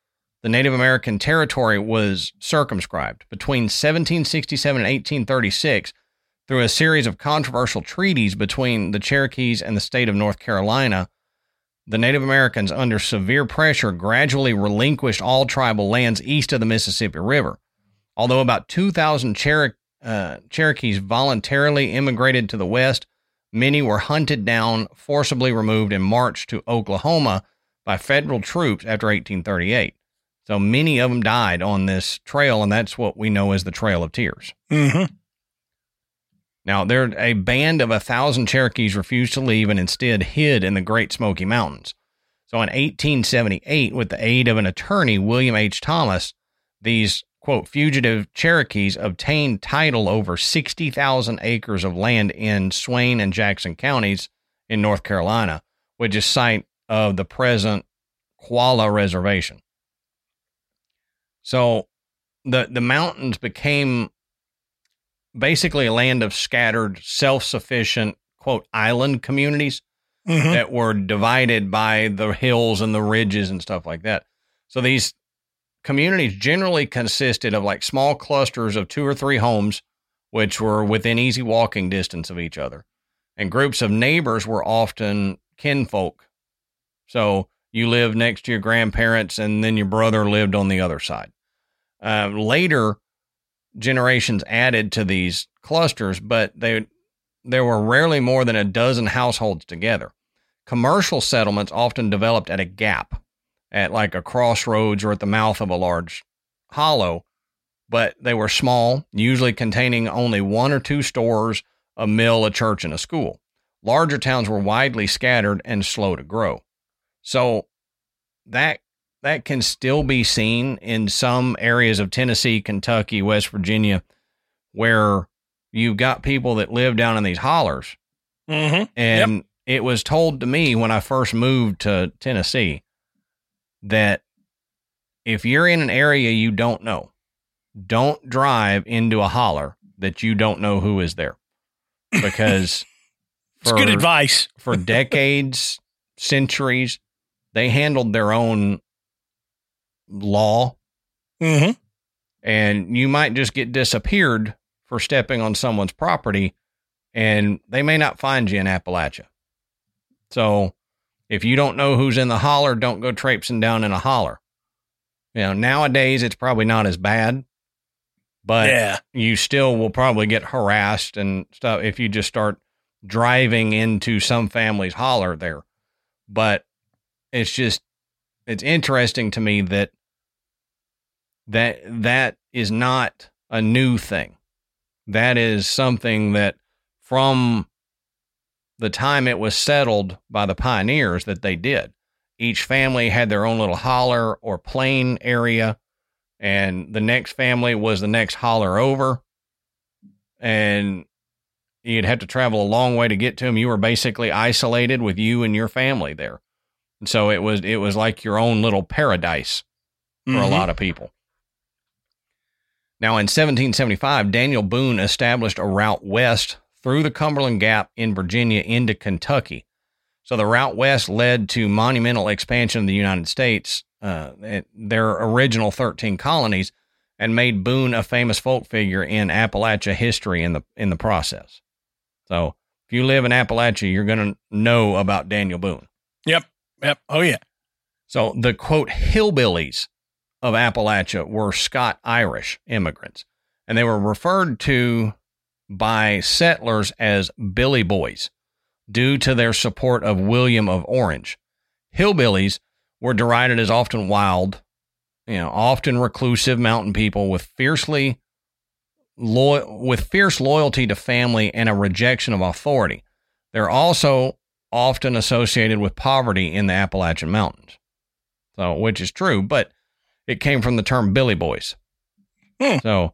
the 0.42 0.50
Native 0.50 0.74
American 0.74 1.20
territory 1.20 1.80
was 1.80 2.34
circumscribed. 2.40 3.26
Between 3.30 3.64
1767 3.64 4.82
and 4.82 4.86
1836, 4.86 5.94
through 6.48 6.62
a 6.62 6.70
series 6.70 7.08
of 7.08 7.18
controversial 7.18 7.82
treaties 7.82 8.36
between 8.36 8.92
the 8.92 9.00
Cherokees 9.00 9.62
and 9.62 9.76
the 9.76 9.82
state 9.82 10.10
of 10.10 10.16
North 10.16 10.38
Carolina, 10.38 11.10
the 11.88 11.98
Native 11.98 12.24
Americans, 12.24 12.72
under 12.72 13.00
severe 13.00 13.46
pressure, 13.46 13.92
gradually 13.92 14.54
relinquished 14.54 15.22
all 15.22 15.46
tribal 15.46 15.90
lands 15.90 16.22
east 16.24 16.52
of 16.54 16.60
the 16.60 16.66
Mississippi 16.66 17.20
River. 17.20 17.58
Although 18.18 18.42
about 18.42 18.68
2,000 18.68 19.38
Cher- 19.38 19.78
uh, 20.04 20.38
Cherokees 20.50 21.00
voluntarily 21.00 21.92
immigrated 21.92 22.50
to 22.50 22.58
the 22.58 22.66
west, 22.66 23.08
Many 23.56 23.82
were 23.82 24.00
hunted 24.00 24.44
down, 24.44 24.88
forcibly 24.94 25.54
removed, 25.54 25.94
and 25.94 26.04
marched 26.04 26.50
to 26.50 26.62
Oklahoma 26.68 27.42
by 27.86 27.96
federal 27.96 28.42
troops 28.42 28.84
after 28.84 29.08
1838. 29.08 29.96
So 30.46 30.60
many 30.60 31.00
of 31.00 31.10
them 31.10 31.24
died 31.24 31.62
on 31.62 31.86
this 31.86 32.20
trail, 32.26 32.62
and 32.62 32.70
that's 32.70 32.98
what 32.98 33.16
we 33.16 33.30
know 33.30 33.54
as 33.54 33.64
the 33.64 33.72
Trail 33.72 34.04
of 34.04 34.12
Tears. 34.12 34.54
Mm-hmm. 34.70 35.06
Now, 36.66 36.84
there 36.84 37.18
a 37.18 37.32
band 37.32 37.82
of 37.82 37.92
a 37.92 38.00
thousand 38.02 38.48
Cherokees 38.48 38.94
refused 38.94 39.32
to 39.36 39.40
leave 39.40 39.70
and 39.70 39.80
instead 39.80 40.24
hid 40.24 40.66
in 40.66 40.74
the 40.74 40.82
Great 40.82 41.14
Smoky 41.14 41.46
Mountains. 41.46 41.96
So, 42.48 42.58
in 42.58 42.68
1878, 42.68 43.96
with 43.96 44.10
the 44.10 44.24
aid 44.24 44.50
of 44.50 44.58
an 44.58 44.66
attorney, 44.66 45.18
William 45.18 45.56
H. 45.56 45.80
Thomas, 45.80 46.34
these 46.82 47.24
quote, 47.46 47.68
fugitive 47.68 48.26
Cherokees 48.34 48.98
obtained 48.98 49.62
title 49.62 50.10
over 50.10 50.36
60,000 50.36 51.40
acres 51.44 51.84
of 51.84 51.96
land 51.96 52.32
in 52.32 52.72
Swain 52.72 53.20
and 53.20 53.32
Jackson 53.32 53.76
counties 53.76 54.30
in 54.68 54.82
North 54.82 55.04
Carolina, 55.04 55.62
which 55.98 56.16
is 56.16 56.26
site 56.26 56.66
of 56.90 57.18
the 57.18 57.24
present 57.24 57.86
Qualla 58.42 58.92
Reservation. 58.92 59.60
So 61.44 61.88
the, 62.46 62.68
the 62.68 62.82
mountains 62.82 63.38
became 63.38 64.10
basically 65.38 65.86
a 65.86 65.94
land 65.94 66.24
of 66.24 66.34
scattered, 66.34 66.98
self 67.04 67.44
sufficient, 67.44 68.18
quote, 68.40 68.68
island 68.74 69.22
communities 69.22 69.84
mm-hmm. 70.28 70.52
that 70.52 70.72
were 70.72 70.96
divided 70.96 71.70
by 71.70 72.08
the 72.08 72.30
hills 72.30 72.82
and 72.82 72.96
the 72.96 73.04
ridges 73.04 73.52
and 73.52 73.62
stuff 73.62 73.86
like 73.86 74.02
that. 74.02 74.26
So 74.68 74.82
these 74.82 75.14
communities 75.86 76.36
generally 76.36 76.88
consisted 76.88 77.54
of 77.54 77.64
like 77.64 77.84
small 77.84 78.16
clusters 78.16 78.76
of 78.76 78.88
two 78.88 79.06
or 79.06 79.14
three 79.14 79.38
homes, 79.38 79.84
which 80.32 80.60
were 80.60 80.84
within 80.84 81.20
easy 81.20 81.44
walking 81.44 81.90
distance 81.92 82.32
of 82.32 82.40
each 82.40 82.58
other. 82.58 82.84
And 83.38 83.52
groups 83.52 83.84
of 83.84 83.92
neighbors 83.92 84.48
were 84.48 84.68
often 84.68 85.38
kinfolk. 85.58 86.28
So 87.06 87.50
you 87.72 87.88
lived 87.88 88.18
next 88.18 88.46
to 88.46 88.52
your 88.52 88.60
grandparents, 88.60 89.38
and 89.38 89.64
then 89.64 89.78
your 89.78 89.86
brother 89.86 90.28
lived 90.28 90.56
on 90.56 90.70
the 90.70 90.82
other 90.82 91.00
side. 91.00 91.32
Uh, 92.02 92.30
later 92.34 92.98
generations 93.78 94.44
added 94.48 94.92
to 94.94 95.06
these 95.06 95.48
clusters, 95.62 96.20
but 96.20 96.52
they 96.60 96.88
there 97.44 97.64
were 97.64 97.82
rarely 97.82 98.20
more 98.20 98.44
than 98.44 98.56
a 98.56 98.64
dozen 98.64 99.06
households 99.06 99.66
together. 99.66 100.14
Commercial 100.66 101.22
settlements 101.22 101.72
often 101.72 102.10
developed 102.10 102.50
at 102.50 102.60
a 102.60 102.66
gap 102.66 103.22
at 103.76 103.92
like 103.92 104.16
a 104.16 104.22
crossroads 104.22 105.04
or 105.04 105.12
at 105.12 105.20
the 105.20 105.26
mouth 105.26 105.60
of 105.60 105.70
a 105.70 105.76
large 105.76 106.24
hollow, 106.72 107.26
but 107.90 108.16
they 108.20 108.34
were 108.34 108.48
small, 108.48 109.06
usually 109.12 109.52
containing 109.52 110.08
only 110.08 110.40
one 110.40 110.72
or 110.72 110.80
two 110.80 111.02
stores, 111.02 111.62
a 111.98 112.08
mill, 112.08 112.46
a 112.46 112.50
church, 112.50 112.86
and 112.86 112.94
a 112.94 112.98
school. 112.98 113.42
Larger 113.84 114.18
towns 114.18 114.50
were 114.50 114.58
widely 114.58 115.06
scattered 115.06 115.62
and 115.66 115.86
slow 115.86 116.16
to 116.16 116.24
grow. 116.24 116.64
So 117.22 117.68
that 118.48 118.80
that 119.24 119.44
can 119.44 119.62
still 119.62 120.04
be 120.04 120.24
seen 120.24 120.78
in 120.78 121.10
some 121.10 121.58
areas 121.60 122.00
of 122.00 122.12
Tennessee, 122.12 122.62
Kentucky, 122.62 123.22
West 123.22 123.50
Virginia, 123.50 124.04
where 124.72 125.28
you've 125.72 125.98
got 125.98 126.24
people 126.24 126.56
that 126.56 126.72
live 126.72 126.96
down 126.96 127.18
in 127.18 127.24
these 127.24 127.40
hollers. 127.40 127.98
Mm-hmm. 128.50 128.84
And 128.96 129.36
yep. 129.36 129.46
it 129.66 129.84
was 129.84 130.04
told 130.04 130.40
to 130.40 130.46
me 130.46 130.76
when 130.76 130.92
I 130.92 131.00
first 131.02 131.34
moved 131.34 131.82
to 131.82 132.14
Tennessee 132.20 132.84
that 133.86 134.22
if 135.24 135.46
you're 135.46 135.68
in 135.68 135.82
an 135.82 135.90
area 135.90 136.32
you 136.32 136.52
don't 136.52 136.84
know, 136.84 137.12
don't 137.86 138.30
drive 138.30 138.84
into 138.86 139.22
a 139.22 139.28
holler 139.28 139.78
that 139.98 140.24
you 140.24 140.36
don't 140.36 140.60
know 140.60 140.80
who 140.80 141.00
is 141.00 141.16
there. 141.16 141.38
Because 142.12 142.86
it's 143.62 143.72
good 143.72 143.90
advice. 143.90 144.48
for 144.58 144.76
decades, 144.76 145.80
centuries, 146.18 147.00
they 147.54 147.70
handled 147.70 148.14
their 148.14 148.32
own 148.32 148.82
law. 150.10 150.76
Mm-hmm. 151.42 151.72
And 152.44 152.96
you 152.96 153.08
might 153.08 153.34
just 153.34 153.54
get 153.54 153.72
disappeared 153.72 154.56
for 154.86 155.00
stepping 155.00 155.42
on 155.42 155.56
someone's 155.56 155.92
property, 155.92 156.54
and 157.14 157.60
they 157.68 157.82
may 157.82 157.98
not 157.98 158.20
find 158.20 158.50
you 158.50 158.60
in 158.60 158.68
Appalachia. 158.68 159.26
So 160.30 160.76
if 161.30 161.44
you 161.44 161.56
don't 161.56 161.78
know 161.78 161.96
who's 161.96 162.18
in 162.18 162.28
the 162.28 162.40
holler, 162.40 162.76
don't 162.76 163.00
go 163.00 163.12
traipsing 163.12 163.60
down 163.60 163.84
in 163.84 163.92
a 163.92 164.00
holler. 164.00 164.40
You 165.34 165.42
know, 165.42 165.54
nowadays 165.54 166.24
it's 166.24 166.36
probably 166.36 166.66
not 166.66 166.86
as 166.86 166.98
bad, 166.98 167.44
but 168.46 168.70
yeah. 168.70 169.00
you 169.14 169.36
still 169.36 169.76
will 169.76 169.90
probably 169.90 170.28
get 170.28 170.44
harassed 170.44 171.18
and 171.18 171.46
stuff 171.52 171.84
if 171.84 172.00
you 172.00 172.08
just 172.08 172.30
start 172.30 172.58
driving 173.06 173.74
into 173.74 174.20
some 174.20 174.48
family's 174.48 174.94
holler 174.94 175.36
there. 175.36 175.64
But 176.30 176.64
it's 177.32 177.52
just 177.52 177.82
it's 178.48 178.64
interesting 178.64 179.32
to 179.32 179.42
me 179.42 179.62
that 179.62 179.92
that 181.48 181.82
that 181.86 182.38
is 182.54 182.72
not 182.72 183.30
a 183.50 183.62
new 183.62 183.98
thing. 183.98 184.38
That 185.08 185.38
is 185.38 185.68
something 185.68 186.34
that 186.34 186.56
from 187.02 187.68
the 188.78 188.90
time 188.90 189.28
it 189.28 189.40
was 189.40 189.56
settled 189.56 190.18
by 190.30 190.46
the 190.46 190.56
pioneers 190.56 191.26
that 191.26 191.42
they 191.42 191.56
did. 191.56 191.94
Each 192.38 192.64
family 192.64 193.10
had 193.10 193.30
their 193.30 193.46
own 193.46 193.60
little 193.60 193.76
holler 193.78 194.36
or 194.36 194.58
plain 194.58 195.18
area, 195.22 195.78
and 196.40 196.94
the 196.94 197.00
next 197.02 197.34
family 197.34 197.76
was 197.76 198.02
the 198.02 198.08
next 198.08 198.36
holler 198.36 198.78
over. 198.78 199.22
And 200.40 201.06
you'd 201.84 202.06
have 202.06 202.20
to 202.20 202.26
travel 202.28 202.62
a 202.62 202.68
long 202.68 202.96
way 202.96 203.08
to 203.08 203.16
get 203.16 203.38
to 203.38 203.46
them. 203.46 203.58
You 203.58 203.68
were 203.70 203.78
basically 203.78 204.32
isolated 204.32 205.02
with 205.02 205.18
you 205.18 205.44
and 205.44 205.56
your 205.56 205.70
family 205.70 206.14
there. 206.14 206.42
And 207.00 207.08
so 207.08 207.30
it 207.30 207.42
was 207.42 207.62
it 207.62 207.78
was 207.78 207.96
like 207.96 208.24
your 208.24 208.38
own 208.38 208.62
little 208.62 208.84
paradise 208.84 209.64
for 210.26 210.38
a 210.38 210.46
Mhm. 210.48 210.52
lot 210.52 210.70
of 210.70 210.76
people. 210.78 211.12
Now, 213.00 213.18
in 213.18 213.28
1775, 213.28 214.32
Daniel 214.32 214.64
Boone 214.64 215.00
established 215.00 215.60
a 215.60 215.66
route 215.66 216.04
west 216.06 216.58
through 216.86 217.02
the 217.02 217.10
Cumberland 217.10 217.60
Gap 217.60 217.90
in 217.98 218.14
Virginia 218.14 218.62
into 218.62 218.94
Kentucky. 218.94 219.66
So 220.22 220.38
the 220.38 220.46
route 220.46 220.76
west 220.76 221.10
led 221.10 221.50
to 221.50 221.68
monumental 221.68 222.28
expansion 222.28 222.82
of 222.82 222.88
the 222.88 222.94
United 222.94 223.28
States, 223.28 223.84
uh, 224.04 224.34
their 224.72 225.10
original 225.14 225.72
13 225.72 226.16
colonies, 226.18 226.72
and 227.18 227.36
made 227.36 227.64
Boone 227.64 227.96
a 227.96 228.04
famous 228.04 228.38
folk 228.38 228.68
figure 228.68 229.04
in 229.04 229.30
Appalachia 229.30 229.96
history 229.96 230.44
in 230.44 230.54
the 230.54 230.64
in 230.78 230.92
the 230.92 230.96
process. 230.96 231.62
So 232.28 232.54
if 232.88 232.94
you 232.94 233.04
live 233.04 233.26
in 233.26 233.32
Appalachia, 233.32 233.92
you're 233.92 234.06
going 234.06 234.34
to 234.34 234.38
know 234.52 234.98
about 234.98 235.28
Daniel 235.28 235.58
Boone. 235.58 235.88
Yep. 236.28 236.46
Yep. 236.84 237.00
Oh 237.10 237.22
yeah. 237.22 237.38
So 238.06 238.36
the 238.40 238.54
quote 238.54 238.90
hillbillies 238.90 239.88
of 240.44 240.54
Appalachia 240.54 241.28
were 241.28 241.52
Scott 241.52 241.98
Irish 242.04 242.60
immigrants, 242.68 243.26
and 243.68 243.76
they 243.76 243.84
were 243.84 244.00
referred 244.00 244.60
to 244.62 245.16
by 245.70 246.20
settlers 246.20 246.92
as 247.00 247.32
Billy 247.54 247.84
Boys 247.84 248.30
due 248.90 249.18
to 249.18 249.34
their 249.34 249.54
support 249.54 250.04
of 250.04 250.20
William 250.20 250.70
of 250.70 250.86
Orange. 250.88 251.38
Hillbillies 251.96 252.60
were 253.02 253.14
derided 253.14 253.60
as 253.60 253.70
often 253.70 254.08
wild, 254.08 254.62
you 255.28 255.38
know, 255.38 255.50
often 255.50 255.98
reclusive 255.98 256.60
mountain 256.60 256.94
people 256.94 257.30
with 257.30 257.44
fiercely 257.58 258.20
loyal 259.18 259.80
with 259.80 260.02
fierce 260.02 260.42
loyalty 260.42 260.86
to 260.88 260.96
family 260.96 261.54
and 261.54 261.70
a 261.70 261.74
rejection 261.74 262.34
of 262.34 262.42
authority. 262.42 263.04
They're 263.54 263.70
also 263.70 264.38
often 264.72 265.16
associated 265.16 265.80
with 265.80 265.96
poverty 265.96 266.54
in 266.54 266.68
the 266.68 266.74
Appalachian 266.74 267.32
Mountains. 267.32 267.78
So, 268.58 268.74
which 268.74 269.02
is 269.02 269.12
true, 269.12 269.42
but 269.42 269.72
it 270.28 270.40
came 270.40 270.62
from 270.62 270.76
the 270.76 270.84
term 270.84 271.14
Billy 271.14 271.36
Boys. 271.36 271.76
Hmm. 272.62 272.78
So, 272.84 273.14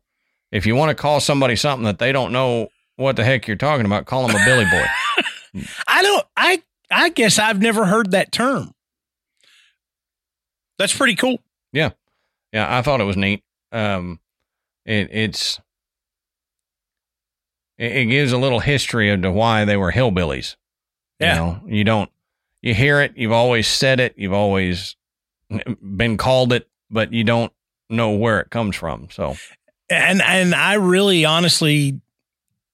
if 0.51 0.65
you 0.65 0.75
want 0.75 0.89
to 0.89 1.01
call 1.01 1.19
somebody 1.19 1.55
something 1.55 1.85
that 1.85 1.99
they 1.99 2.11
don't 2.11 2.31
know 2.31 2.69
what 2.95 3.15
the 3.15 3.23
heck 3.23 3.47
you're 3.47 3.57
talking 3.57 3.85
about, 3.85 4.05
call 4.05 4.27
them 4.27 4.35
a 4.35 4.45
Billy 4.45 4.65
Boy. 4.65 5.63
I 5.87 6.01
don't. 6.01 6.25
I 6.35 6.61
I 6.91 7.09
guess 7.09 7.39
I've 7.39 7.61
never 7.61 7.85
heard 7.85 8.11
that 8.11 8.31
term. 8.31 8.73
That's 10.77 10.95
pretty 10.95 11.15
cool. 11.15 11.39
Yeah, 11.71 11.91
yeah. 12.51 12.77
I 12.77 12.81
thought 12.81 13.01
it 13.01 13.05
was 13.05 13.17
neat. 13.17 13.43
Um, 13.71 14.19
it 14.85 15.09
it's 15.11 15.59
it, 17.77 17.91
it 17.93 18.05
gives 18.05 18.31
a 18.31 18.37
little 18.37 18.59
history 18.59 19.09
of 19.09 19.21
to 19.21 19.31
why 19.31 19.65
they 19.65 19.77
were 19.77 19.91
hillbillies. 19.91 20.55
Yeah. 21.19 21.33
You 21.33 21.39
know, 21.39 21.61
you 21.67 21.83
don't 21.83 22.11
you 22.61 22.73
hear 22.73 23.01
it, 23.01 23.13
you've 23.15 23.31
always 23.31 23.67
said 23.67 23.99
it, 23.99 24.13
you've 24.17 24.33
always 24.33 24.95
been 25.81 26.17
called 26.17 26.53
it, 26.53 26.67
but 26.89 27.11
you 27.11 27.23
don't 27.23 27.51
know 27.89 28.11
where 28.11 28.39
it 28.39 28.49
comes 28.49 28.75
from. 28.75 29.09
So 29.11 29.35
And 29.91 30.21
and 30.21 30.55
I 30.55 30.75
really 30.75 31.25
honestly 31.25 31.99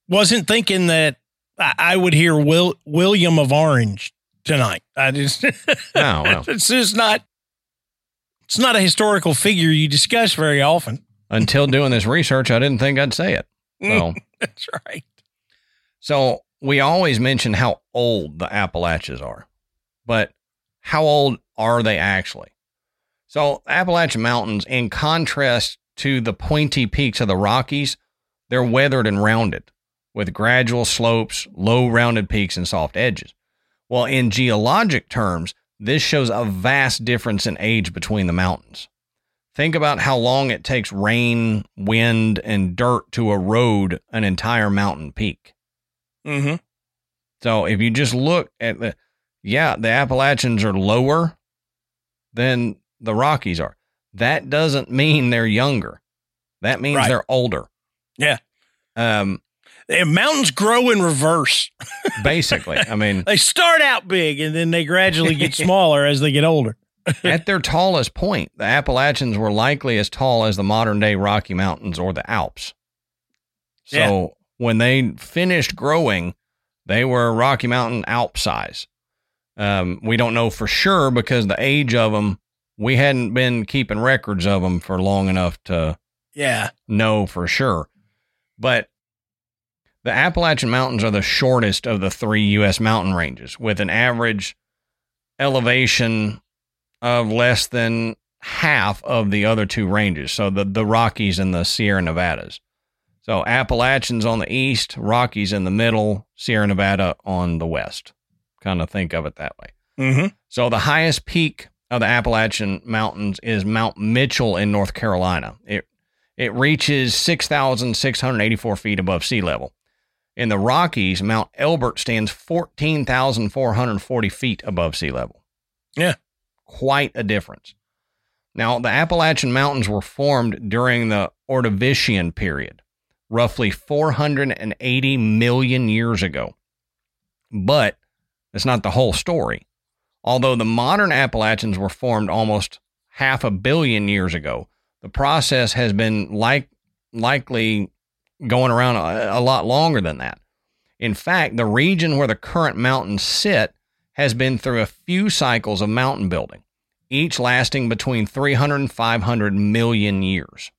wasn't 0.07 0.47
thinking 0.47 0.87
that 0.87 1.17
I, 1.57 1.73
I 1.77 1.97
would 1.97 2.13
hear 2.13 2.37
Will 2.37 2.75
William 2.85 3.39
of 3.39 3.51
Orange 3.51 4.13
tonight. 4.43 4.83
I 4.95 5.11
just 5.11 5.43
oh, 5.43 5.51
No, 5.95 6.23
no. 6.23 6.43
it's 6.47 6.67
just 6.67 6.95
not 6.95 7.23
it's 8.43 8.59
not 8.59 8.75
a 8.75 8.81
historical 8.81 9.33
figure 9.33 9.69
you 9.69 9.87
discuss 9.87 10.33
very 10.33 10.61
often. 10.61 11.03
until 11.29 11.67
doing 11.67 11.91
this 11.91 12.05
research, 12.05 12.51
I 12.51 12.59
didn't 12.59 12.79
think 12.79 12.97
I'd 12.99 13.13
say 13.13 13.33
it. 13.33 13.45
Mm, 13.83 14.13
so 14.13 14.21
That's 14.39 14.67
right. 14.87 15.03
So 15.99 16.39
we 16.61 16.79
always 16.79 17.19
mention 17.19 17.53
how 17.53 17.81
old 17.93 18.39
the 18.39 18.51
Appalachians 18.53 19.21
are, 19.21 19.47
but 20.05 20.31
how 20.81 21.03
old 21.03 21.39
are 21.57 21.83
they 21.83 21.97
actually? 21.97 22.49
So 23.27 23.61
Appalachian 23.67 24.21
Mountains, 24.21 24.63
in 24.65 24.89
contrast 24.89 25.77
to 25.97 26.21
the 26.21 26.33
pointy 26.33 26.85
peaks 26.85 27.21
of 27.21 27.27
the 27.27 27.35
Rockies, 27.35 27.97
they're 28.49 28.63
weathered 28.63 29.07
and 29.07 29.21
rounded 29.21 29.71
with 30.13 30.33
gradual 30.33 30.85
slopes, 30.85 31.47
low 31.53 31.87
rounded 31.87 32.29
peaks, 32.29 32.57
and 32.57 32.67
soft 32.67 32.97
edges. 32.97 33.33
Well, 33.89 34.05
in 34.05 34.31
geologic 34.31 35.09
terms, 35.09 35.53
this 35.79 36.01
shows 36.01 36.29
a 36.29 36.43
vast 36.43 37.05
difference 37.05 37.45
in 37.45 37.57
age 37.59 37.93
between 37.93 38.27
the 38.27 38.33
mountains. 38.33 38.89
Think 39.55 39.75
about 39.75 39.99
how 39.99 40.17
long 40.17 40.51
it 40.51 40.63
takes 40.63 40.91
rain, 40.91 41.65
wind, 41.75 42.39
and 42.43 42.75
dirt 42.75 43.11
to 43.13 43.31
erode 43.31 43.99
an 44.11 44.23
entire 44.23 44.69
mountain 44.69 45.11
peak. 45.11 45.53
Mm-hmm. 46.25 46.55
So 47.41 47.65
if 47.65 47.79
you 47.79 47.89
just 47.89 48.13
look 48.13 48.51
at 48.59 48.79
the, 48.79 48.95
yeah, 49.43 49.75
the 49.77 49.89
Appalachians 49.89 50.63
are 50.63 50.73
lower 50.73 51.37
than 52.33 52.75
the 52.99 53.15
Rockies 53.15 53.59
are. 53.59 53.76
That 54.17 54.49
doesn't 54.49 54.89
mean 54.91 55.29
they're 55.29 55.45
younger. 55.47 56.01
That 56.61 56.81
means 56.81 56.97
Right. 56.97 57.07
they're 57.07 57.25
older. 57.29 57.65
Yeah. 58.17 58.37
Um, 58.95 59.41
mountains 59.89 60.51
grow 60.51 60.89
in 60.89 61.01
reverse. 61.01 61.69
basically, 62.23 62.77
I 62.77 62.95
mean, 63.03 63.23
They 63.25 63.37
start 63.37 63.81
out 63.81 64.07
big 64.07 64.39
and 64.39 64.55
then 64.55 64.71
they 64.71 64.85
gradually 64.85 65.35
get 65.35 65.53
smaller 65.55 66.05
as 66.05 66.19
they 66.19 66.31
get 66.31 66.43
older. 66.43 66.77
at 67.23 67.45
their 67.45 67.59
tallest 67.59 68.13
point, 68.13 68.51
the 68.57 68.65
Appalachians 68.65 69.37
were 69.37 69.51
likely 69.51 69.97
as 69.97 70.09
tall 70.09 70.43
as 70.45 70.57
the 70.57 70.63
modern 70.63 70.99
day 70.99 71.15
Rocky 71.15 71.53
Mountains 71.53 71.97
or 71.99 72.11
the 72.11 72.29
Alps. 72.29 72.73
So 73.85 73.97
Yeah. 73.97 74.27
when 74.57 74.77
they 74.79 75.11
finished 75.17 75.75
growing, 75.75 76.33
they 76.85 77.05
were 77.05 77.31
Rocky 77.33 77.67
Mountain 77.67 78.03
Alp 78.07 78.37
size. 78.37 78.87
Um, 79.57 79.99
we 80.03 80.17
don't 80.17 80.33
know 80.33 80.49
for 80.49 80.67
sure 80.67 81.09
because 81.11 81.47
the 81.47 81.55
age 81.59 81.95
of 81.95 82.11
them, 82.11 82.39
we 82.77 82.95
hadn't 82.95 83.33
been 83.33 83.65
keeping 83.65 83.99
records 83.99 84.45
of 84.45 84.61
them 84.61 84.79
for 84.79 85.01
long 85.01 85.29
enough 85.29 85.61
to 85.65 85.97
Yeah. 86.33 86.69
know 86.87 87.25
for 87.25 87.47
sure. 87.47 87.89
But 88.59 88.89
the 90.03 90.11
Appalachian 90.11 90.69
Mountains 90.69 91.03
are 91.03 91.11
the 91.11 91.21
shortest 91.21 91.85
of 91.87 91.99
the 91.99 92.09
three 92.11 92.43
U.S. 92.51 92.79
mountain 92.79 93.13
ranges, 93.13 93.59
with 93.59 93.79
an 93.79 93.89
average 93.89 94.55
elevation 95.39 96.41
of 97.01 97.31
less 97.31 97.67
than 97.67 98.15
half 98.39 99.03
of 99.03 99.31
the 99.31 99.45
other 99.45 99.65
two 99.65 99.87
ranges. 99.87 100.31
So 100.31 100.49
the, 100.49 100.65
the 100.65 100.85
Rockies 100.85 101.39
and 101.39 101.53
the 101.53 101.63
Sierra 101.63 102.01
Nevadas. 102.01 102.59
So 103.21 103.43
Appalachians 103.45 104.25
on 104.25 104.39
the 104.39 104.51
east, 104.51 104.95
Rockies 104.97 105.51
in 105.51 105.63
the 105.65 105.71
middle, 105.71 106.27
Sierra 106.35 106.65
Nevada 106.67 107.15
on 107.25 107.57
the 107.59 107.67
west. 107.67 108.13
Kind 108.61 108.81
of 108.81 108.89
think 108.89 109.13
of 109.13 109.25
it 109.25 109.35
that 109.35 109.53
way. 109.61 109.67
Mm-hmm. 109.99 110.27
So 110.47 110.69
the 110.69 110.79
highest 110.79 111.25
peak 111.25 111.67
of 111.89 112.01
the 112.01 112.05
Appalachian 112.05 112.83
Mountains 112.85 113.39
is 113.41 113.65
Mount 113.65 113.97
Mitchell 113.97 114.57
in 114.57 114.71
North 114.71 114.93
Carolina. 114.93 115.55
It 115.65 115.87
it 116.37 116.53
reaches 116.53 117.13
6,684 117.15 118.75
feet 118.75 118.99
above 118.99 119.25
sea 119.25 119.41
level. 119.41 119.73
In 120.35 120.49
the 120.49 120.59
Rockies, 120.59 121.23
Mount 121.23 121.49
Elbert 121.55 121.97
stands 121.97 122.29
14,440 122.29 124.29
feet 124.29 124.61
above 124.63 124.95
sea 124.95 125.09
level. 125.09 125.41
Yeah. 125.95 126.13
Quite 126.65 127.11
a 127.15 127.23
difference. 127.23 127.73
Now, 128.53 128.77
the 128.77 128.89
Appalachian 128.89 129.51
Mountains 129.51 129.89
were 129.89 130.01
formed 130.01 130.69
during 130.69 131.09
the 131.09 131.31
Ordovician 131.49 132.35
period, 132.35 132.83
roughly 133.29 133.71
480 133.71 135.17
million 135.17 135.89
years 135.89 136.21
ago. 136.21 136.55
But 137.51 137.97
that's 138.53 138.65
not 138.65 138.83
the 138.83 138.91
whole 138.91 139.13
story. 139.13 139.65
Although 140.27 140.57
the 140.57 140.65
modern 140.65 141.13
Appalachians 141.13 141.77
were 141.77 141.87
formed 141.87 142.29
almost 142.29 142.81
half 143.11 143.45
a 143.45 143.49
billion 143.49 144.09
years 144.09 144.33
ago, 144.33 144.67
the 145.01 145.07
process 145.07 145.71
has 145.71 145.93
been 145.93 146.33
like 146.33 146.67
likely 147.13 147.89
going 148.45 148.69
around 148.69 148.97
a, 148.97 149.37
a 149.37 149.39
lot 149.39 149.65
longer 149.65 150.01
than 150.01 150.17
that. 150.17 150.41
In 150.99 151.13
fact, 151.13 151.55
the 151.55 151.65
region 151.65 152.17
where 152.17 152.27
the 152.27 152.35
current 152.35 152.75
mountains 152.75 153.23
sit 153.23 153.73
has 154.15 154.33
been 154.33 154.57
through 154.57 154.81
a 154.81 154.85
few 154.85 155.29
cycles 155.29 155.81
of 155.81 155.87
mountain 155.87 156.27
building, 156.27 156.61
each 157.09 157.39
lasting 157.39 157.87
between 157.87 158.27
300 158.27 158.75
and 158.75 158.91
500 158.91 159.53
million 159.53 160.23
years. 160.23 160.73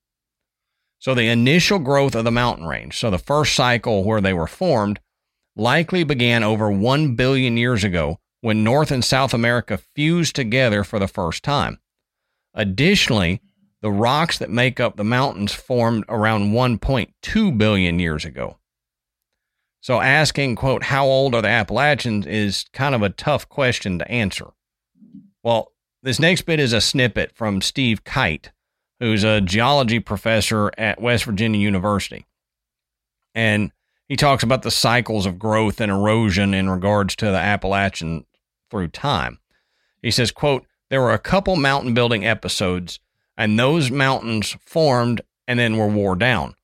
So 0.98 1.14
the 1.14 1.28
initial 1.28 1.78
growth 1.78 2.14
of 2.14 2.24
the 2.24 2.30
mountain 2.30 2.66
range, 2.66 2.98
so 2.98 3.10
the 3.10 3.16
first 3.16 3.54
cycle 3.54 4.04
where 4.04 4.20
they 4.20 4.34
were 4.34 4.46
formed, 4.46 5.00
likely 5.56 6.04
began 6.04 6.44
over 6.44 6.70
1 6.70 7.14
billion 7.14 7.56
years 7.56 7.82
ago 7.82 8.18
when 8.40 8.64
North 8.64 8.90
and 8.90 9.04
South 9.04 9.34
America 9.34 9.78
fused 9.94 10.36
together 10.36 10.84
for 10.84 10.98
the 10.98 11.08
first 11.08 11.42
time. 11.42 11.78
Additionally, 12.54 13.40
the 13.80 13.90
rocks 13.90 14.38
that 14.38 14.50
make 14.50 14.80
up 14.80 14.96
the 14.96 15.04
mountains 15.04 15.52
formed 15.52 16.04
around 16.08 16.52
1.2 16.52 17.58
billion 17.58 17.98
years 17.98 18.24
ago. 18.24 18.58
So 19.80 20.00
asking, 20.00 20.56
quote, 20.56 20.84
how 20.84 21.06
old 21.06 21.34
are 21.34 21.42
the 21.42 21.48
Appalachians 21.48 22.26
is 22.26 22.66
kind 22.72 22.94
of 22.94 23.02
a 23.02 23.10
tough 23.10 23.48
question 23.48 23.98
to 23.98 24.10
answer. 24.10 24.48
Well, 25.42 25.72
this 26.02 26.18
next 26.18 26.42
bit 26.42 26.60
is 26.60 26.72
a 26.72 26.80
snippet 26.80 27.32
from 27.34 27.60
Steve 27.60 28.04
Kite, 28.04 28.50
who's 28.98 29.24
a 29.24 29.40
geology 29.40 30.00
professor 30.00 30.72
at 30.76 31.00
West 31.00 31.24
Virginia 31.24 31.60
University. 31.60 32.26
And 33.34 33.70
he 34.08 34.16
talks 34.16 34.42
about 34.42 34.62
the 34.62 34.70
cycles 34.70 35.26
of 35.26 35.38
growth 35.38 35.80
and 35.80 35.92
erosion 35.92 36.54
in 36.54 36.68
regards 36.68 37.14
to 37.16 37.26
the 37.26 37.38
Appalachian 37.38 38.24
through 38.70 38.88
time. 38.88 39.38
He 40.02 40.10
says, 40.10 40.30
quote, 40.30 40.66
there 40.90 41.00
were 41.00 41.12
a 41.12 41.18
couple 41.18 41.56
mountain 41.56 41.94
building 41.94 42.24
episodes 42.24 43.00
and 43.36 43.58
those 43.58 43.90
mountains 43.90 44.56
formed 44.60 45.20
and 45.46 45.58
then 45.58 45.76
were 45.76 45.88
wore 45.88 46.16
down. 46.16 46.54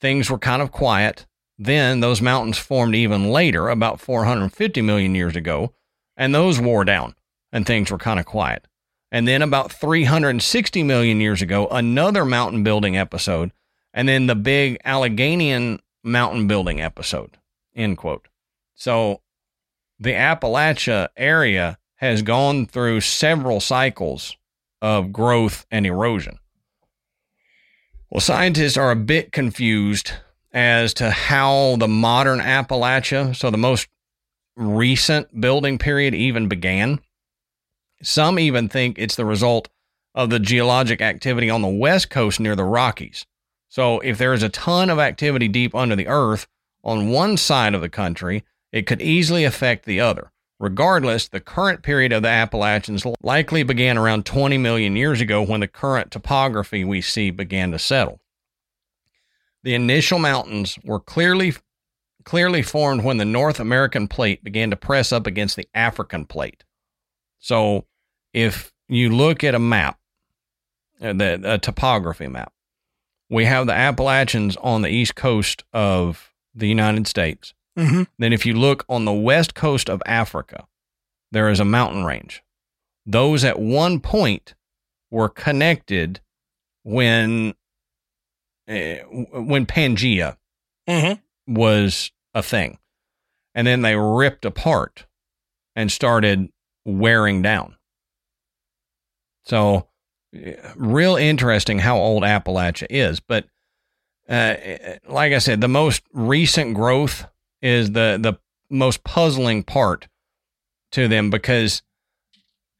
Things 0.00 0.30
were 0.30 0.38
kind 0.38 0.62
of 0.62 0.72
quiet. 0.72 1.26
Then 1.58 2.00
those 2.00 2.20
mountains 2.20 2.58
formed 2.58 2.94
even 2.94 3.30
later, 3.30 3.68
about 3.68 4.00
450 4.00 4.82
million 4.82 5.14
years 5.14 5.36
ago, 5.36 5.74
and 6.16 6.34
those 6.34 6.60
wore 6.60 6.84
down 6.84 7.14
and 7.52 7.66
things 7.66 7.90
were 7.90 7.98
kind 7.98 8.18
of 8.18 8.26
quiet. 8.26 8.66
And 9.12 9.28
then 9.28 9.42
about 9.42 9.70
360 9.70 10.82
million 10.82 11.20
years 11.20 11.42
ago, 11.42 11.68
another 11.68 12.24
mountain 12.24 12.64
building 12.64 12.96
episode, 12.96 13.52
and 13.92 14.08
then 14.08 14.26
the 14.26 14.34
big 14.34 14.78
Alleghanian 14.84 15.80
mountain 16.02 16.46
building 16.46 16.80
episode. 16.80 17.36
End 17.76 17.98
quote. 17.98 18.26
So 18.74 19.20
the 20.02 20.12
Appalachia 20.12 21.08
area 21.16 21.78
has 21.96 22.22
gone 22.22 22.66
through 22.66 23.00
several 23.00 23.60
cycles 23.60 24.36
of 24.80 25.12
growth 25.12 25.64
and 25.70 25.86
erosion. 25.86 26.38
Well, 28.10 28.20
scientists 28.20 28.76
are 28.76 28.90
a 28.90 28.96
bit 28.96 29.30
confused 29.30 30.12
as 30.52 30.92
to 30.94 31.10
how 31.10 31.76
the 31.76 31.86
modern 31.86 32.40
Appalachia, 32.40 33.34
so 33.36 33.50
the 33.50 33.56
most 33.56 33.86
recent 34.56 35.40
building 35.40 35.78
period, 35.78 36.14
even 36.14 36.48
began. 36.48 37.00
Some 38.02 38.40
even 38.40 38.68
think 38.68 38.98
it's 38.98 39.16
the 39.16 39.24
result 39.24 39.68
of 40.14 40.30
the 40.30 40.40
geologic 40.40 41.00
activity 41.00 41.48
on 41.48 41.62
the 41.62 41.68
west 41.68 42.10
coast 42.10 42.40
near 42.40 42.56
the 42.56 42.64
Rockies. 42.64 43.24
So, 43.68 44.00
if 44.00 44.18
there 44.18 44.34
is 44.34 44.42
a 44.42 44.50
ton 44.50 44.90
of 44.90 44.98
activity 44.98 45.48
deep 45.48 45.74
under 45.74 45.96
the 45.96 46.08
earth 46.08 46.48
on 46.82 47.10
one 47.10 47.36
side 47.36 47.74
of 47.74 47.80
the 47.80 47.88
country, 47.88 48.44
it 48.72 48.86
could 48.86 49.02
easily 49.02 49.44
affect 49.44 49.84
the 49.84 50.00
other. 50.00 50.32
Regardless, 50.58 51.28
the 51.28 51.40
current 51.40 51.82
period 51.82 52.12
of 52.12 52.22
the 52.22 52.28
Appalachians 52.28 53.04
likely 53.20 53.62
began 53.62 53.98
around 53.98 54.24
20 54.24 54.58
million 54.58 54.96
years 54.96 55.20
ago 55.20 55.42
when 55.42 55.60
the 55.60 55.68
current 55.68 56.10
topography 56.10 56.84
we 56.84 57.00
see 57.00 57.30
began 57.30 57.72
to 57.72 57.78
settle. 57.78 58.20
The 59.64 59.74
initial 59.74 60.18
mountains 60.18 60.78
were 60.84 61.00
clearly 61.00 61.54
clearly 62.24 62.62
formed 62.62 63.02
when 63.02 63.16
the 63.16 63.24
North 63.24 63.58
American 63.58 64.06
plate 64.06 64.44
began 64.44 64.70
to 64.70 64.76
press 64.76 65.12
up 65.12 65.26
against 65.26 65.56
the 65.56 65.68
African 65.74 66.24
plate. 66.24 66.62
So, 67.40 67.86
if 68.32 68.72
you 68.88 69.10
look 69.10 69.42
at 69.42 69.56
a 69.56 69.58
map, 69.58 69.98
uh, 71.02 71.14
a 71.18 71.58
topography 71.58 72.28
map, 72.28 72.52
we 73.28 73.46
have 73.46 73.66
the 73.66 73.72
Appalachians 73.72 74.56
on 74.58 74.82
the 74.82 74.88
east 74.88 75.16
coast 75.16 75.64
of 75.72 76.32
the 76.54 76.68
United 76.68 77.08
States. 77.08 77.54
Mm-hmm. 77.78 78.02
Then, 78.18 78.32
if 78.32 78.44
you 78.44 78.54
look 78.54 78.84
on 78.88 79.04
the 79.04 79.12
west 79.12 79.54
coast 79.54 79.88
of 79.88 80.02
Africa, 80.06 80.66
there 81.30 81.48
is 81.48 81.60
a 81.60 81.64
mountain 81.64 82.04
range. 82.04 82.42
Those 83.06 83.44
at 83.44 83.58
one 83.58 84.00
point 84.00 84.54
were 85.10 85.28
connected 85.28 86.20
when 86.84 87.54
uh, 88.68 88.96
when 89.32 89.66
Pangea 89.66 90.36
Mm-hmm. 90.88 91.54
was 91.54 92.10
a 92.34 92.42
thing, 92.42 92.78
and 93.54 93.66
then 93.68 93.82
they 93.82 93.94
ripped 93.94 94.44
apart 94.44 95.06
and 95.76 95.92
started 95.92 96.48
wearing 96.84 97.40
down. 97.40 97.76
So, 99.44 99.86
real 100.74 101.14
interesting 101.14 101.78
how 101.78 101.98
old 101.98 102.24
Appalachia 102.24 102.88
is. 102.90 103.20
But 103.20 103.44
uh, 104.28 104.56
like 105.08 105.32
I 105.32 105.38
said, 105.38 105.60
the 105.60 105.68
most 105.68 106.02
recent 106.12 106.74
growth 106.74 107.26
is 107.62 107.92
the 107.92 108.18
the 108.20 108.38
most 108.68 109.04
puzzling 109.04 109.62
part 109.62 110.08
to 110.90 111.08
them 111.08 111.30
because 111.30 111.82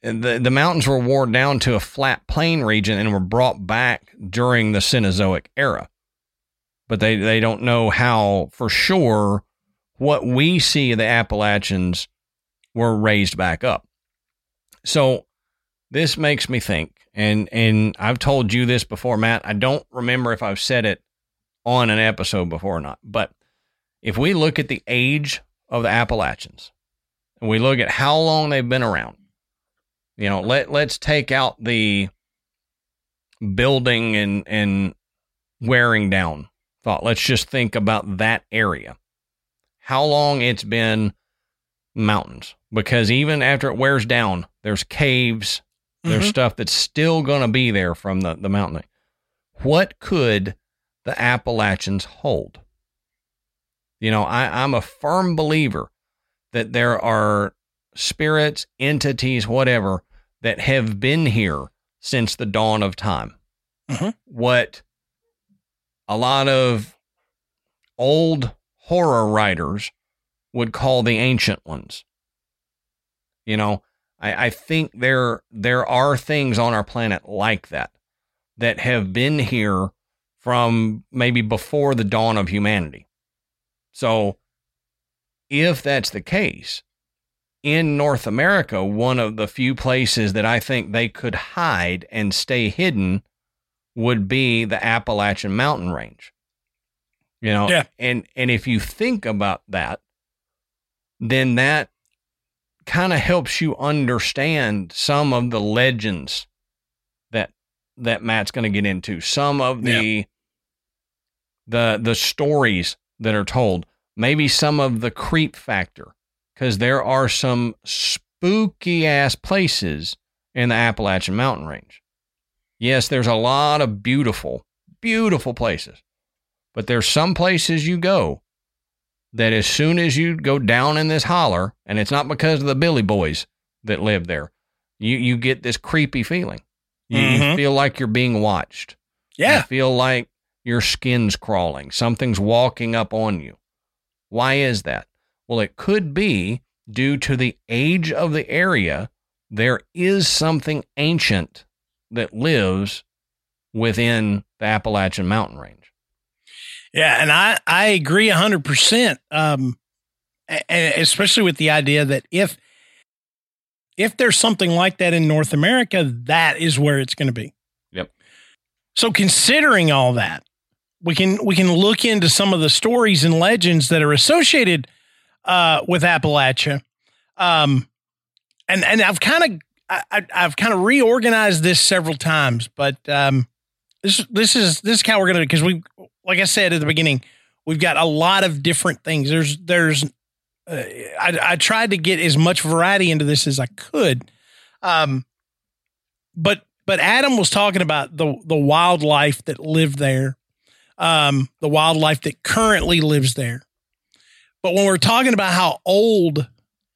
the 0.02 0.40
the 0.42 0.50
mountains 0.50 0.86
were 0.86 0.98
worn 0.98 1.32
down 1.32 1.60
to 1.60 1.74
a 1.74 1.80
flat 1.80 2.26
plain 2.26 2.62
region 2.62 2.98
and 2.98 3.12
were 3.12 3.20
brought 3.20 3.66
back 3.66 4.12
during 4.28 4.72
the 4.72 4.80
Cenozoic 4.80 5.46
era. 5.56 5.88
But 6.88 7.00
they, 7.00 7.16
they 7.16 7.40
don't 7.40 7.62
know 7.62 7.88
how 7.88 8.50
for 8.52 8.68
sure 8.68 9.44
what 9.96 10.26
we 10.26 10.58
see 10.58 10.94
the 10.94 11.06
Appalachians 11.06 12.08
were 12.74 12.96
raised 12.96 13.36
back 13.36 13.62
up. 13.62 13.86
So 14.84 15.26
this 15.90 16.16
makes 16.16 16.48
me 16.48 16.58
think, 16.58 16.92
and 17.14 17.48
and 17.52 17.94
I've 17.98 18.18
told 18.18 18.52
you 18.52 18.66
this 18.66 18.82
before, 18.82 19.16
Matt. 19.16 19.42
I 19.44 19.52
don't 19.52 19.86
remember 19.92 20.32
if 20.32 20.42
I've 20.42 20.60
said 20.60 20.84
it 20.84 21.00
on 21.64 21.90
an 21.90 22.00
episode 22.00 22.48
before 22.48 22.78
or 22.78 22.80
not, 22.80 22.98
but 23.04 23.30
if 24.02 24.18
we 24.18 24.34
look 24.34 24.58
at 24.58 24.68
the 24.68 24.82
age 24.86 25.40
of 25.68 25.82
the 25.84 25.88
Appalachians 25.88 26.72
and 27.40 27.48
we 27.48 27.58
look 27.58 27.78
at 27.78 27.90
how 27.90 28.18
long 28.18 28.50
they've 28.50 28.68
been 28.68 28.82
around, 28.82 29.16
you 30.16 30.28
know, 30.28 30.40
let 30.40 30.70
let's 30.70 30.98
take 30.98 31.30
out 31.30 31.62
the 31.62 32.08
building 33.54 34.16
and 34.16 34.44
and 34.46 34.94
wearing 35.60 36.10
down 36.10 36.48
thought. 36.84 37.04
Let's 37.04 37.20
just 37.22 37.48
think 37.48 37.74
about 37.74 38.18
that 38.18 38.44
area. 38.50 38.96
How 39.80 40.04
long 40.04 40.42
it's 40.42 40.64
been 40.64 41.12
mountains 41.94 42.54
because 42.72 43.10
even 43.10 43.42
after 43.42 43.68
it 43.68 43.76
wears 43.76 44.06
down, 44.06 44.46
there's 44.62 44.84
caves, 44.84 45.62
there's 46.02 46.24
Mhm. 46.24 46.28
stuff 46.30 46.56
that's 46.56 46.72
still 46.72 47.22
going 47.22 47.42
to 47.42 47.48
be 47.48 47.70
there 47.70 47.94
from 47.94 48.22
the, 48.22 48.34
the 48.34 48.48
mountain. 48.48 48.82
What 49.62 49.98
could 50.00 50.56
the 51.04 51.20
Appalachians 51.20 52.04
hold? 52.06 52.60
You 54.02 54.10
know, 54.10 54.24
I, 54.24 54.64
I'm 54.64 54.74
a 54.74 54.82
firm 54.82 55.36
believer 55.36 55.92
that 56.52 56.72
there 56.72 56.98
are 57.00 57.54
spirits, 57.94 58.66
entities, 58.80 59.46
whatever, 59.46 60.02
that 60.40 60.58
have 60.58 60.98
been 60.98 61.26
here 61.26 61.66
since 62.00 62.34
the 62.34 62.44
dawn 62.44 62.82
of 62.82 62.96
time. 62.96 63.36
Mhm. 63.88 64.14
What 64.24 64.82
a 66.08 66.16
lot 66.16 66.48
of 66.48 66.98
old 67.96 68.50
horror 68.78 69.28
writers 69.28 69.92
would 70.52 70.72
call 70.72 71.04
the 71.04 71.18
ancient 71.18 71.64
ones. 71.64 72.04
You 73.46 73.56
know, 73.56 73.84
I, 74.18 74.46
I 74.46 74.50
think 74.50 74.98
there 74.98 75.44
there 75.48 75.86
are 75.86 76.16
things 76.16 76.58
on 76.58 76.74
our 76.74 76.82
planet 76.82 77.28
like 77.28 77.68
that 77.68 77.92
that 78.56 78.80
have 78.80 79.12
been 79.12 79.38
here 79.38 79.90
from 80.40 81.04
maybe 81.12 81.40
before 81.40 81.94
the 81.94 82.02
dawn 82.02 82.36
of 82.36 82.48
humanity. 82.48 83.06
So 83.92 84.38
if 85.50 85.82
that's 85.82 86.10
the 86.10 86.20
case, 86.22 86.82
in 87.62 87.96
North 87.96 88.26
America, 88.26 88.82
one 88.84 89.18
of 89.18 89.36
the 89.36 89.46
few 89.46 89.74
places 89.74 90.32
that 90.32 90.44
I 90.44 90.58
think 90.58 90.90
they 90.92 91.08
could 91.08 91.34
hide 91.34 92.06
and 92.10 92.34
stay 92.34 92.68
hidden 92.70 93.22
would 93.94 94.26
be 94.26 94.64
the 94.64 94.84
Appalachian 94.84 95.54
mountain 95.54 95.90
range. 95.92 96.32
You 97.40 97.52
know, 97.52 97.68
Yeah. 97.68 97.84
and 97.98 98.26
and 98.34 98.50
if 98.50 98.66
you 98.66 98.80
think 98.80 99.26
about 99.26 99.62
that, 99.68 100.00
then 101.20 101.56
that 101.56 101.90
kind 102.86 103.12
of 103.12 103.18
helps 103.20 103.60
you 103.60 103.76
understand 103.76 104.92
some 104.92 105.32
of 105.32 105.50
the 105.50 105.60
legends 105.60 106.46
that 107.30 107.52
that 107.96 108.22
Matt's 108.22 108.50
going 108.50 108.64
to 108.64 108.70
get 108.70 108.86
into. 108.86 109.20
Some 109.20 109.60
of 109.60 109.82
the 109.82 110.24
the 111.66 111.98
the 112.00 112.14
stories 112.14 112.96
that 113.22 113.34
are 113.34 113.44
told, 113.44 113.86
maybe 114.16 114.48
some 114.48 114.78
of 114.80 115.00
the 115.00 115.10
creep 115.10 115.56
factor 115.56 116.14
because 116.54 116.78
there 116.78 117.02
are 117.02 117.28
some 117.28 117.74
spooky 117.84 119.06
ass 119.06 119.34
places 119.34 120.16
in 120.54 120.68
the 120.68 120.74
Appalachian 120.74 121.34
mountain 121.36 121.66
range. 121.66 122.02
Yes, 122.78 123.08
there's 123.08 123.26
a 123.26 123.34
lot 123.34 123.80
of 123.80 124.02
beautiful, 124.02 124.66
beautiful 125.00 125.54
places, 125.54 126.02
but 126.74 126.86
there's 126.86 127.08
some 127.08 127.34
places 127.34 127.86
you 127.86 127.96
go 127.96 128.42
that 129.32 129.52
as 129.52 129.66
soon 129.66 129.98
as 129.98 130.16
you 130.16 130.36
go 130.36 130.58
down 130.58 130.98
in 130.98 131.08
this 131.08 131.24
holler, 131.24 131.72
and 131.86 131.98
it's 131.98 132.10
not 132.10 132.28
because 132.28 132.60
of 132.60 132.66
the 132.66 132.74
Billy 132.74 133.02
Boys 133.02 133.46
that 133.84 134.02
live 134.02 134.26
there, 134.26 134.50
you 134.98 135.16
you 135.16 135.36
get 135.36 135.62
this 135.62 135.76
creepy 135.76 136.22
feeling. 136.22 136.60
You, 137.08 137.20
you 137.20 137.40
Mhm. 137.40 137.56
feel 137.56 137.72
like 137.72 137.98
you're 137.98 138.06
being 138.08 138.40
watched. 138.40 138.96
You 139.38 139.46
Yeah. 139.46 139.62
feel 139.62 139.94
like 139.94 140.28
your 140.64 140.80
skin's 140.80 141.36
crawling, 141.36 141.90
something's 141.90 142.40
walking 142.40 142.94
up 142.94 143.12
on 143.12 143.40
you. 143.40 143.56
Why 144.28 144.54
is 144.54 144.82
that? 144.82 145.06
Well, 145.48 145.60
it 145.60 145.76
could 145.76 146.14
be 146.14 146.62
due 146.90 147.16
to 147.18 147.36
the 147.36 147.56
age 147.68 148.12
of 148.12 148.32
the 148.32 148.48
area. 148.48 149.10
There 149.50 149.80
is 149.94 150.28
something 150.28 150.84
ancient 150.96 151.64
that 152.10 152.32
lives 152.32 153.04
within 153.74 154.44
the 154.58 154.66
Appalachian 154.66 155.26
mountain 155.26 155.58
range. 155.58 155.92
Yeah, 156.92 157.20
and 157.20 157.32
I 157.32 157.58
I 157.66 157.86
agree 157.86 158.28
hundred 158.28 158.64
percent. 158.64 159.18
Um, 159.30 159.78
and 160.48 160.94
especially 160.96 161.42
with 161.42 161.56
the 161.56 161.70
idea 161.70 162.04
that 162.04 162.26
if 162.30 162.56
if 163.96 164.16
there's 164.16 164.38
something 164.38 164.70
like 164.70 164.98
that 164.98 165.14
in 165.14 165.28
North 165.28 165.52
America, 165.52 166.04
that 166.24 166.58
is 166.58 166.78
where 166.78 166.98
it's 166.98 167.14
going 167.14 167.28
to 167.28 167.32
be. 167.32 167.54
Yep. 167.92 168.10
So 168.96 169.10
considering 169.10 169.90
all 169.90 170.14
that, 170.14 170.44
we 171.02 171.14
can 171.14 171.44
we 171.44 171.54
can 171.56 171.72
look 171.72 172.04
into 172.04 172.28
some 172.28 172.54
of 172.54 172.60
the 172.60 172.70
stories 172.70 173.24
and 173.24 173.38
legends 173.38 173.88
that 173.88 174.02
are 174.02 174.12
associated 174.12 174.86
uh, 175.44 175.82
with 175.88 176.02
Appalachia. 176.02 176.82
Um, 177.36 177.88
and 178.68 178.84
and 178.84 179.02
I've 179.02 179.20
kind 179.20 179.44
of 179.44 179.60
I, 180.10 180.26
have 180.30 180.56
kind 180.56 180.72
of 180.72 180.80
reorganized 180.80 181.62
this 181.62 181.80
several 181.80 182.14
times, 182.14 182.68
but 182.68 182.96
um, 183.08 183.46
this 184.02 184.24
this 184.30 184.56
is 184.56 184.80
this 184.80 185.00
is 185.00 185.06
how 185.06 185.18
we're 185.18 185.26
gonna 185.26 185.40
because 185.40 185.62
we 185.62 185.82
like 186.24 186.38
I 186.38 186.44
said 186.44 186.72
at 186.72 186.80
the 186.80 186.86
beginning, 186.86 187.22
we've 187.66 187.80
got 187.80 187.96
a 187.96 188.04
lot 188.04 188.44
of 188.44 188.62
different 188.62 189.02
things. 189.04 189.28
There's 189.28 189.58
there's 189.58 190.04
uh, 190.66 190.82
I, 191.20 191.38
I 191.42 191.56
tried 191.56 191.90
to 191.90 191.98
get 191.98 192.20
as 192.20 192.38
much 192.38 192.62
variety 192.62 193.10
into 193.10 193.24
this 193.24 193.46
as 193.46 193.58
I 193.58 193.66
could, 193.66 194.30
um, 194.82 195.24
but 196.34 196.62
but 196.86 197.00
Adam 197.00 197.36
was 197.36 197.50
talking 197.50 197.82
about 197.82 198.16
the 198.16 198.34
the 198.44 198.56
wildlife 198.56 199.44
that 199.44 199.58
lived 199.58 199.98
there, 199.98 200.36
um, 200.98 201.48
the 201.60 201.68
wildlife 201.68 202.22
that 202.22 202.42
currently 202.42 203.00
lives 203.00 203.34
there. 203.34 203.62
But 204.62 204.74
when 204.74 204.86
we're 204.86 204.98
talking 204.98 205.34
about 205.34 205.52
how 205.52 205.80
old 205.84 206.48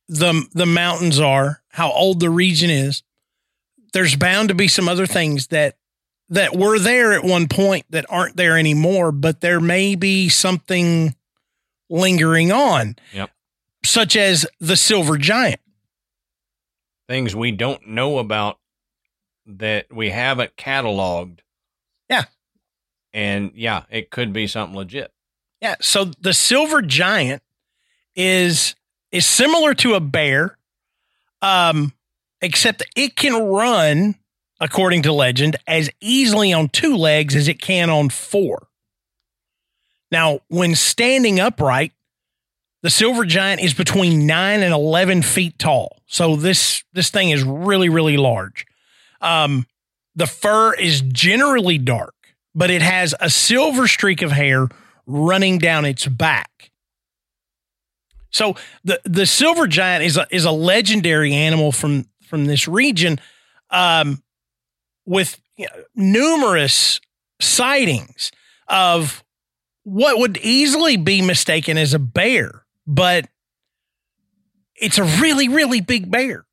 the 0.08 0.46
the 0.52 0.66
mountains 0.66 1.18
are, 1.18 1.62
how 1.70 1.90
old 1.90 2.20
the 2.20 2.30
region 2.30 2.70
is, 2.70 3.02
there's 3.92 4.14
bound 4.16 4.48
to 4.48 4.54
be 4.54 4.68
some 4.68 4.88
other 4.88 5.06
things 5.06 5.48
that 5.48 5.76
that 6.28 6.56
were 6.56 6.78
there 6.78 7.12
at 7.12 7.24
one 7.24 7.48
point 7.48 7.86
that 7.90 8.06
aren't 8.08 8.36
there 8.36 8.58
anymore, 8.58 9.12
but 9.12 9.40
there 9.40 9.60
may 9.60 9.94
be 9.94 10.28
something 10.28 11.14
lingering 11.88 12.50
on. 12.52 12.96
Yep. 13.12 13.30
Such 13.84 14.16
as 14.16 14.46
the 14.58 14.76
silver 14.76 15.16
giant. 15.16 15.60
Things 17.08 17.36
we 17.36 17.52
don't 17.52 17.86
know 17.86 18.18
about 18.18 18.58
that 19.46 19.86
we 19.92 20.10
haven't 20.10 20.56
cataloged. 20.56 21.38
Yeah. 22.10 22.24
And 23.16 23.52
yeah, 23.54 23.84
it 23.90 24.10
could 24.10 24.34
be 24.34 24.46
something 24.46 24.76
legit. 24.76 25.10
Yeah. 25.62 25.76
So 25.80 26.04
the 26.20 26.34
silver 26.34 26.82
giant 26.82 27.42
is 28.14 28.74
is 29.10 29.24
similar 29.24 29.72
to 29.74 29.94
a 29.94 30.00
bear, 30.00 30.58
um, 31.40 31.94
except 32.42 32.84
it 32.94 33.16
can 33.16 33.42
run 33.42 34.16
according 34.60 35.02
to 35.02 35.12
legend, 35.12 35.56
as 35.66 35.90
easily 36.00 36.52
on 36.52 36.68
two 36.68 36.96
legs 36.96 37.34
as 37.34 37.48
it 37.48 37.60
can 37.60 37.90
on 37.90 38.08
four. 38.08 38.68
Now, 40.10 40.40
when 40.48 40.74
standing 40.74 41.40
upright, 41.40 41.92
the 42.82 42.90
silver 42.90 43.24
giant 43.24 43.60
is 43.60 43.74
between 43.74 44.26
nine 44.26 44.62
and 44.62 44.72
11 44.72 45.22
feet 45.22 45.58
tall. 45.58 46.02
So 46.06 46.36
this, 46.36 46.84
this 46.92 47.10
thing 47.10 47.30
is 47.30 47.42
really, 47.42 47.88
really 47.88 48.16
large. 48.16 48.66
Um, 49.20 49.66
the 50.14 50.26
fur 50.26 50.74
is 50.74 51.00
generally 51.02 51.78
dark, 51.78 52.14
but 52.56 52.70
it 52.70 52.82
has 52.82 53.14
a 53.20 53.30
silver 53.30 53.86
streak 53.86 54.22
of 54.22 54.32
hair 54.32 54.66
running 55.06 55.58
down 55.58 55.84
its 55.84 56.06
back. 56.06 56.72
So 58.30 58.56
the, 58.82 59.00
the 59.04 59.26
silver 59.26 59.66
giant 59.66 60.04
is 60.04 60.16
a, 60.16 60.26
is 60.30 60.44
a 60.44 60.50
legendary 60.50 61.34
animal 61.34 61.70
from, 61.70 62.06
from 62.26 62.46
this 62.46 62.66
region. 62.66 63.20
Um, 63.70 64.22
with 65.04 65.40
you 65.56 65.66
know, 65.66 65.82
numerous 65.94 67.00
sightings 67.40 68.32
of 68.68 69.22
what 69.84 70.18
would 70.18 70.36
easily 70.38 70.96
be 70.96 71.22
mistaken 71.22 71.78
as 71.78 71.94
a 71.94 71.98
bear, 71.98 72.64
but 72.86 73.28
it's 74.74 74.98
a 74.98 75.04
really, 75.04 75.48
really 75.48 75.80
big 75.80 76.10
bear. 76.10 76.44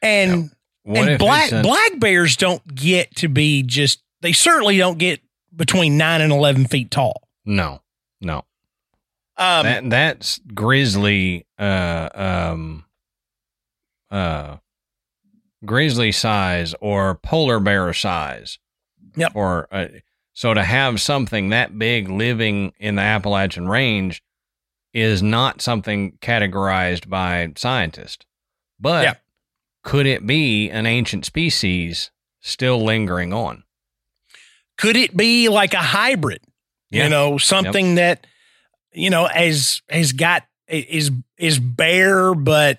And 0.00 0.50
and 0.84 1.18
black 1.18 1.50
black 1.50 1.98
bears 1.98 2.36
don't 2.36 2.74
get 2.74 3.14
to 3.16 3.28
be 3.28 3.62
just 3.62 4.00
they 4.20 4.32
certainly 4.32 4.78
don't 4.78 4.98
get 4.98 5.20
between 5.58 5.98
nine 5.98 6.22
and 6.22 6.32
eleven 6.32 6.64
feet 6.64 6.90
tall. 6.90 7.28
No, 7.44 7.82
no. 8.22 8.44
Um, 9.36 9.64
that 9.64 9.90
that's 9.90 10.40
grizzly 10.54 11.46
uh 11.58 12.08
um 12.14 12.84
uh 14.10 14.56
grizzly 15.64 16.12
size 16.12 16.74
or 16.80 17.16
polar 17.16 17.60
bear 17.60 17.92
size. 17.92 18.58
Yep. 19.16 19.32
Or 19.34 19.68
uh, 19.70 19.88
so 20.32 20.54
to 20.54 20.62
have 20.62 21.00
something 21.00 21.50
that 21.50 21.78
big 21.78 22.08
living 22.08 22.72
in 22.78 22.94
the 22.94 23.02
Appalachian 23.02 23.68
Range 23.68 24.22
is 24.94 25.22
not 25.22 25.60
something 25.60 26.12
categorized 26.20 27.08
by 27.08 27.52
scientists. 27.56 28.24
But 28.80 29.20
could 29.82 30.06
it 30.06 30.26
be 30.26 30.70
an 30.70 30.86
ancient 30.86 31.24
species 31.24 32.10
still 32.40 32.84
lingering 32.84 33.32
on? 33.32 33.64
Could 34.78 34.96
it 34.96 35.16
be 35.16 35.48
like 35.48 35.74
a 35.74 35.78
hybrid? 35.78 36.40
Yeah. 36.90 37.04
You 37.04 37.10
know, 37.10 37.38
something 37.38 37.96
yep. 37.96 38.22
that 38.22 38.26
you 38.92 39.10
know 39.10 39.26
has 39.26 39.82
has 39.90 40.12
got 40.12 40.44
is 40.66 41.10
is 41.36 41.58
bear, 41.58 42.34
but 42.34 42.78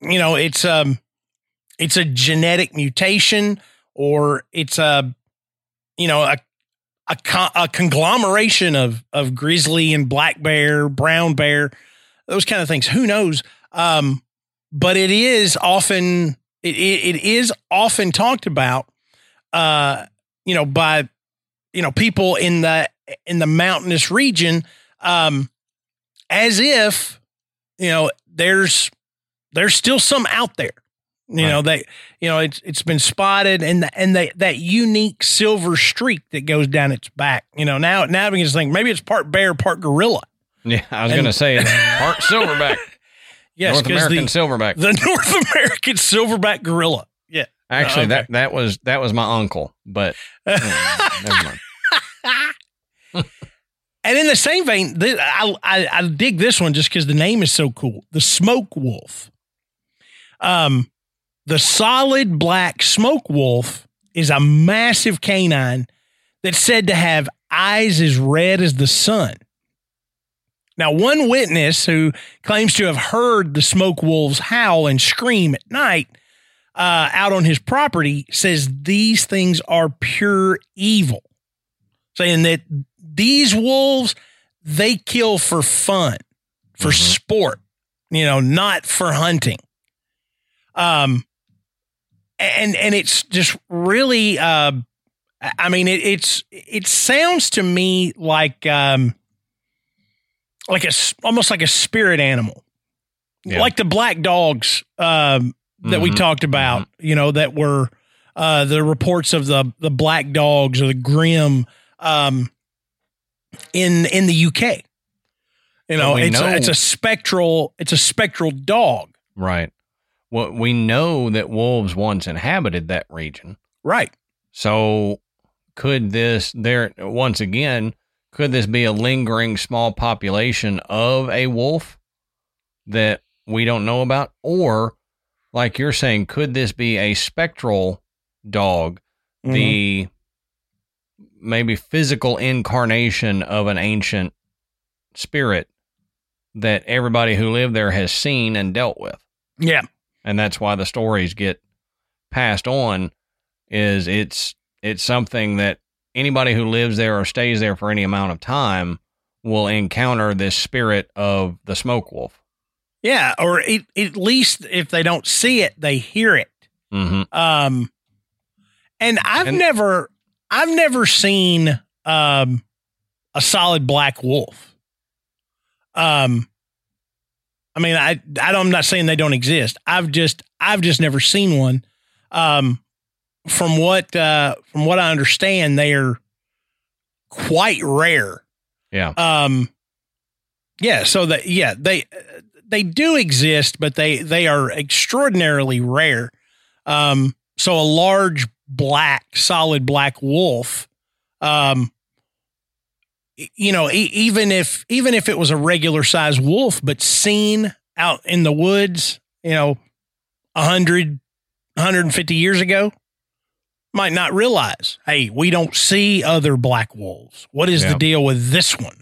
you 0.00 0.18
know 0.18 0.36
it's 0.36 0.64
um 0.64 0.98
it's 1.78 1.96
a 1.96 2.04
genetic 2.04 2.74
mutation 2.74 3.60
or 3.94 4.44
it's 4.52 4.78
a 4.78 5.14
you 5.98 6.08
know 6.08 6.22
a 6.22 6.36
a, 7.08 7.16
con- 7.16 7.50
a 7.54 7.68
conglomeration 7.68 8.76
of 8.76 9.04
of 9.12 9.34
grizzly 9.34 9.92
and 9.92 10.08
black 10.08 10.40
bear, 10.40 10.88
brown 10.88 11.34
bear, 11.34 11.70
those 12.26 12.44
kind 12.44 12.62
of 12.62 12.68
things. 12.68 12.86
Who 12.86 13.06
knows? 13.06 13.42
Um, 13.72 14.22
but 14.72 14.96
it 14.96 15.10
is 15.10 15.58
often 15.60 16.36
it, 16.62 16.76
it, 16.76 17.16
it 17.16 17.24
is 17.24 17.52
often 17.70 18.12
talked 18.12 18.46
about, 18.46 18.88
uh, 19.52 20.06
you 20.44 20.54
know, 20.54 20.64
by 20.64 21.08
you 21.72 21.82
know 21.82 21.92
people 21.92 22.36
in 22.36 22.62
the 22.62 22.88
in 23.26 23.38
the 23.38 23.46
mountainous 23.46 24.10
region, 24.10 24.64
um, 25.00 25.50
as 26.28 26.60
if 26.60 27.20
you 27.78 27.88
know 27.88 28.10
there's 28.32 28.90
there's 29.52 29.74
still 29.74 29.98
some 29.98 30.26
out 30.30 30.56
there. 30.56 30.72
You 31.28 31.44
right. 31.44 31.48
know, 31.50 31.62
they 31.62 31.84
you 32.20 32.28
know, 32.28 32.40
it's 32.40 32.60
it's 32.64 32.82
been 32.82 32.98
spotted 32.98 33.62
and 33.62 33.84
the, 33.84 33.98
and 33.98 34.16
the, 34.16 34.32
that 34.36 34.58
unique 34.58 35.22
silver 35.22 35.76
streak 35.76 36.22
that 36.30 36.44
goes 36.44 36.66
down 36.66 36.90
its 36.90 37.08
back. 37.10 37.44
You 37.56 37.64
know, 37.64 37.78
now 37.78 38.04
now 38.04 38.30
we 38.30 38.38
can 38.38 38.44
just 38.44 38.54
think 38.54 38.72
maybe 38.72 38.90
it's 38.90 39.00
part 39.00 39.30
bear, 39.30 39.54
part 39.54 39.80
gorilla. 39.80 40.22
Yeah, 40.64 40.84
I 40.90 41.04
was 41.04 41.12
and, 41.12 41.20
gonna 41.20 41.32
say 41.32 41.56
part 41.98 42.16
silverback. 42.18 42.76
Yes, 43.54 43.74
North 43.74 43.86
American 43.86 44.16
the, 44.16 44.22
silverback. 44.22 44.76
The 44.76 44.92
North 45.06 45.54
American 45.54 45.96
silverback 45.96 46.62
gorilla. 46.62 47.06
Yeah. 47.28 47.46
Actually, 47.68 48.02
okay. 48.02 48.08
that 48.08 48.26
that 48.30 48.52
was 48.52 48.78
that 48.82 49.00
was 49.00 49.12
my 49.12 49.38
uncle, 49.38 49.72
but 49.86 50.16
never 51.24 51.44
mind. 51.44 51.60
and 54.04 54.18
in 54.18 54.26
the 54.26 54.36
same 54.36 54.64
vein, 54.66 54.96
I, 55.02 55.54
I, 55.62 55.88
I 55.92 56.08
dig 56.08 56.38
this 56.38 56.60
one 56.60 56.72
just 56.72 56.88
because 56.88 57.06
the 57.06 57.14
name 57.14 57.42
is 57.42 57.52
so 57.52 57.70
cool. 57.70 58.04
The 58.12 58.20
smoke 58.20 58.76
wolf. 58.76 59.30
Um, 60.40 60.90
the 61.46 61.58
solid 61.58 62.38
black 62.38 62.82
smoke 62.82 63.28
wolf 63.28 63.86
is 64.14 64.30
a 64.30 64.40
massive 64.40 65.20
canine 65.20 65.86
that's 66.42 66.58
said 66.58 66.86
to 66.86 66.94
have 66.94 67.28
eyes 67.50 68.00
as 68.00 68.16
red 68.16 68.60
as 68.60 68.74
the 68.74 68.86
sun. 68.86 69.34
Now, 70.76 70.92
one 70.92 71.28
witness 71.28 71.84
who 71.84 72.12
claims 72.42 72.74
to 72.74 72.86
have 72.86 72.96
heard 72.96 73.52
the 73.52 73.62
smoke 73.62 74.02
wolves 74.02 74.38
howl 74.38 74.86
and 74.86 75.00
scream 75.00 75.54
at 75.54 75.70
night 75.70 76.08
uh, 76.74 77.08
out 77.12 77.32
on 77.32 77.44
his 77.44 77.58
property 77.58 78.26
says 78.30 78.68
these 78.82 79.24
things 79.26 79.60
are 79.62 79.88
pure 79.88 80.58
evil, 80.76 81.22
saying 82.16 82.42
that 82.42 82.62
these 82.98 83.54
wolves 83.54 84.14
they 84.62 84.96
kill 84.96 85.38
for 85.38 85.62
fun, 85.62 86.16
for 86.76 86.88
mm-hmm. 86.88 87.12
sport, 87.12 87.60
you 88.10 88.24
know, 88.24 88.40
not 88.40 88.86
for 88.86 89.12
hunting. 89.12 89.58
Um, 90.74 91.24
and 92.38 92.76
and 92.76 92.94
it's 92.94 93.22
just 93.24 93.56
really 93.68 94.38
uh, 94.38 94.72
I 95.58 95.68
mean 95.68 95.88
it, 95.88 96.00
it's 96.02 96.44
it 96.50 96.86
sounds 96.86 97.50
to 97.50 97.62
me 97.62 98.12
like 98.16 98.66
um 98.66 99.14
like 100.68 100.84
a 100.84 100.92
almost 101.24 101.50
like 101.50 101.62
a 101.62 101.66
spirit 101.66 102.20
animal. 102.20 102.64
Yeah. 103.44 103.60
Like 103.60 103.76
the 103.76 103.84
black 103.84 104.20
dogs 104.22 104.84
um 104.98 105.54
that 105.82 105.88
mm-hmm. 105.88 106.02
we 106.02 106.10
talked 106.10 106.44
about, 106.44 106.82
mm-hmm. 106.82 107.06
you 107.06 107.14
know, 107.14 107.30
that 107.30 107.54
were 107.54 107.90
uh 108.36 108.64
the 108.64 108.82
reports 108.82 109.32
of 109.32 109.46
the 109.46 109.72
the 109.80 109.90
black 109.90 110.30
dogs 110.32 110.80
or 110.80 110.86
the 110.86 110.94
grim 110.94 111.66
um 111.98 112.50
in 113.72 114.06
in 114.06 114.26
the 114.26 114.46
UK. 114.46 114.84
You 115.88 115.96
know, 115.96 116.16
it's 116.16 116.40
know- 116.40 116.46
a, 116.46 116.54
it's 116.54 116.68
a 116.68 116.74
spectral 116.74 117.74
it's 117.78 117.92
a 117.92 117.96
spectral 117.96 118.50
dog. 118.50 119.14
Right. 119.36 119.72
Well, 120.30 120.52
we 120.52 120.72
know 120.72 121.30
that 121.30 121.50
wolves 121.50 121.96
once 121.96 122.28
inhabited 122.28 122.88
that 122.88 123.06
region. 123.08 123.56
Right. 123.82 124.14
So 124.52 125.20
could 125.74 126.12
this 126.12 126.52
there 126.54 126.92
once 126.98 127.40
again 127.40 127.94
could 128.32 128.52
this 128.52 128.66
be 128.66 128.84
a 128.84 128.92
lingering 128.92 129.56
small 129.56 129.92
population 129.92 130.78
of 130.88 131.28
a 131.30 131.46
wolf 131.48 131.98
that 132.86 133.22
we 133.46 133.64
don't 133.64 133.84
know 133.84 134.02
about 134.02 134.32
or 134.42 134.94
like 135.52 135.78
you're 135.78 135.92
saying 135.92 136.26
could 136.26 136.54
this 136.54 136.72
be 136.72 136.96
a 136.96 137.14
spectral 137.14 138.02
dog 138.48 139.00
Mm-hmm. 139.42 139.54
the 139.54 140.08
maybe 141.40 141.74
physical 141.74 142.36
incarnation 142.36 143.42
of 143.42 143.68
an 143.68 143.78
ancient 143.78 144.34
spirit 145.14 145.66
that 146.54 146.84
everybody 146.84 147.34
who 147.36 147.50
lived 147.50 147.74
there 147.74 147.90
has 147.90 148.12
seen 148.12 148.54
and 148.54 148.74
dealt 148.74 149.00
with 149.00 149.16
yeah. 149.58 149.80
and 150.24 150.38
that's 150.38 150.60
why 150.60 150.74
the 150.74 150.84
stories 150.84 151.32
get 151.32 151.60
passed 152.30 152.68
on 152.68 153.10
is 153.68 154.06
it's 154.08 154.54
it's 154.82 155.02
something 155.02 155.56
that 155.56 155.78
anybody 156.14 156.52
who 156.52 156.68
lives 156.68 156.98
there 156.98 157.18
or 157.18 157.24
stays 157.24 157.60
there 157.60 157.76
for 157.76 157.90
any 157.90 158.02
amount 158.02 158.32
of 158.32 158.40
time 158.40 158.98
will 159.42 159.68
encounter 159.68 160.34
this 160.34 160.54
spirit 160.54 161.10
of 161.16 161.58
the 161.64 161.74
smoke 161.74 162.12
wolf 162.12 162.39
Yeah, 163.02 163.34
or 163.38 163.60
it, 163.60 163.86
at 163.96 164.16
least 164.16 164.66
if 164.70 164.90
they 164.90 165.02
don't 165.02 165.26
see 165.26 165.62
it, 165.62 165.74
they 165.78 165.98
hear 165.98 166.36
it. 166.36 166.50
mm-hmm. 166.92 167.22
Um, 167.36 167.90
and 168.98 169.18
I've 169.24 169.46
And- 169.48 169.58
never, 169.58 170.10
I've 170.50 170.68
never 170.68 171.06
seen 171.06 171.80
um 172.04 172.62
a 173.34 173.40
solid 173.40 173.86
black 173.86 174.22
wolf. 174.22 174.74
Um, 175.94 176.48
I 177.76 177.80
mean, 177.80 177.94
I, 177.96 178.20
I 178.42 178.52
don't, 178.52 178.66
I'm 178.66 178.70
not 178.70 178.84
saying 178.84 179.06
they 179.06 179.16
don't 179.16 179.32
exist. 179.32 179.76
I've 179.86 180.10
just, 180.10 180.42
I've 180.60 180.80
just 180.80 181.00
never 181.00 181.20
seen 181.20 181.56
one. 181.58 181.84
Um, 182.32 182.80
from 183.48 183.78
what, 183.78 184.14
uh, 184.16 184.56
from 184.72 184.84
what 184.86 184.98
I 184.98 185.10
understand, 185.12 185.78
they 185.78 185.94
are 185.94 186.18
quite 187.28 187.80
rare. 187.82 188.42
yeah 188.90 189.12
Um, 189.16 189.68
yeah. 190.80 191.04
So 191.04 191.26
that 191.26 191.46
yeah 191.46 191.74
they 191.78 192.06
they 192.70 192.82
do 192.82 193.16
exist, 193.16 193.78
but 193.80 193.94
they 193.96 194.18
they 194.18 194.46
are 194.46 194.70
extraordinarily 194.70 195.80
rare. 195.80 196.30
Um, 196.86 197.34
so 197.56 197.78
a 197.78 197.82
large 197.82 198.46
black, 198.68 199.36
solid 199.36 199.84
black 199.84 200.22
wolf. 200.22 200.88
Um, 201.40 201.90
you 203.56 203.72
know, 203.72 203.90
e- 203.90 204.10
even 204.12 204.52
if 204.52 204.84
even 204.88 205.14
if 205.14 205.28
it 205.28 205.38
was 205.38 205.50
a 205.50 205.56
regular 205.56 206.02
size 206.02 206.40
wolf, 206.40 206.80
but 206.82 207.00
seen 207.00 207.74
out 207.96 208.20
in 208.24 208.42
the 208.42 208.52
woods, 208.52 209.20
you 209.42 209.50
know, 209.50 209.76
100, 210.54 211.20
150 211.74 212.34
years 212.34 212.60
ago, 212.60 212.92
might 213.92 214.12
not 214.12 214.32
realize, 214.34 214.98
hey, 215.06 215.30
we 215.30 215.50
don't 215.50 215.74
see 215.74 216.22
other 216.22 216.56
black 216.56 216.94
wolves. 216.94 217.46
What 217.50 217.68
is 217.68 217.82
Yeah. 217.82 217.92
the 217.92 217.98
deal 217.98 218.24
with 218.24 218.50
this 218.50 218.78
one? 218.78 219.00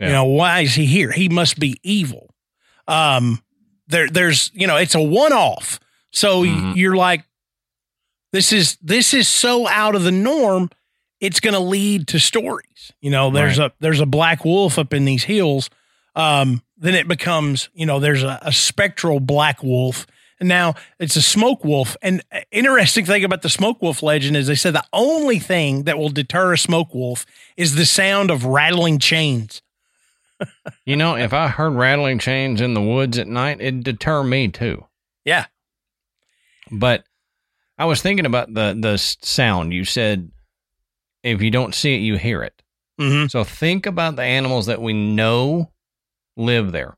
Yeah. 0.00 0.06
You 0.08 0.12
know, 0.12 0.24
why 0.24 0.60
is 0.60 0.74
he 0.74 0.86
here? 0.86 1.10
He 1.12 1.28
must 1.28 1.58
be 1.58 1.78
evil. 1.82 2.34
Um, 2.88 3.42
there, 3.88 4.08
there's, 4.08 4.50
you 4.54 4.66
know, 4.66 4.76
it's 4.76 4.94
a 4.94 5.00
one 5.02 5.32
off. 5.32 5.78
So 6.12 6.42
Mhm. 6.44 6.76
you're 6.76 6.96
like, 6.96 7.24
this 8.32 8.52
is 8.52 8.76
this 8.82 9.14
is 9.14 9.28
so 9.28 9.68
out 9.68 9.94
of 9.94 10.02
the 10.02 10.12
norm. 10.12 10.70
It's 11.20 11.40
going 11.40 11.54
to 11.54 11.60
lead 11.60 12.08
to 12.08 12.18
stories. 12.20 12.92
You 13.00 13.10
know, 13.10 13.30
there's 13.30 13.58
a 13.58 13.72
there's 13.80 14.00
a 14.00 14.06
black 14.06 14.44
wolf 14.44 14.78
up 14.78 14.92
in 14.92 15.04
these 15.04 15.24
hills. 15.24 15.70
Um, 16.14 16.62
then 16.76 16.94
it 16.94 17.08
becomes, 17.08 17.68
you 17.74 17.86
know, 17.86 18.00
there's 18.00 18.22
a, 18.22 18.38
a 18.42 18.52
spectral 18.52 19.20
black 19.20 19.62
wolf, 19.62 20.06
and 20.40 20.48
now 20.48 20.74
it's 20.98 21.16
a 21.16 21.22
smoke 21.22 21.64
wolf. 21.64 21.96
And 22.02 22.22
uh, 22.32 22.40
interesting 22.50 23.04
thing 23.06 23.24
about 23.24 23.42
the 23.42 23.48
smoke 23.48 23.80
wolf 23.82 24.02
legend 24.02 24.36
is 24.36 24.46
they 24.46 24.54
said 24.54 24.74
the 24.74 24.84
only 24.92 25.38
thing 25.38 25.84
that 25.84 25.98
will 25.98 26.08
deter 26.10 26.52
a 26.52 26.58
smoke 26.58 26.94
wolf 26.94 27.24
is 27.56 27.74
the 27.76 27.86
sound 27.86 28.30
of 28.30 28.44
rattling 28.44 28.98
chains. 28.98 29.62
You 30.84 30.96
know 30.96 31.16
if 31.16 31.32
i 31.32 31.48
heard 31.48 31.72
rattling 31.74 32.18
chains 32.18 32.60
in 32.60 32.74
the 32.74 32.82
woods 32.82 33.18
at 33.18 33.26
night 33.26 33.60
it'd 33.60 33.84
deter 33.84 34.22
me 34.22 34.48
too 34.48 34.84
Yeah. 35.24 35.46
but 36.70 37.04
i 37.78 37.84
was 37.84 38.02
thinking 38.02 38.26
about 38.26 38.52
the 38.52 38.76
the 38.78 38.96
sound 38.98 39.72
you 39.72 39.84
said 39.84 40.30
if 41.22 41.40
you 41.42 41.50
don't 41.50 41.74
see 41.74 41.94
it 41.94 41.98
you 42.00 42.16
hear 42.16 42.42
it 42.42 42.62
Mm-hmm. 42.98 43.26
So 43.26 43.44
think 43.44 43.84
about 43.84 44.16
the 44.16 44.22
animals 44.22 44.64
that 44.66 44.80
we 44.80 44.94
know 44.94 45.70
live 46.34 46.72
there. 46.72 46.96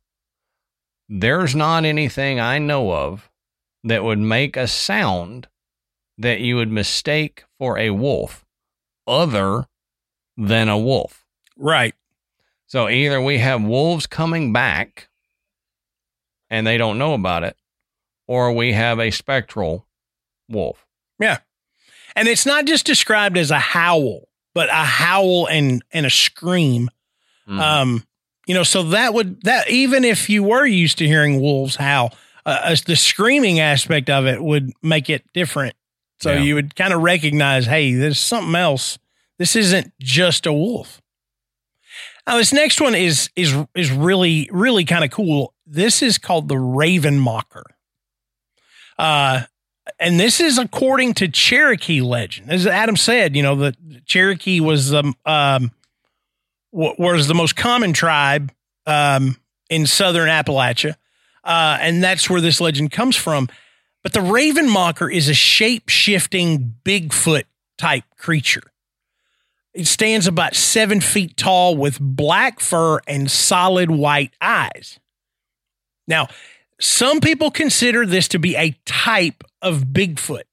There's 1.09 1.57
not 1.57 1.85
anything 1.85 2.39
I 2.39 2.61
know 2.61 2.93
of 2.93 3.29
that 3.83 4.05
would 4.05 4.21
make 4.21 4.57
a 4.57 4.69
sound 4.69 5.49
that 6.17 6.39
you 6.39 6.55
would 6.55 6.71
mistake 6.71 7.43
for 7.59 7.79
a 7.79 7.91
wolf 7.91 8.45
other 9.09 9.65
than 10.37 10.69
a 10.69 10.79
wolf. 10.79 11.25
Right. 11.57 11.97
So 12.69 12.89
either 12.89 13.21
we 13.21 13.39
have 13.39 13.63
wolves 13.63 14.07
coming 14.07 14.53
back 14.53 15.09
and 16.51 16.67
they 16.67 16.79
don't 16.79 16.99
know 16.99 17.15
about 17.15 17.43
it, 17.45 17.57
or 18.27 18.53
we 18.53 18.73
have 18.73 18.99
a 19.01 19.11
spectral 19.11 19.87
wolf. 20.49 20.87
Yeah. 21.19 21.39
And 22.17 22.29
it's 22.29 22.47
not 22.47 22.65
just 22.67 22.87
described 22.87 23.37
as 23.37 23.51
a 23.51 23.59
howl, 23.59 24.29
but 24.55 24.69
a 24.69 24.85
howl 24.85 25.47
and 25.47 25.83
and 25.93 26.07
a 26.07 26.11
scream. 26.11 26.91
Mhm. 27.49 27.59
Um, 27.61 28.05
you 28.47 28.55
know, 28.55 28.63
so 28.63 28.83
that 28.85 29.13
would 29.15 29.43
that 29.45 29.71
even 29.71 30.05
if 30.05 30.29
you 30.31 30.43
were 30.43 30.67
used 30.67 30.99
to 30.99 31.07
hearing 31.07 31.41
wolves 31.41 31.77
howl, 31.77 32.15
uh, 32.47 32.61
as 32.65 32.83
the 32.83 32.97
screaming 32.97 33.61
aspect 33.61 34.09
of 34.11 34.27
it 34.27 34.43
would 34.43 34.73
make 34.83 35.09
it 35.11 35.25
different. 35.35 35.75
So 36.21 36.33
Yeah. 36.33 36.41
you 36.41 36.55
would 36.55 36.75
kind 36.75 36.93
of 36.93 37.01
recognize, 37.03 37.67
hey, 37.67 37.93
there's 37.95 38.19
something 38.19 38.55
else. 38.55 38.99
This 39.39 39.55
isn't 39.55 39.93
just 40.01 40.47
a 40.47 40.53
wolf. 40.53 41.01
Now, 42.29 42.37
this 42.37 42.53
next 42.53 42.79
one 42.79 42.95
is 42.95 43.31
is 43.37 43.57
is 43.75 43.91
really 43.91 44.51
really 44.53 44.85
kind 44.85 45.03
of 45.03 45.11
cool. 45.11 45.55
This 45.67 46.03
is 46.03 46.19
called 46.19 46.49
the 46.49 46.59
Raven 46.59 47.19
Mocker. 47.19 47.65
Uh, 48.99 49.45
and 49.99 50.21
this 50.21 50.39
is 50.39 50.59
according 50.59 51.15
to 51.15 51.29
Cherokee 51.29 52.03
legend. 52.03 52.51
As 52.51 52.67
Adam 52.67 52.97
said, 52.97 53.35
you 53.35 53.43
know, 53.43 53.55
the 53.55 53.75
Cherokee 54.05 54.61
was 54.61 54.91
the 54.91 55.15
um, 55.25 55.71
wa- 56.71 56.95
was 56.99 57.29
the 57.29 57.35
most 57.35 57.57
common 57.57 57.95
tribe 57.95 58.53
um, 58.85 59.39
in 59.71 59.87
southern 59.87 60.29
Appalachia, 60.29 60.97
uh, 61.45 61.79
and 61.81 62.05
that's 62.05 62.29
where 62.29 62.43
this 62.43 62.61
legend 62.61 62.91
comes 62.91 63.17
from. 63.17 63.49
But 64.03 64.13
the 64.13 64.21
Raven 64.21 64.69
Mocker 64.69 65.09
is 65.09 65.31
a 65.31 65.35
shape 65.35 65.89
shifting 65.89 66.75
Bigfoot 66.85 67.45
type 67.79 68.05
creature. 68.19 68.71
It 69.75 69.87
stands 69.87 70.27
about 70.27 70.57
seven 70.57 71.01
feet 71.01 71.37
tall 71.37 71.77
with 71.77 71.99
black 72.01 72.61
fur 72.61 73.01
and 73.07 73.31
solid 73.31 73.91
white 73.91 74.33
eyes. 74.41 74.99
Now, 76.07 76.29
some 76.81 77.21
people 77.21 77.51
consider 77.51 78.07
this 78.07 78.29
to 78.29 78.39
be 78.39 78.57
a 78.57 78.77
type 78.87 79.45
of 79.61 79.85
Bigfoot. 79.93 80.45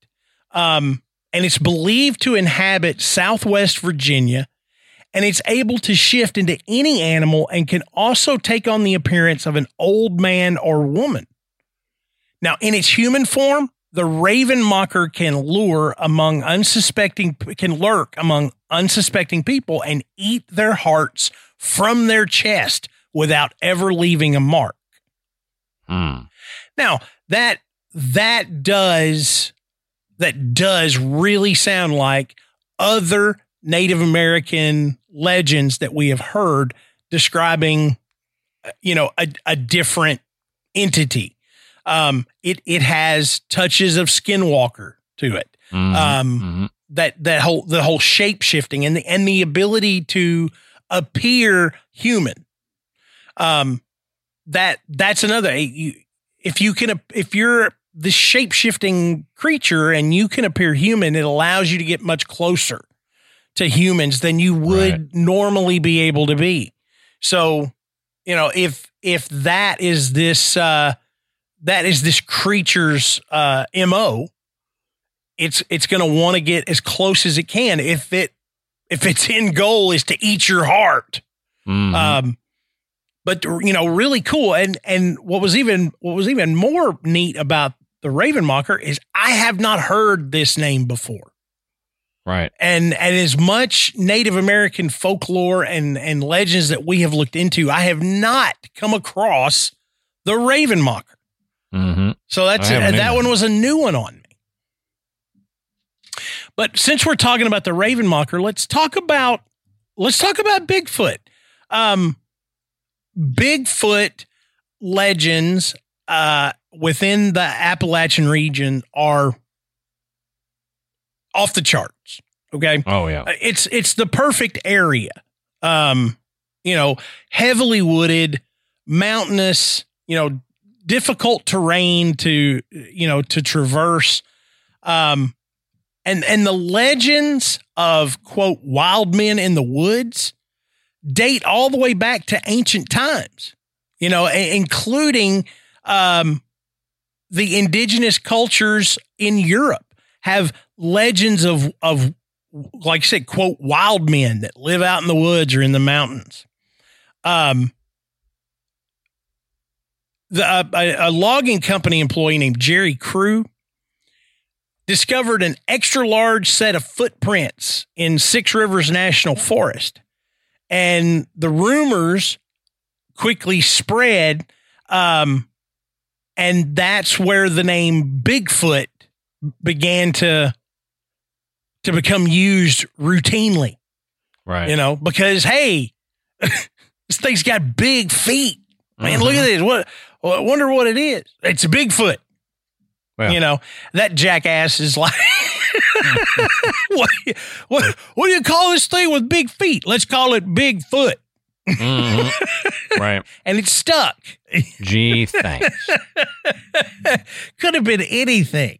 Um, 0.51 1.01
and 1.31 1.45
it's 1.45 1.57
believed 1.57 2.21
to 2.21 2.35
inhabit 2.35 3.01
southwest 3.01 3.79
Virginia. 3.79 4.47
And 5.13 5.23
it's 5.23 5.41
able 5.45 5.77
to 5.79 5.95
shift 5.95 6.37
into 6.37 6.57
any 6.67 7.01
animal 7.01 7.47
and 7.51 7.67
can 7.67 7.83
also 7.93 8.37
take 8.37 8.67
on 8.67 8.83
the 8.83 8.93
appearance 8.93 9.45
of 9.45 9.55
an 9.55 9.67
old 9.79 10.19
man 10.19 10.57
or 10.57 10.85
woman. 10.85 11.27
Now, 12.41 12.57
in 12.59 12.73
its 12.73 12.97
human 12.97 13.25
form, 13.25 13.69
the 13.95 14.05
raven 14.05 14.61
mocker 14.61 15.07
can 15.07 15.39
lure 15.39 15.95
among 15.97 16.43
unsuspecting, 16.43 17.35
can 17.57 17.75
lurk 17.75 18.13
among 18.17 18.51
unsuspecting 18.69 19.41
people 19.41 19.81
and 19.83 20.03
eat 20.17 20.43
their 20.49 20.73
hearts 20.73 21.31
from 21.57 22.07
their 22.07 22.25
chest 22.25 22.89
without 23.13 23.53
ever 23.61 23.93
leaving 23.93 24.35
a 24.35 24.39
mark. 24.41 24.75
Hmm. 25.87 26.23
Now 26.77 26.99
that 27.29 27.59
that 27.93 28.61
does 28.63 29.53
that 30.17 30.53
does 30.53 30.97
really 30.97 31.53
sound 31.53 31.95
like 31.95 32.35
other 32.77 33.37
Native 33.63 34.01
American 34.01 34.97
legends 35.11 35.77
that 35.77 35.93
we 35.93 36.09
have 36.09 36.19
heard 36.19 36.73
describing, 37.09 37.97
uh, 38.65 38.71
you 38.81 38.93
know, 38.93 39.11
a, 39.17 39.27
a 39.45 39.55
different 39.55 40.21
entity. 40.73 41.34
Um, 41.85 42.25
it 42.43 42.61
it 42.65 42.81
has 42.81 43.41
touches 43.49 43.97
of 43.97 44.07
Skinwalker 44.07 44.93
to 45.17 45.35
it. 45.35 45.55
Mhm. 45.71 45.95
Um, 45.95 46.39
Mhm. 46.39 46.69
that 46.89 47.15
that 47.23 47.41
whole 47.41 47.63
the 47.63 47.83
whole 47.83 47.99
shape 47.99 48.41
shifting 48.41 48.85
and 48.85 48.95
the 48.97 49.05
and 49.05 49.27
the 49.27 49.41
ability 49.41 50.01
to 50.05 50.49
appear 50.89 51.73
human 51.91 52.45
um 53.37 53.81
that 54.45 54.79
that's 54.89 55.23
another 55.23 55.55
you, 55.57 55.93
if 56.39 56.61
you 56.61 56.73
can 56.75 57.01
if 57.13 57.33
you're 57.33 57.71
the 57.95 58.11
shape 58.11 58.51
shifting 58.51 59.25
creature 59.35 59.91
and 59.91 60.13
you 60.13 60.27
can 60.27 60.45
appear 60.45 60.73
human 60.75 61.15
it 61.15 61.25
allows 61.25 61.71
you 61.71 61.77
to 61.79 61.83
get 61.83 62.01
much 62.01 62.27
closer 62.27 62.81
to 63.55 63.67
humans 63.67 64.19
than 64.19 64.37
you 64.37 64.53
would 64.53 64.91
Right. 64.91 65.13
normally 65.13 65.79
be 65.79 66.01
able 66.01 66.27
to 66.27 66.35
be. 66.35 66.73
So, 67.21 67.71
you 68.25 68.35
know, 68.35 68.51
if 68.53 68.91
if 69.01 69.27
that 69.29 69.81
is 69.81 70.13
this 70.13 70.55
uh 70.55 70.93
that 71.65 71.85
is 71.85 72.01
this 72.01 72.21
creature's 72.21 73.21
uh 73.29 73.65
MO, 73.75 74.27
it's 75.37 75.61
it's 75.69 75.87
going 75.87 76.01
to 76.01 76.21
want 76.21 76.35
to 76.35 76.41
get 76.41 76.69
as 76.69 76.79
close 76.79 77.25
as 77.25 77.37
it 77.37 77.47
can 77.47 77.79
if 77.79 78.13
it 78.13 78.33
if 78.89 79.05
its 79.05 79.29
end 79.29 79.55
goal 79.55 79.91
is 79.91 80.03
to 80.05 80.17
eat 80.25 80.47
your 80.47 80.63
heart. 80.65 81.21
Mhm. 81.67 81.93
Um, 81.95 82.37
but 83.25 83.43
you 83.43 83.73
know, 83.73 83.85
really 83.87 84.21
cool. 84.21 84.55
And 84.55 84.77
and 84.83 85.17
what 85.19 85.41
was 85.41 85.55
even 85.57 85.91
what 85.99 86.13
was 86.15 86.29
even 86.29 86.55
more 86.55 86.97
neat 87.03 87.35
about 87.37 87.73
the 88.01 88.09
Ravenmocker 88.09 88.79
is 88.81 88.99
I 89.15 89.31
have 89.31 89.59
not 89.59 89.79
heard 89.79 90.31
this 90.31 90.57
name 90.57 90.85
before. 90.85 91.31
right. 92.25 92.51
And 92.59 92.93
and 92.93 93.15
as 93.15 93.35
much 93.37 93.91
Native 93.95 94.35
American 94.35 94.89
folklore 94.89 95.63
and 95.65 95.97
and 95.97 96.23
legends 96.23 96.69
that 96.69 96.85
we 96.85 97.01
have 97.01 97.13
looked 97.15 97.35
into, 97.35 97.71
I 97.71 97.81
have 97.81 98.01
not 98.03 98.55
come 98.75 98.93
across 98.93 99.71
the 100.25 100.33
Ravenmocker. 100.33 101.14
Hmm 101.73 102.11
So 102.27 102.45
that's 102.45 102.69
I 102.69 102.73
haven't 102.73 102.97
that 102.97 103.13
one 103.15 103.27
was 103.29 103.41
a 103.43 103.49
new 103.49 103.77
one 103.79 103.95
on 103.95 104.15
me. 104.15 104.21
But 106.55 106.77
since 106.77 107.05
we're 107.05 107.15
talking 107.15 107.47
about 107.47 107.63
the 107.65 107.71
Ravenmocker, 107.71 108.41
let's 108.41 108.65
talk 108.65 108.95
about 108.95 109.41
let's 109.97 110.17
talk 110.17 110.39
about 110.39 110.67
Bigfoot. 110.67 111.17
Um, 111.69 112.15
Bigfoot 113.17 114.25
legends 114.81 115.75
uh, 116.07 116.53
within 116.71 117.33
the 117.33 117.41
Appalachian 117.41 118.27
region 118.29 118.83
are 118.93 119.35
off 121.33 121.53
the 121.53 121.61
charts. 121.61 122.21
Okay, 122.53 122.83
Oh 122.85 123.07
yeah. 123.07 123.23
uh, 123.23 123.33
it's 123.41 123.67
it's 123.71 123.95
the 123.95 124.05
perfect 124.05 124.59
area. 124.63 125.11
Um, 125.61 126.17
you 126.63 126.75
know, 126.75 126.95
heavily 127.29 127.81
wooded, 127.81 128.41
mountainous, 128.87 129.83
you 130.07 130.15
know, 130.15 130.39
difficult 130.85 131.45
terrain 131.45 132.13
to 132.15 132.61
you 132.71 133.07
know 133.07 133.21
to 133.23 133.41
traverse. 133.41 134.21
Um, 134.83 135.33
and 136.05 136.23
and 136.23 136.45
the 136.45 136.51
legends 136.51 137.59
of 137.75 138.23
quote 138.23 138.59
wild 138.61 139.15
men 139.15 139.39
in 139.39 139.55
the 139.55 139.63
woods 139.63 140.33
date 141.05 141.43
all 141.43 141.69
the 141.69 141.77
way 141.77 141.93
back 141.93 142.25
to 142.27 142.41
ancient 142.45 142.89
times. 142.89 143.55
You 143.99 144.09
know, 144.09 144.27
a- 144.27 144.55
including 144.55 145.45
um, 145.83 146.41
the 147.29 147.57
indigenous 147.57 148.17
cultures 148.19 148.99
in 149.17 149.39
Europe 149.39 149.85
have 150.21 150.53
legends 150.77 151.43
of 151.45 151.71
of 151.81 152.13
like 152.73 153.01
I 153.01 153.05
said, 153.05 153.25
quote, 153.25 153.57
wild 153.59 154.09
men 154.09 154.41
that 154.41 154.55
live 154.57 154.81
out 154.81 155.01
in 155.01 155.07
the 155.07 155.15
woods 155.15 155.53
or 155.55 155.61
in 155.61 155.73
the 155.73 155.79
mountains. 155.79 156.45
Um, 157.23 157.71
the 160.29 160.45
uh, 160.45 160.63
a, 160.73 160.95
a 161.07 161.11
logging 161.11 161.61
company 161.61 161.99
employee 161.99 162.37
named 162.37 162.59
Jerry 162.59 162.95
Crew 162.95 163.45
discovered 164.87 165.41
an 165.43 165.55
extra 165.67 166.07
large 166.07 166.49
set 166.49 166.75
of 166.75 166.83
footprints 166.83 167.87
in 167.95 168.19
Six 168.19 168.53
Rivers 168.53 168.91
National 168.91 169.35
Forest, 169.35 170.01
and 170.69 171.27
the 171.35 171.49
rumors 171.49 172.37
quickly 173.17 173.61
spread, 173.61 174.45
um, 174.89 175.47
and 176.37 176.75
that's 176.75 177.17
where 177.19 177.49
the 177.49 177.63
name 177.63 178.21
Bigfoot 178.23 178.87
began 179.63 180.11
to 180.13 180.53
to 181.83 181.91
become 181.93 182.27
used 182.27 182.85
routinely, 182.99 183.77
Right. 184.45 184.69
you 184.69 184.75
know, 184.75 184.95
because 184.95 185.43
hey, 185.43 185.93
this 186.39 187.17
thing's 187.17 187.43
got 187.43 187.75
big 187.75 188.11
feet. 188.11 188.59
Man, 188.97 189.19
look 189.19 189.33
Mhm. 189.35 189.37
at 189.39 189.43
this. 189.45 189.61
What 189.61 189.87
I 190.33 190.39
wonder 190.39 190.71
what 190.71 190.87
it 190.87 190.97
is. 190.97 191.23
It's 191.43 191.63
a 191.63 191.67
Bigfoot. 191.69 192.17
Well. 193.17 193.31
You 193.31 193.39
know, 193.39 193.59
that 193.93 194.13
jackass 194.15 194.79
is 194.81 194.97
like 194.97 195.13
what, 196.89 197.09
what 197.69 197.95
what 198.15 198.25
do 198.27 198.31
you 198.33 198.41
call 198.41 198.71
this 198.71 198.87
thing 198.87 199.09
with 199.11 199.29
big 199.29 199.49
feet? 199.49 199.87
Let's 199.87 200.03
call 200.03 200.33
it 200.33 200.45
Bigfoot. 200.45 201.13
Mhm. 201.67 202.99
right. 202.99 203.23
And 203.45 203.57
it's 203.57 203.71
stuck. 203.71 204.17
Gee, 204.81 205.25
thanks. 205.25 205.89
Could 207.59 207.75
have 207.75 207.83
been 207.83 208.01
anything. 208.01 208.79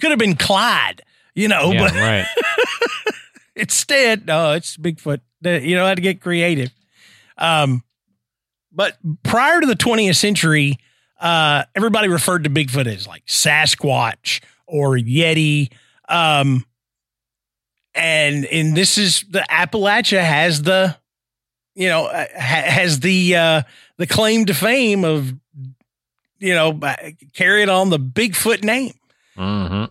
Could 0.00 0.10
have 0.10 0.18
been 0.18 0.34
Clyde, 0.36 1.02
you 1.34 1.48
know, 1.48 1.72
yeah, 1.72 1.80
but 1.80 1.92
right. 1.92 2.26
instead, 3.56 4.26
no, 4.26 4.52
it's 4.52 4.76
Bigfoot. 4.76 5.20
You 5.42 5.76
know 5.76 5.86
how 5.86 5.94
to 5.94 6.00
get 6.00 6.20
creative. 6.20 6.70
Um, 7.38 7.82
but 8.74 8.98
prior 9.22 9.60
to 9.60 9.66
the 9.66 9.74
20th 9.74 10.16
century, 10.16 10.78
uh, 11.20 11.64
everybody 11.74 12.08
referred 12.08 12.44
to 12.44 12.50
Bigfoot 12.50 12.86
as 12.86 13.06
like 13.06 13.24
Sasquatch 13.26 14.42
or 14.66 14.96
Yeti. 14.96 15.70
Um, 16.08 16.64
and 17.94 18.44
and 18.46 18.76
this 18.76 18.98
is 18.98 19.24
the 19.30 19.44
Appalachia 19.50 20.22
has 20.22 20.62
the, 20.62 20.96
you 21.74 21.88
know, 21.88 22.06
uh, 22.06 22.26
ha- 22.34 22.70
has 22.70 23.00
the 23.00 23.36
uh, 23.36 23.62
the 23.96 24.06
claim 24.06 24.46
to 24.46 24.54
fame 24.54 25.04
of, 25.04 25.32
you 26.40 26.54
know, 26.54 26.80
carrying 27.34 27.68
on 27.68 27.90
the 27.90 27.98
Bigfoot 27.98 28.64
name 28.64 28.94
hmm 29.36 29.84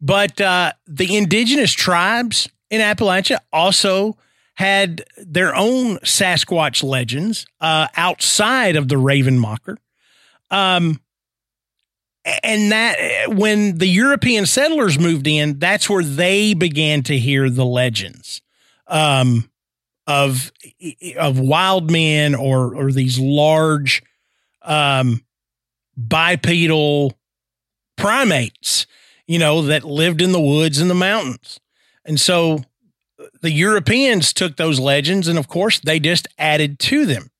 but 0.00 0.40
uh, 0.40 0.72
the 0.86 1.16
indigenous 1.16 1.72
tribes 1.72 2.48
in 2.70 2.80
Appalachia 2.80 3.38
also 3.52 4.16
had 4.60 5.04
their 5.16 5.54
own 5.54 5.96
Sasquatch 5.98 6.82
legends 6.82 7.46
uh, 7.60 7.88
outside 7.96 8.76
of 8.76 8.88
the 8.88 8.96
Ravenmocker. 8.96 9.78
Um, 10.50 11.00
and 12.42 12.70
that 12.70 12.96
when 13.34 13.78
the 13.78 13.86
European 13.86 14.44
settlers 14.44 14.98
moved 14.98 15.26
in, 15.26 15.58
that's 15.58 15.88
where 15.88 16.04
they 16.04 16.52
began 16.52 17.02
to 17.04 17.16
hear 17.16 17.48
the 17.48 17.64
legends 17.64 18.42
um, 18.86 19.50
of 20.06 20.52
of 21.16 21.38
wild 21.38 21.90
men 21.90 22.34
or 22.34 22.74
or 22.74 22.92
these 22.92 23.18
large 23.18 24.02
um, 24.62 25.24
bipedal 25.96 27.14
primates 27.96 28.86
you 29.30 29.38
know, 29.38 29.62
that 29.62 29.84
lived 29.84 30.20
in 30.20 30.32
the 30.32 30.40
woods 30.40 30.80
and 30.80 30.90
the 30.90 30.94
mountains. 30.94 31.60
And 32.04 32.18
so 32.18 32.64
the 33.40 33.50
Europeans 33.50 34.32
took 34.32 34.56
those 34.56 34.78
legends 34.78 35.28
and, 35.28 35.38
of 35.38 35.48
course, 35.48 35.80
they 35.80 35.98
just 35.98 36.28
added 36.38 36.78
to 36.80 37.06
them. 37.06 37.30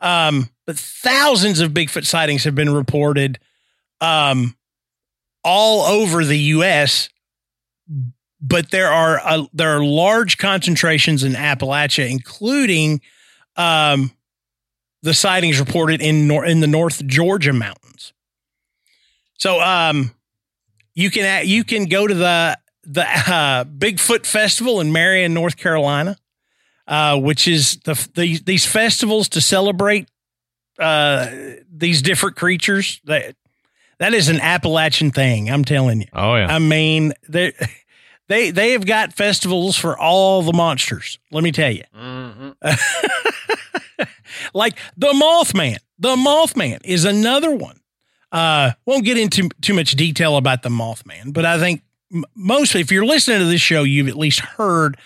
Um, 0.00 0.50
but 0.66 0.78
thousands 0.78 1.60
of 1.60 1.72
Bigfoot 1.72 2.04
sightings 2.04 2.44
have 2.44 2.54
been 2.54 2.74
reported 2.74 3.38
um, 4.00 4.56
all 5.42 5.82
over 5.82 6.24
the 6.24 6.38
U.S. 6.38 7.08
But 8.40 8.70
there 8.70 8.92
are 8.92 9.20
uh, 9.24 9.46
there 9.52 9.76
are 9.76 9.84
large 9.84 10.36
concentrations 10.36 11.24
in 11.24 11.32
Appalachia, 11.32 12.10
including 12.10 13.00
um, 13.56 14.12
the 15.02 15.14
sightings 15.14 15.58
reported 15.58 16.02
in 16.02 16.28
nor- 16.28 16.44
in 16.44 16.60
the 16.60 16.66
North 16.66 17.06
Georgia 17.06 17.52
mountains. 17.52 18.12
So, 19.38 19.60
um, 19.60 20.14
you 20.94 21.10
can 21.10 21.46
you 21.46 21.64
can 21.64 21.86
go 21.86 22.06
to 22.06 22.14
the 22.14 22.58
the 22.86 23.02
uh, 23.02 23.64
Bigfoot 23.64 24.26
Festival 24.26 24.80
in 24.80 24.92
Marion, 24.92 25.34
North 25.34 25.56
Carolina, 25.56 26.16
uh, 26.86 27.18
which 27.18 27.48
is 27.48 27.78
the, 27.84 27.94
the 28.14 28.38
these 28.38 28.66
festivals 28.66 29.28
to 29.30 29.40
celebrate 29.40 30.08
uh, 30.78 31.30
these 31.70 32.02
different 32.02 32.36
creatures. 32.36 33.00
That 33.04 33.36
that 33.98 34.14
is 34.14 34.28
an 34.28 34.40
Appalachian 34.40 35.10
thing. 35.10 35.50
I'm 35.50 35.64
telling 35.64 36.00
you. 36.00 36.08
Oh 36.12 36.34
yeah. 36.36 36.54
I 36.54 36.58
mean, 36.58 37.12
they 37.28 37.52
they 38.28 38.50
they 38.50 38.72
have 38.72 38.86
got 38.86 39.12
festivals 39.12 39.76
for 39.76 39.98
all 39.98 40.42
the 40.42 40.52
monsters. 40.52 41.18
Let 41.30 41.44
me 41.44 41.52
tell 41.52 41.70
you 41.70 41.84
hmm 41.94 42.50
like 44.54 44.78
the 44.96 45.12
Mothman. 45.12 45.78
The 45.98 46.16
Mothman 46.16 46.80
is 46.84 47.04
another 47.04 47.52
one. 47.54 47.80
Uh, 48.32 48.72
won't 48.84 49.04
get 49.04 49.16
into 49.16 49.48
too 49.60 49.74
much 49.74 49.92
detail 49.92 50.36
about 50.36 50.62
the 50.62 50.68
Mothman, 50.68 51.32
but 51.32 51.44
I 51.44 51.58
think 51.58 51.82
m- 51.82 51.84
mostly, 52.34 52.80
if 52.80 52.90
you're 52.90 53.06
listening 53.06 53.40
to 53.40 53.46
this 53.46 53.60
show, 53.60 53.82
you've 53.82 54.08
at 54.08 54.16
least 54.16 54.40
heard 54.40 54.96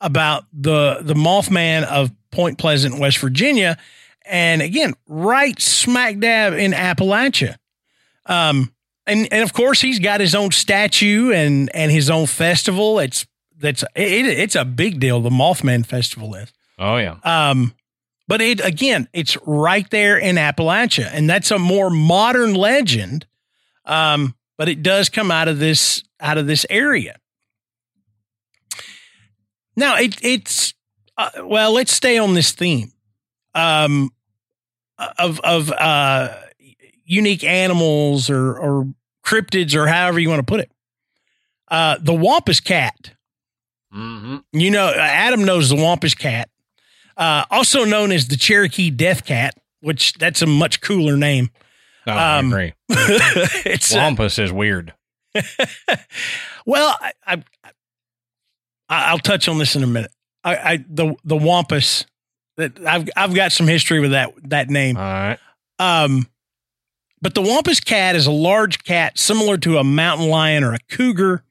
about 0.00 0.44
the 0.52 0.98
the 1.02 1.14
Mothman 1.14 1.84
of 1.84 2.10
Point 2.30 2.58
Pleasant, 2.58 2.98
West 2.98 3.18
Virginia, 3.18 3.78
and 4.24 4.62
again, 4.62 4.94
right 5.08 5.60
smack 5.60 6.18
dab 6.18 6.52
in 6.52 6.72
Appalachia. 6.72 7.56
Um, 8.26 8.72
and 9.06 9.28
and 9.32 9.42
of 9.42 9.52
course, 9.52 9.80
he's 9.80 9.98
got 9.98 10.20
his 10.20 10.34
own 10.34 10.50
statue 10.50 11.32
and 11.32 11.74
and 11.74 11.90
his 11.90 12.10
own 12.10 12.26
festival. 12.26 12.98
It's 12.98 13.26
that's 13.58 13.82
it, 13.94 14.26
it's 14.26 14.54
a 14.54 14.64
big 14.64 15.00
deal. 15.00 15.20
The 15.20 15.30
Mothman 15.30 15.86
Festival 15.86 16.34
is. 16.34 16.52
Oh 16.78 16.96
yeah. 16.96 17.16
Um, 17.24 17.74
but 18.28 18.40
it 18.40 18.64
again, 18.64 19.08
it's 19.12 19.36
right 19.46 19.88
there 19.90 20.18
in 20.18 20.36
Appalachia, 20.36 21.08
and 21.12 21.30
that's 21.30 21.50
a 21.50 21.58
more 21.58 21.90
modern 21.90 22.54
legend. 22.54 23.26
Um, 23.84 24.34
but 24.58 24.68
it 24.68 24.82
does 24.82 25.08
come 25.08 25.30
out 25.30 25.48
of 25.48 25.58
this 25.58 26.02
out 26.20 26.38
of 26.38 26.46
this 26.46 26.64
area. 26.70 27.16
Now 29.76 29.96
it, 29.96 30.16
it's 30.22 30.74
uh, 31.18 31.30
well. 31.44 31.72
Let's 31.72 31.92
stay 31.92 32.18
on 32.18 32.34
this 32.34 32.52
theme 32.52 32.92
um, 33.54 34.10
of 35.18 35.40
of 35.40 35.70
uh, 35.72 36.34
unique 37.04 37.44
animals 37.44 38.30
or 38.30 38.58
or 38.58 38.88
cryptids 39.24 39.74
or 39.74 39.86
however 39.86 40.18
you 40.18 40.28
want 40.28 40.40
to 40.40 40.50
put 40.50 40.60
it. 40.60 40.70
Uh, 41.68 41.96
the 42.00 42.14
Wampus 42.14 42.60
cat. 42.60 43.12
Mm-hmm. 43.94 44.36
You 44.52 44.70
know, 44.70 44.92
Adam 44.94 45.44
knows 45.44 45.68
the 45.68 45.76
Wampus 45.76 46.14
cat, 46.14 46.50
uh, 47.16 47.44
also 47.50 47.84
known 47.84 48.12
as 48.12 48.28
the 48.28 48.36
Cherokee 48.36 48.90
Death 48.90 49.24
Cat, 49.24 49.54
which 49.80 50.14
that's 50.14 50.42
a 50.42 50.46
much 50.46 50.80
cooler 50.80 51.16
name. 51.16 51.50
Oh, 52.06 52.12
I 52.12 52.38
Um, 52.38 52.52
agree. 52.52 52.72
it's 52.88 53.94
uh, 53.94 53.98
Wampus 53.98 54.38
is 54.38 54.52
weird. 54.52 54.94
well, 56.66 56.96
I, 57.00 57.12
I, 57.26 57.34
I 58.88 59.04
I'll 59.10 59.18
touch 59.18 59.48
on 59.48 59.58
this 59.58 59.76
in 59.76 59.82
a 59.82 59.86
minute. 59.86 60.10
I, 60.44 60.56
I 60.56 60.84
the 60.88 61.14
the 61.24 61.36
Wampus 61.36 62.06
that 62.56 62.78
I've 62.86 63.08
I've 63.16 63.34
got 63.34 63.52
some 63.52 63.66
history 63.66 64.00
with 64.00 64.12
that 64.12 64.32
that 64.44 64.70
name. 64.70 64.96
All 64.96 65.02
right. 65.02 65.38
Um, 65.78 66.26
but 67.20 67.34
the 67.34 67.42
Wampus 67.42 67.80
cat 67.80 68.14
is 68.16 68.26
a 68.26 68.30
large 68.30 68.84
cat 68.84 69.18
similar 69.18 69.56
to 69.58 69.78
a 69.78 69.84
mountain 69.84 70.28
lion 70.28 70.62
or 70.64 70.74
a 70.74 70.78
cougar. 70.90 71.42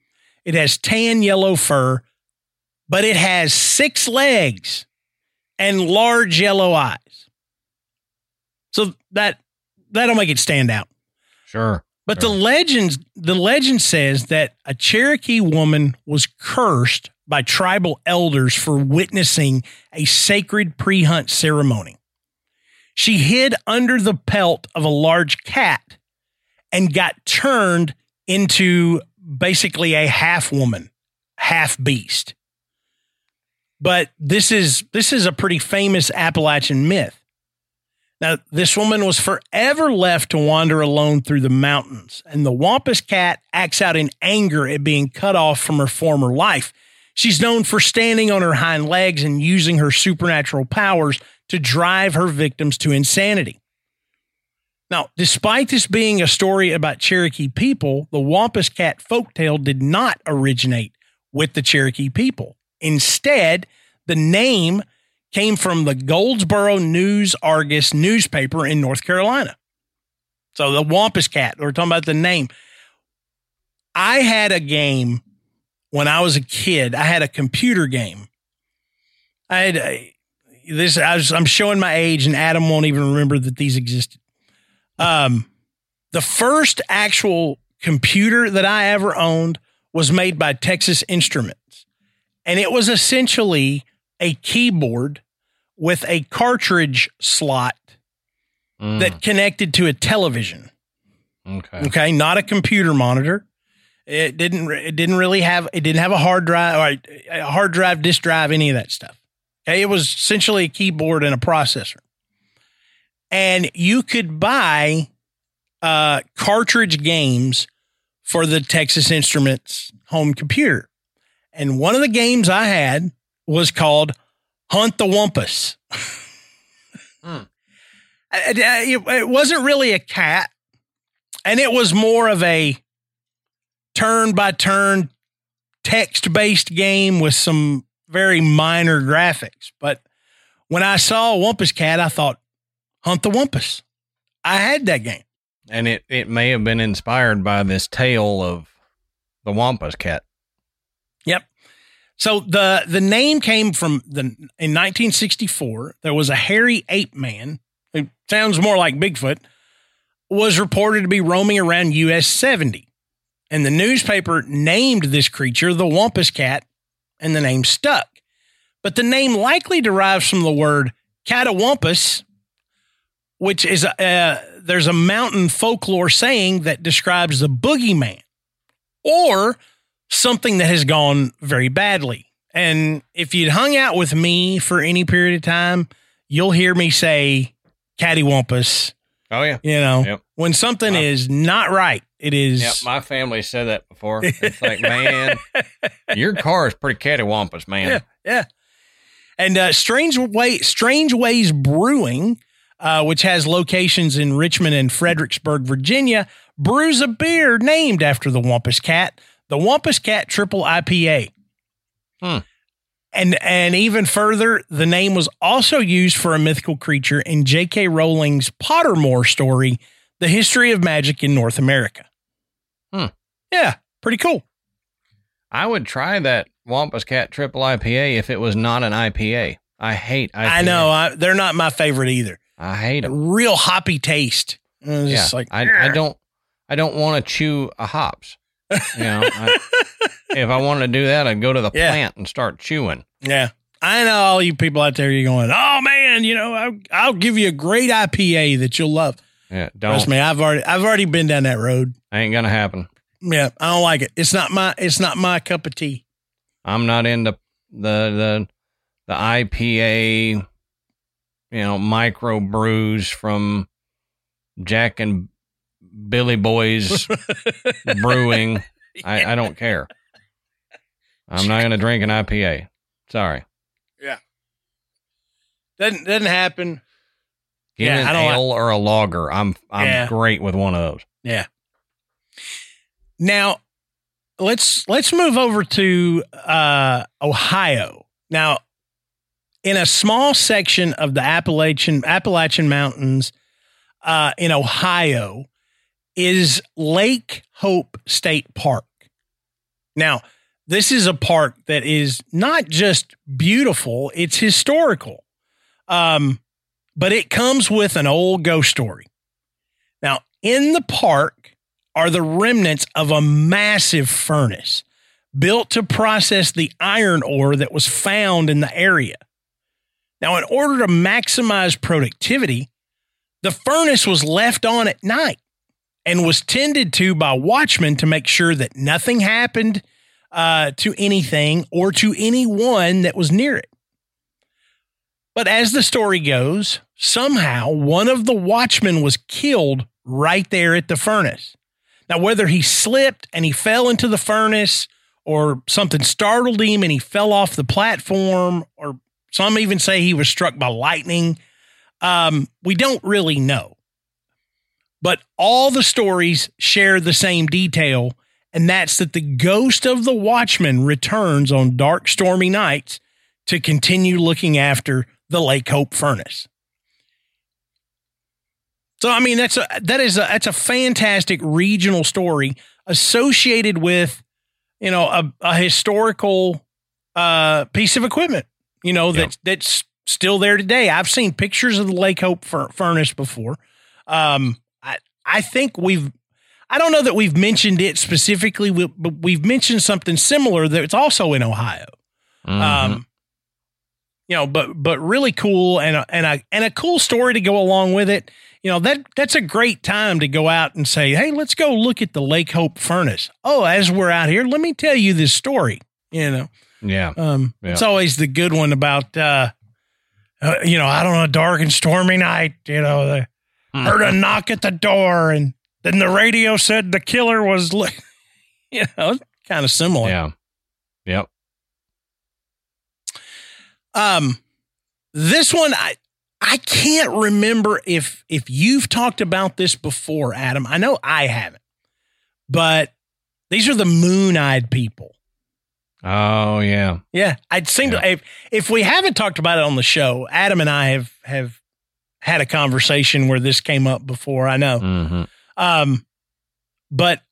It 0.44 0.54
has 0.54 0.78
tan 0.78 1.22
yellow 1.22 1.56
fur, 1.56 2.02
but 2.88 3.04
it 3.04 3.16
has 3.16 3.52
six 3.52 4.08
legs 4.08 4.86
and 5.58 5.80
large 5.88 6.40
yellow 6.40 6.72
eyes. 6.72 7.28
So 8.72 8.94
that 9.12 9.40
that'll 9.96 10.14
make 10.14 10.28
it 10.28 10.38
stand 10.38 10.70
out. 10.70 10.88
Sure. 11.46 11.84
But 12.06 12.20
Sure. 12.22 12.30
the 12.30 12.36
legend 12.36 13.04
the 13.16 13.34
legend 13.34 13.82
says 13.82 14.26
that 14.26 14.56
a 14.64 14.74
Cherokee 14.74 15.40
woman 15.40 15.96
was 16.06 16.26
cursed 16.26 17.10
by 17.26 17.42
tribal 17.42 18.00
elders 18.06 18.54
for 18.54 18.76
witnessing 18.76 19.64
a 19.92 20.04
sacred 20.04 20.76
pre-hunt 20.78 21.28
ceremony. 21.30 21.96
She 22.94 23.18
hid 23.18 23.54
under 23.66 24.00
the 24.00 24.14
pelt 24.14 24.68
of 24.74 24.84
a 24.84 24.88
large 24.88 25.38
cat 25.42 25.96
and 26.72 26.94
got 26.94 27.14
turned 27.26 27.94
into 28.26 29.00
basically 29.38 29.94
a 29.94 30.06
half 30.06 30.52
woman, 30.52 30.90
half 31.38 31.76
beast. 31.82 32.34
But 33.80 34.10
this 34.18 34.50
is 34.52 34.84
this 34.92 35.12
is 35.12 35.26
a 35.26 35.32
pretty 35.32 35.58
famous 35.58 36.10
Appalachian 36.12 36.88
myth. 36.88 37.20
Now, 38.20 38.38
this 38.50 38.76
woman 38.76 39.04
was 39.04 39.20
forever 39.20 39.92
left 39.92 40.30
to 40.30 40.38
wander 40.38 40.80
alone 40.80 41.20
through 41.20 41.42
the 41.42 41.50
mountains, 41.50 42.22
and 42.24 42.46
the 42.46 42.52
Wampus 42.52 43.02
cat 43.02 43.40
acts 43.52 43.82
out 43.82 43.96
in 43.96 44.10
anger 44.22 44.66
at 44.66 44.82
being 44.82 45.10
cut 45.10 45.36
off 45.36 45.60
from 45.60 45.76
her 45.78 45.86
former 45.86 46.32
life. 46.32 46.72
She's 47.12 47.40
known 47.40 47.64
for 47.64 47.78
standing 47.78 48.30
on 48.30 48.42
her 48.42 48.54
hind 48.54 48.88
legs 48.88 49.22
and 49.22 49.42
using 49.42 49.78
her 49.78 49.90
supernatural 49.90 50.64
powers 50.64 51.20
to 51.48 51.58
drive 51.58 52.14
her 52.14 52.26
victims 52.26 52.78
to 52.78 52.92
insanity. 52.92 53.60
Now, 54.90 55.10
despite 55.16 55.68
this 55.68 55.86
being 55.86 56.22
a 56.22 56.26
story 56.26 56.72
about 56.72 56.98
Cherokee 56.98 57.48
people, 57.48 58.08
the 58.12 58.20
Wampus 58.20 58.68
cat 58.68 58.98
folktale 58.98 59.62
did 59.62 59.82
not 59.82 60.20
originate 60.26 60.92
with 61.32 61.54
the 61.54 61.62
Cherokee 61.62 62.08
people. 62.08 62.56
Instead, 62.80 63.66
the 64.06 64.14
name 64.14 64.82
came 65.36 65.54
from 65.54 65.84
the 65.84 65.94
Goldsboro 65.94 66.78
News 66.78 67.36
Argus 67.42 67.92
newspaper 67.92 68.66
in 68.66 68.80
North 68.80 69.04
Carolina. 69.04 69.54
So 70.54 70.72
the 70.72 70.80
Wampus 70.80 71.28
Cat, 71.28 71.56
we're 71.58 71.72
talking 71.72 71.90
about 71.90 72.06
the 72.06 72.14
name. 72.14 72.48
I 73.94 74.20
had 74.20 74.50
a 74.50 74.60
game 74.60 75.20
when 75.90 76.08
I 76.08 76.20
was 76.20 76.36
a 76.36 76.40
kid. 76.40 76.94
I 76.94 77.02
had 77.02 77.20
a 77.20 77.28
computer 77.28 77.86
game. 77.86 78.28
I 79.50 79.58
had 79.58 79.76
a, 79.76 80.14
this. 80.70 80.96
I 80.96 81.16
was, 81.16 81.30
I'm 81.30 81.44
showing 81.44 81.78
my 81.78 81.96
age, 81.96 82.24
and 82.24 82.34
Adam 82.34 82.70
won't 82.70 82.86
even 82.86 83.12
remember 83.12 83.38
that 83.38 83.56
these 83.56 83.76
existed. 83.76 84.22
Um, 84.98 85.44
the 86.12 86.22
first 86.22 86.80
actual 86.88 87.58
computer 87.82 88.48
that 88.48 88.64
I 88.64 88.86
ever 88.86 89.14
owned 89.14 89.58
was 89.92 90.10
made 90.10 90.38
by 90.38 90.54
Texas 90.54 91.04
Instruments, 91.08 91.84
and 92.46 92.58
it 92.58 92.72
was 92.72 92.88
essentially 92.88 93.84
a 94.18 94.32
keyboard 94.32 95.20
with 95.76 96.04
a 96.08 96.22
cartridge 96.24 97.10
slot 97.20 97.76
Mm, 98.78 99.00
that 99.00 99.22
connected 99.22 99.72
to 99.72 99.86
a 99.86 99.94
television. 99.94 100.70
okay. 101.48 101.80
Okay, 101.86 102.12
not 102.12 102.36
a 102.36 102.42
computer 102.42 102.92
monitor. 102.92 103.46
It 104.04 104.36
didn't. 104.36 104.70
It 104.70 104.96
didn't 104.96 105.14
really 105.16 105.40
have. 105.40 105.66
It 105.72 105.80
didn't 105.80 106.02
have 106.02 106.12
a 106.12 106.18
hard 106.18 106.44
drive 106.44 106.74
or 106.98 107.00
a 107.30 107.40
hard 107.46 107.72
drive, 107.72 108.02
disk 108.02 108.20
drive, 108.20 108.52
any 108.52 108.68
of 108.68 108.74
that 108.74 108.90
stuff. 108.90 109.18
Okay, 109.66 109.80
it 109.80 109.86
was 109.86 110.02
essentially 110.02 110.64
a 110.64 110.68
keyboard 110.68 111.24
and 111.24 111.34
a 111.34 111.38
processor, 111.38 111.96
and 113.30 113.70
you 113.74 114.02
could 114.02 114.38
buy 114.38 115.08
uh, 115.82 116.20
cartridge 116.36 117.02
games 117.02 117.66
for 118.22 118.44
the 118.44 118.60
Texas 118.60 119.10
Instruments 119.10 119.90
home 120.08 120.34
computer. 120.34 120.88
And 121.52 121.78
one 121.78 121.94
of 121.94 122.02
the 122.02 122.08
games 122.08 122.48
I 122.50 122.64
had 122.64 123.10
was 123.46 123.70
called 123.70 124.12
Hunt 124.70 124.98
the 124.98 125.04
Wumpus. 125.06 125.76
Hmm. 127.22 127.42
It, 128.32 129.02
it- 129.08 129.28
wasn't 129.28 129.64
really 129.64 129.92
a 129.92 129.98
cat, 129.98 130.50
and 131.44 131.58
it 131.60 131.72
was 131.72 131.94
more 131.94 132.28
of 132.28 132.42
a 132.42 132.76
turn 133.94 134.34
by 134.34 134.52
turn 134.52 135.10
text 135.84 136.32
based 136.32 136.74
game 136.74 137.20
with 137.20 137.34
some 137.34 137.86
very 138.08 138.40
minor 138.40 139.00
graphics. 139.00 139.72
But 139.80 140.02
when 140.68 140.82
I 140.82 140.96
saw 140.96 141.36
Wumpus 141.36 141.74
cat, 141.74 142.00
I 142.00 142.08
thought, 142.08 142.40
Hunt 143.04 143.22
the 143.22 143.30
Wumpus. 143.30 143.82
I 144.44 144.56
had 144.56 144.86
that 144.86 144.98
game. 145.04 145.22
And 145.68 145.88
it, 145.88 146.04
it 146.08 146.28
may 146.28 146.50
have 146.50 146.62
been 146.64 146.80
inspired 146.80 147.42
by 147.42 147.62
this 147.62 147.88
tale 147.88 148.42
of 148.42 148.68
the 149.44 149.52
Wampus 149.52 149.94
cat. 149.96 150.24
Yep. 151.24 151.42
So 152.18 152.40
the 152.40 152.84
the 152.86 153.00
name 153.00 153.40
came 153.40 153.72
from 153.72 154.02
the 154.06 154.20
in 154.58 154.72
1964. 154.72 155.96
There 156.02 156.14
was 156.14 156.30
a 156.30 156.34
hairy 156.34 156.84
ape 156.88 157.14
man 157.14 157.60
who 157.92 158.08
sounds 158.28 158.60
more 158.60 158.76
like 158.76 158.98
Bigfoot 158.98 159.38
was 160.30 160.58
reported 160.58 161.02
to 161.02 161.08
be 161.08 161.20
roaming 161.20 161.58
around 161.58 161.94
US 161.94 162.26
70, 162.26 162.88
and 163.50 163.64
the 163.64 163.70
newspaper 163.70 164.42
named 164.46 165.04
this 165.04 165.28
creature 165.28 165.72
the 165.74 165.86
Wampus 165.86 166.30
cat, 166.30 166.64
and 167.20 167.36
the 167.36 167.40
name 167.40 167.64
stuck. 167.64 168.08
But 168.82 168.96
the 168.96 169.02
name 169.02 169.34
likely 169.34 169.80
derives 169.80 170.28
from 170.28 170.42
the 170.42 170.52
word 170.52 170.92
catawampus, 171.26 172.24
which 173.38 173.64
is 173.64 173.84
a, 173.84 174.40
there's 174.58 174.86
a 174.86 174.92
mountain 174.92 175.48
folklore 175.48 176.08
saying 176.08 176.62
that 176.62 176.82
describes 176.82 177.40
the 177.40 177.48
boogeyman, 177.48 178.20
or 179.04 179.56
something 180.10 180.58
that 180.58 180.66
has 180.66 180.84
gone 180.84 181.32
very 181.40 181.68
badly. 181.68 182.26
And 182.54 183.02
if 183.14 183.34
you'd 183.34 183.50
hung 183.50 183.76
out 183.76 183.96
with 183.96 184.14
me 184.14 184.58
for 184.58 184.80
any 184.80 185.04
period 185.04 185.36
of 185.36 185.42
time, 185.42 185.88
you'll 186.28 186.52
hear 186.52 186.74
me 186.74 186.90
say 186.90 187.54
cattywampus. 187.98 188.92
Oh, 189.30 189.42
yeah. 189.42 189.58
You 189.62 189.80
know, 189.80 190.04
Yep. 190.06 190.20
when 190.36 190.52
something 190.52 190.94
is 190.94 191.28
not 191.28 191.70
right, 191.70 192.02
it 192.18 192.32
is. 192.32 192.62
Yep. 192.62 192.74
My 192.84 193.00
family 193.00 193.42
said 193.42 193.64
that 193.64 193.88
before. 193.88 194.20
It's 194.24 194.62
like, 194.62 194.80
man, 194.82 195.36
your 196.14 196.34
car 196.34 196.68
is 196.68 196.74
pretty 196.74 196.98
cattywampus, 196.98 197.66
man. 197.68 197.88
Yeah, 197.88 197.98
yeah. 198.24 198.44
And 199.38 199.58
uh, 199.58 199.72
Strange 199.72 200.16
Way, 200.16 200.58
Strange 200.58 201.12
Ways 201.12 201.52
Brewing, 201.52 202.38
uh, 202.80 203.04
which 203.04 203.22
has 203.22 203.46
locations 203.46 204.16
in 204.16 204.34
Richmond 204.34 204.74
and 204.74 204.90
Fredericksburg, 204.90 205.62
Virginia, 205.62 206.26
brews 206.56 207.00
a 207.02 207.08
beer 207.08 207.58
named 207.58 208.02
after 208.02 208.30
the 208.30 208.40
Wampus 208.40 208.80
Cat, 208.80 209.20
the 209.48 209.58
Wampus 209.58 209.98
Cat 209.98 210.28
Triple 210.28 210.62
IPA. 210.62 211.30
Hmm. 212.22 212.38
And 213.12 213.42
and 213.42 213.74
even 213.74 214.04
further, 214.04 214.62
the 214.68 214.86
name 214.86 215.14
was 215.14 215.28
also 215.40 215.78
used 215.78 216.16
for 216.16 216.34
a 216.34 216.38
mythical 216.38 216.76
creature 216.76 217.20
in 217.20 217.44
J.K. 217.44 217.88
Rowling's 217.88 218.50
Pottermore 218.62 219.26
story, 219.26 219.78
The 220.20 220.28
History 220.28 220.70
of 220.72 220.84
Magic 220.84 221.22
in 221.24 221.34
North 221.34 221.58
America. 221.58 222.04
Hmm. 222.92 223.06
Yeah, 223.52 223.76
pretty 224.02 224.18
cool. 224.18 224.42
I 225.50 225.66
would 225.66 225.86
try 225.86 226.18
that 226.18 226.48
Wampus 226.66 227.04
Cat 227.04 227.30
Triple 227.30 227.62
IPA 227.62 228.18
if 228.18 228.28
it 228.28 228.40
was 228.40 228.54
not 228.56 228.82
an 228.82 228.92
IPA. 228.92 229.56
I 229.78 229.94
hate 229.94 230.32
IPA. 230.32 230.50
I 230.50 230.62
know 230.62 230.90
I, 230.90 231.14
they're 231.14 231.34
not 231.34 231.54
my 231.54 231.70
favorite 231.70 232.10
either. 232.10 232.38
I 232.58 232.74
hate 232.76 233.00
them. 233.00 233.28
real 233.28 233.56
hoppy 233.56 233.98
taste. 233.98 234.58
Yeah. 234.80 235.06
just 235.06 235.32
like 235.32 235.48
I, 235.50 235.86
I 235.86 235.88
don't 235.88 236.16
I 236.68 236.76
don't 236.76 236.94
want 236.94 237.24
to 237.24 237.32
chew 237.32 237.70
a 237.78 237.86
hops. 237.86 238.36
You 238.70 239.04
know, 239.04 239.20
I, 239.24 239.58
if 240.30 240.48
I 240.50 240.56
wanted 240.58 240.80
to 240.80 240.88
do 240.88 241.06
that, 241.06 241.26
I'd 241.26 241.40
go 241.40 241.52
to 241.52 241.60
the 241.60 241.70
Yeah. 241.74 241.90
plant 241.90 242.16
and 242.16 242.26
start 242.28 242.58
chewing. 242.58 243.04
Yeah. 243.20 243.50
I 243.82 244.04
know 244.04 244.14
all 244.14 244.42
you 244.42 244.54
people 244.54 244.80
out 244.82 244.96
there, 244.96 245.10
you're 245.10 245.24
going, 245.30 245.50
oh 245.52 245.80
man, 245.82 246.24
you 246.24 246.34
know, 246.34 246.54
I'll, 246.54 246.78
I'll 246.90 247.12
give 247.12 247.36
you 247.38 247.48
a 247.48 247.52
great 247.52 247.90
IPA 247.90 248.58
that 248.60 248.78
you'll 248.78 248.92
love. 248.92 249.16
Yeah, 249.50 249.68
don't. 249.78 249.92
Trust 249.92 250.08
me, 250.08 250.18
I've 250.18 250.40
already, 250.40 250.64
I've 250.64 250.82
already 250.82 251.04
been 251.04 251.26
down 251.28 251.44
that 251.44 251.58
road. 251.58 251.94
Ain't 252.12 252.32
gonna 252.32 252.48
happen. 252.48 252.88
Yeah, 253.20 253.50
I 253.60 253.72
don't 253.72 253.82
like 253.82 254.02
it. 254.02 254.12
It's 254.16 254.32
not 254.32 254.50
my, 254.50 254.74
it's 254.78 254.98
not 254.98 255.16
my 255.16 255.38
cup 255.40 255.66
of 255.66 255.74
tea. 255.74 256.04
I'm 256.64 256.86
not 256.86 257.06
into 257.06 257.32
the 257.70 257.78
the 257.78 258.48
the 259.06 259.14
IPA, 259.14 260.46
you 261.52 261.60
know, 261.60 261.78
micro 261.78 262.40
brews 262.40 263.08
from 263.08 263.68
Jack 264.64 264.98
and 265.00 265.28
Billy 266.08 266.36
Boys 266.36 267.06
Brewing. 268.00 268.62
I, 269.04 269.32
I 269.32 269.34
don't 269.34 269.56
care. 269.56 269.88
I'm 271.28 271.48
not 271.48 271.60
going 271.60 271.72
to 271.72 271.76
drink 271.76 272.02
an 272.04 272.10
IPA. 272.10 272.68
Sorry. 273.10 273.44
Yeah. 274.00 274.18
Doesn't 275.78 276.04
doesn't 276.04 276.26
happen. 276.26 276.80
Give 277.76 277.86
Yeah, 277.86 277.96
me 277.96 278.02
I 278.04 278.08
an 278.08 278.14
don't 278.14 278.24
like- 278.26 278.34
ale 278.36 278.50
or 278.52 278.70
a 278.70 278.76
lager. 278.78 279.30
I'm 279.32 279.54
I'm 279.70 279.86
Yeah. 279.86 280.06
great 280.08 280.40
with 280.40 280.54
one 280.54 280.74
of 280.74 280.80
those. 280.92 281.00
Yeah. 281.22 281.46
Now, 283.18 283.60
let's 284.38 284.86
let's 284.88 285.12
move 285.12 285.36
over 285.36 285.64
to 285.64 286.24
uh, 286.32 287.04
Ohio. 287.20 288.06
Now, 288.30 288.58
in 289.62 289.76
a 289.76 289.86
small 289.86 290.34
section 290.34 290.92
of 290.94 291.14
the 291.14 291.22
Appalachian 291.22 292.04
Appalachian 292.04 292.68
Mountains 292.68 293.32
uh, 294.02 294.32
in 294.38 294.52
Ohio 294.52 295.44
is 296.16 296.62
Lake 296.76 297.42
Hope 297.52 298.00
State 298.06 298.52
Park. 298.54 298.84
Now, 299.94 300.22
this 300.66 300.90
is 300.90 301.06
a 301.06 301.14
park 301.14 301.54
that 301.66 301.84
is 301.84 302.20
not 302.32 302.68
just 302.68 303.14
beautiful; 303.36 304.10
it's 304.14 304.38
historical. 304.38 305.24
Um, 305.88 306.40
but 306.96 307.12
it 307.12 307.30
comes 307.30 307.70
with 307.70 307.96
an 307.96 308.06
old 308.06 308.42
ghost 308.42 308.70
story. 308.70 309.06
Now, 310.02 310.20
in 310.42 310.72
the 310.72 310.82
park 310.82 311.56
are 311.94 312.10
the 312.10 312.22
remnants 312.22 312.86
of 312.94 313.10
a 313.10 313.20
massive 313.20 314.08
furnace 314.08 314.82
built 315.38 315.70
to 315.70 315.82
process 315.82 316.52
the 316.52 316.72
iron 316.80 317.22
ore 317.22 317.56
that 317.56 317.72
was 317.72 317.86
found 317.86 318.48
in 318.48 318.60
the 318.60 318.74
area. 318.76 319.16
Now, 320.20 320.36
in 320.38 320.44
order 320.44 320.86
to 320.86 320.92
maximize 320.92 321.80
productivity, 321.80 322.70
the 323.42 323.50
furnace 323.50 324.06
was 324.06 324.24
left 324.24 324.64
on 324.64 324.88
at 324.88 325.02
night 325.02 325.38
and 326.06 326.24
was 326.24 326.40
tended 326.40 326.92
to 326.94 327.16
by 327.16 327.32
watchmen 327.32 327.96
to 327.96 328.06
make 328.06 328.28
sure 328.28 328.54
that 328.54 328.76
nothing 328.76 329.20
happened 329.20 329.82
uh, 330.30 330.70
to 330.76 330.94
anything 330.96 331.66
or 331.72 331.90
to 331.90 332.14
anyone 332.16 333.02
that 333.02 333.16
was 333.16 333.32
near 333.32 333.56
it. 333.56 333.68
But 335.34 335.48
as 335.48 335.72
the 335.72 335.82
story 335.82 336.20
goes, 336.20 336.80
somehow 336.94 337.70
one 337.70 338.08
of 338.08 338.24
the 338.24 338.32
watchmen 338.34 339.02
was 339.02 339.18
killed 339.18 339.86
right 340.04 340.48
there 340.48 340.76
at 340.76 340.88
the 340.88 340.96
furnace. 340.96 341.56
Now, 342.08 342.20
whether 342.20 342.46
he 342.46 342.62
slipped 342.62 343.26
and 343.32 343.44
he 343.44 343.50
fell 343.50 343.88
into 343.88 344.06
the 344.06 344.16
furnace 344.16 344.86
or 345.24 345.62
something 345.68 346.02
startled 346.02 346.60
him 346.60 346.84
and 346.84 346.92
he 346.92 346.98
fell 346.98 347.32
off 347.32 347.56
the 347.56 347.64
platform, 347.64 348.64
or 348.76 349.00
some 349.32 349.58
even 349.58 349.80
say 349.80 350.00
he 350.00 350.14
was 350.14 350.28
struck 350.28 350.56
by 350.56 350.68
lightning, 350.68 351.38
um, 352.00 352.46
we 352.62 352.76
don't 352.76 353.02
really 353.02 353.40
know. 353.40 353.75
But 355.02 355.20
all 355.36 355.70
the 355.70 355.82
stories 355.82 356.50
share 356.58 357.00
the 357.00 357.12
same 357.12 357.46
detail, 357.46 358.12
and 358.52 358.68
that's 358.68 358.98
that 358.98 359.12
the 359.12 359.20
ghost 359.20 359.86
of 359.86 360.04
the 360.04 360.14
watchman 360.14 360.84
returns 360.84 361.52
on 361.52 361.76
dark, 361.76 362.08
stormy 362.08 362.48
nights 362.50 362.98
to 363.46 363.60
continue 363.60 364.18
looking 364.18 364.56
after 364.58 365.06
the 365.28 365.40
Lake 365.40 365.68
Hope 365.68 365.94
furnace. 365.94 366.48
So 369.02 369.10
I 369.10 369.20
mean 369.20 369.36
that's 369.36 369.56
a 369.56 369.66
that 369.82 370.00
is 370.00 370.16
a 370.16 370.20
that's 370.20 370.46
a 370.46 370.52
fantastic 370.52 371.40
regional 371.42 372.02
story 372.02 372.54
associated 372.86 373.78
with 373.78 374.22
you 374.80 374.90
know 374.90 375.04
a, 375.08 375.32
a 375.42 375.54
historical 375.56 376.64
uh 377.14 377.66
piece 377.66 377.96
of 377.96 378.04
equipment 378.04 378.46
you 378.82 378.92
know 378.92 379.08
Yeah. 379.12 379.20
that's 379.20 379.38
that's 379.44 379.84
still 380.06 380.38
there 380.38 380.56
today. 380.56 380.88
I've 380.88 381.08
seen 381.10 381.32
pictures 381.34 381.78
of 381.78 381.88
the 381.88 381.92
Lake 381.92 382.20
Hope 382.20 382.44
fur- 382.44 382.68
furnace 382.68 383.12
before. 383.12 383.56
Um 384.06 384.56
I 385.26 385.40
think 385.42 385.76
we've 385.76 386.10
I 386.70 386.78
don't 386.78 386.92
know 386.92 387.02
that 387.02 387.14
we've 387.14 387.36
mentioned 387.36 387.80
it 387.80 387.98
specifically, 387.98 388.70
but 388.70 389.14
we've 389.22 389.44
mentioned 389.44 389.82
something 389.82 390.16
similar 390.16 390.66
that's 390.68 390.94
also 390.94 391.32
in 391.32 391.42
Ohio. 391.42 391.86
Mhm. 392.46 392.60
Um, 392.60 393.06
you 394.28 394.36
know, 394.36 394.46
but 394.46 394.70
but 394.74 394.98
really 395.00 395.30
cool 395.32 395.80
and 395.80 395.96
a, 395.96 396.06
and 396.08 396.26
a 396.26 396.42
and 396.50 396.64
a 396.64 396.70
cool 396.70 396.98
story 396.98 397.34
to 397.34 397.40
go 397.40 397.56
along 397.56 397.92
with 397.92 398.08
it. 398.10 398.30
You 398.62 398.70
know 398.72 398.78
that 398.80 399.06
that's 399.14 399.36
a 399.36 399.40
great 399.40 399.82
time 399.84 400.18
to 400.20 400.26
go 400.28 400.48
out 400.48 400.74
and 400.74 400.86
say, 400.88 401.12
hey, 401.14 401.30
let's 401.30 401.54
go 401.54 401.72
look 401.74 402.02
at 402.02 402.12
the 402.12 402.22
Lake 402.22 402.50
Hope 402.50 402.78
furnace. 402.78 403.30
Oh, 403.44 403.62
as 403.64 403.90
we're 403.92 404.10
out 404.10 404.28
here, 404.28 404.44
let 404.44 404.60
me 404.60 404.74
tell 404.74 404.96
you 404.96 405.14
this 405.14 405.32
story. 405.32 405.80
You 406.10 406.30
know, 406.30 406.48
yeah. 406.82 407.12
um, 407.16 407.54
Yeah. 407.62 407.72
it's 407.72 407.82
always 407.82 408.16
the 408.16 408.26
good 408.26 408.52
one 408.52 408.72
about 408.72 409.16
uh, 409.16 409.50
uh, 410.42 410.54
you 410.64 410.78
know, 410.78 410.86
I 410.86 411.04
don't 411.04 411.12
know, 411.12 411.24
a 411.24 411.28
dark 411.28 411.60
and 411.60 411.72
stormy 411.72 412.16
night. 412.16 412.54
You 412.66 412.82
know, 412.82 413.06
they 413.06 413.26
heard 413.84 414.02
a 414.02 414.12
knock 414.12 414.50
at 414.50 414.62
the 414.62 414.70
door, 414.70 415.30
and 415.30 415.54
then 415.82 415.98
the 415.98 416.08
radio 416.08 416.56
said 416.56 416.92
the 416.92 417.00
killer 417.00 417.42
was, 417.42 417.72
li- 417.72 417.88
you 418.70 418.84
know, 418.96 419.18
kind 419.46 419.64
of 419.64 419.70
similar. 419.70 420.08
Yeah. 420.08 420.30
Yep. 421.04 421.28
Um, 423.94 424.38
this 425.14 425.54
one 425.54 425.72
I 425.74 425.96
I 426.40 426.58
can't 426.58 427.10
remember 427.10 427.80
if 427.86 428.24
if 428.28 428.50
you've 428.50 428.88
talked 428.88 429.20
about 429.20 429.56
this 429.56 429.74
before, 429.74 430.34
Adam. 430.34 430.66
I 430.66 430.76
know 430.78 430.98
I 431.02 431.26
haven't, 431.28 431.62
but 432.48 432.92
these 433.50 433.68
are 433.68 433.74
the 433.74 433.86
moon-eyed 433.86 434.70
people. 434.70 435.14
Oh 436.04 436.60
yeah. 436.60 436.98
Yeah, 437.12 437.36
I'd 437.50 437.68
seem 437.68 437.90
to 437.92 438.06
if 438.06 438.22
if 438.52 438.68
we 438.68 438.82
haven't 438.82 439.14
talked 439.14 439.38
about 439.38 439.58
it 439.58 439.64
on 439.64 439.76
the 439.76 439.82
show, 439.82 440.28
Adam 440.30 440.60
and 440.60 440.68
I 440.68 440.88
have 440.90 441.12
have 441.24 441.60
had 442.26 442.40
a 442.40 442.46
conversation 442.46 443.28
where 443.28 443.38
this 443.38 443.60
came 443.60 443.86
up 443.86 444.04
before. 444.04 444.48
I 444.48 444.56
know. 444.56 444.78
hmm 444.80 445.22
Um, 445.56 446.04
but 446.90 447.22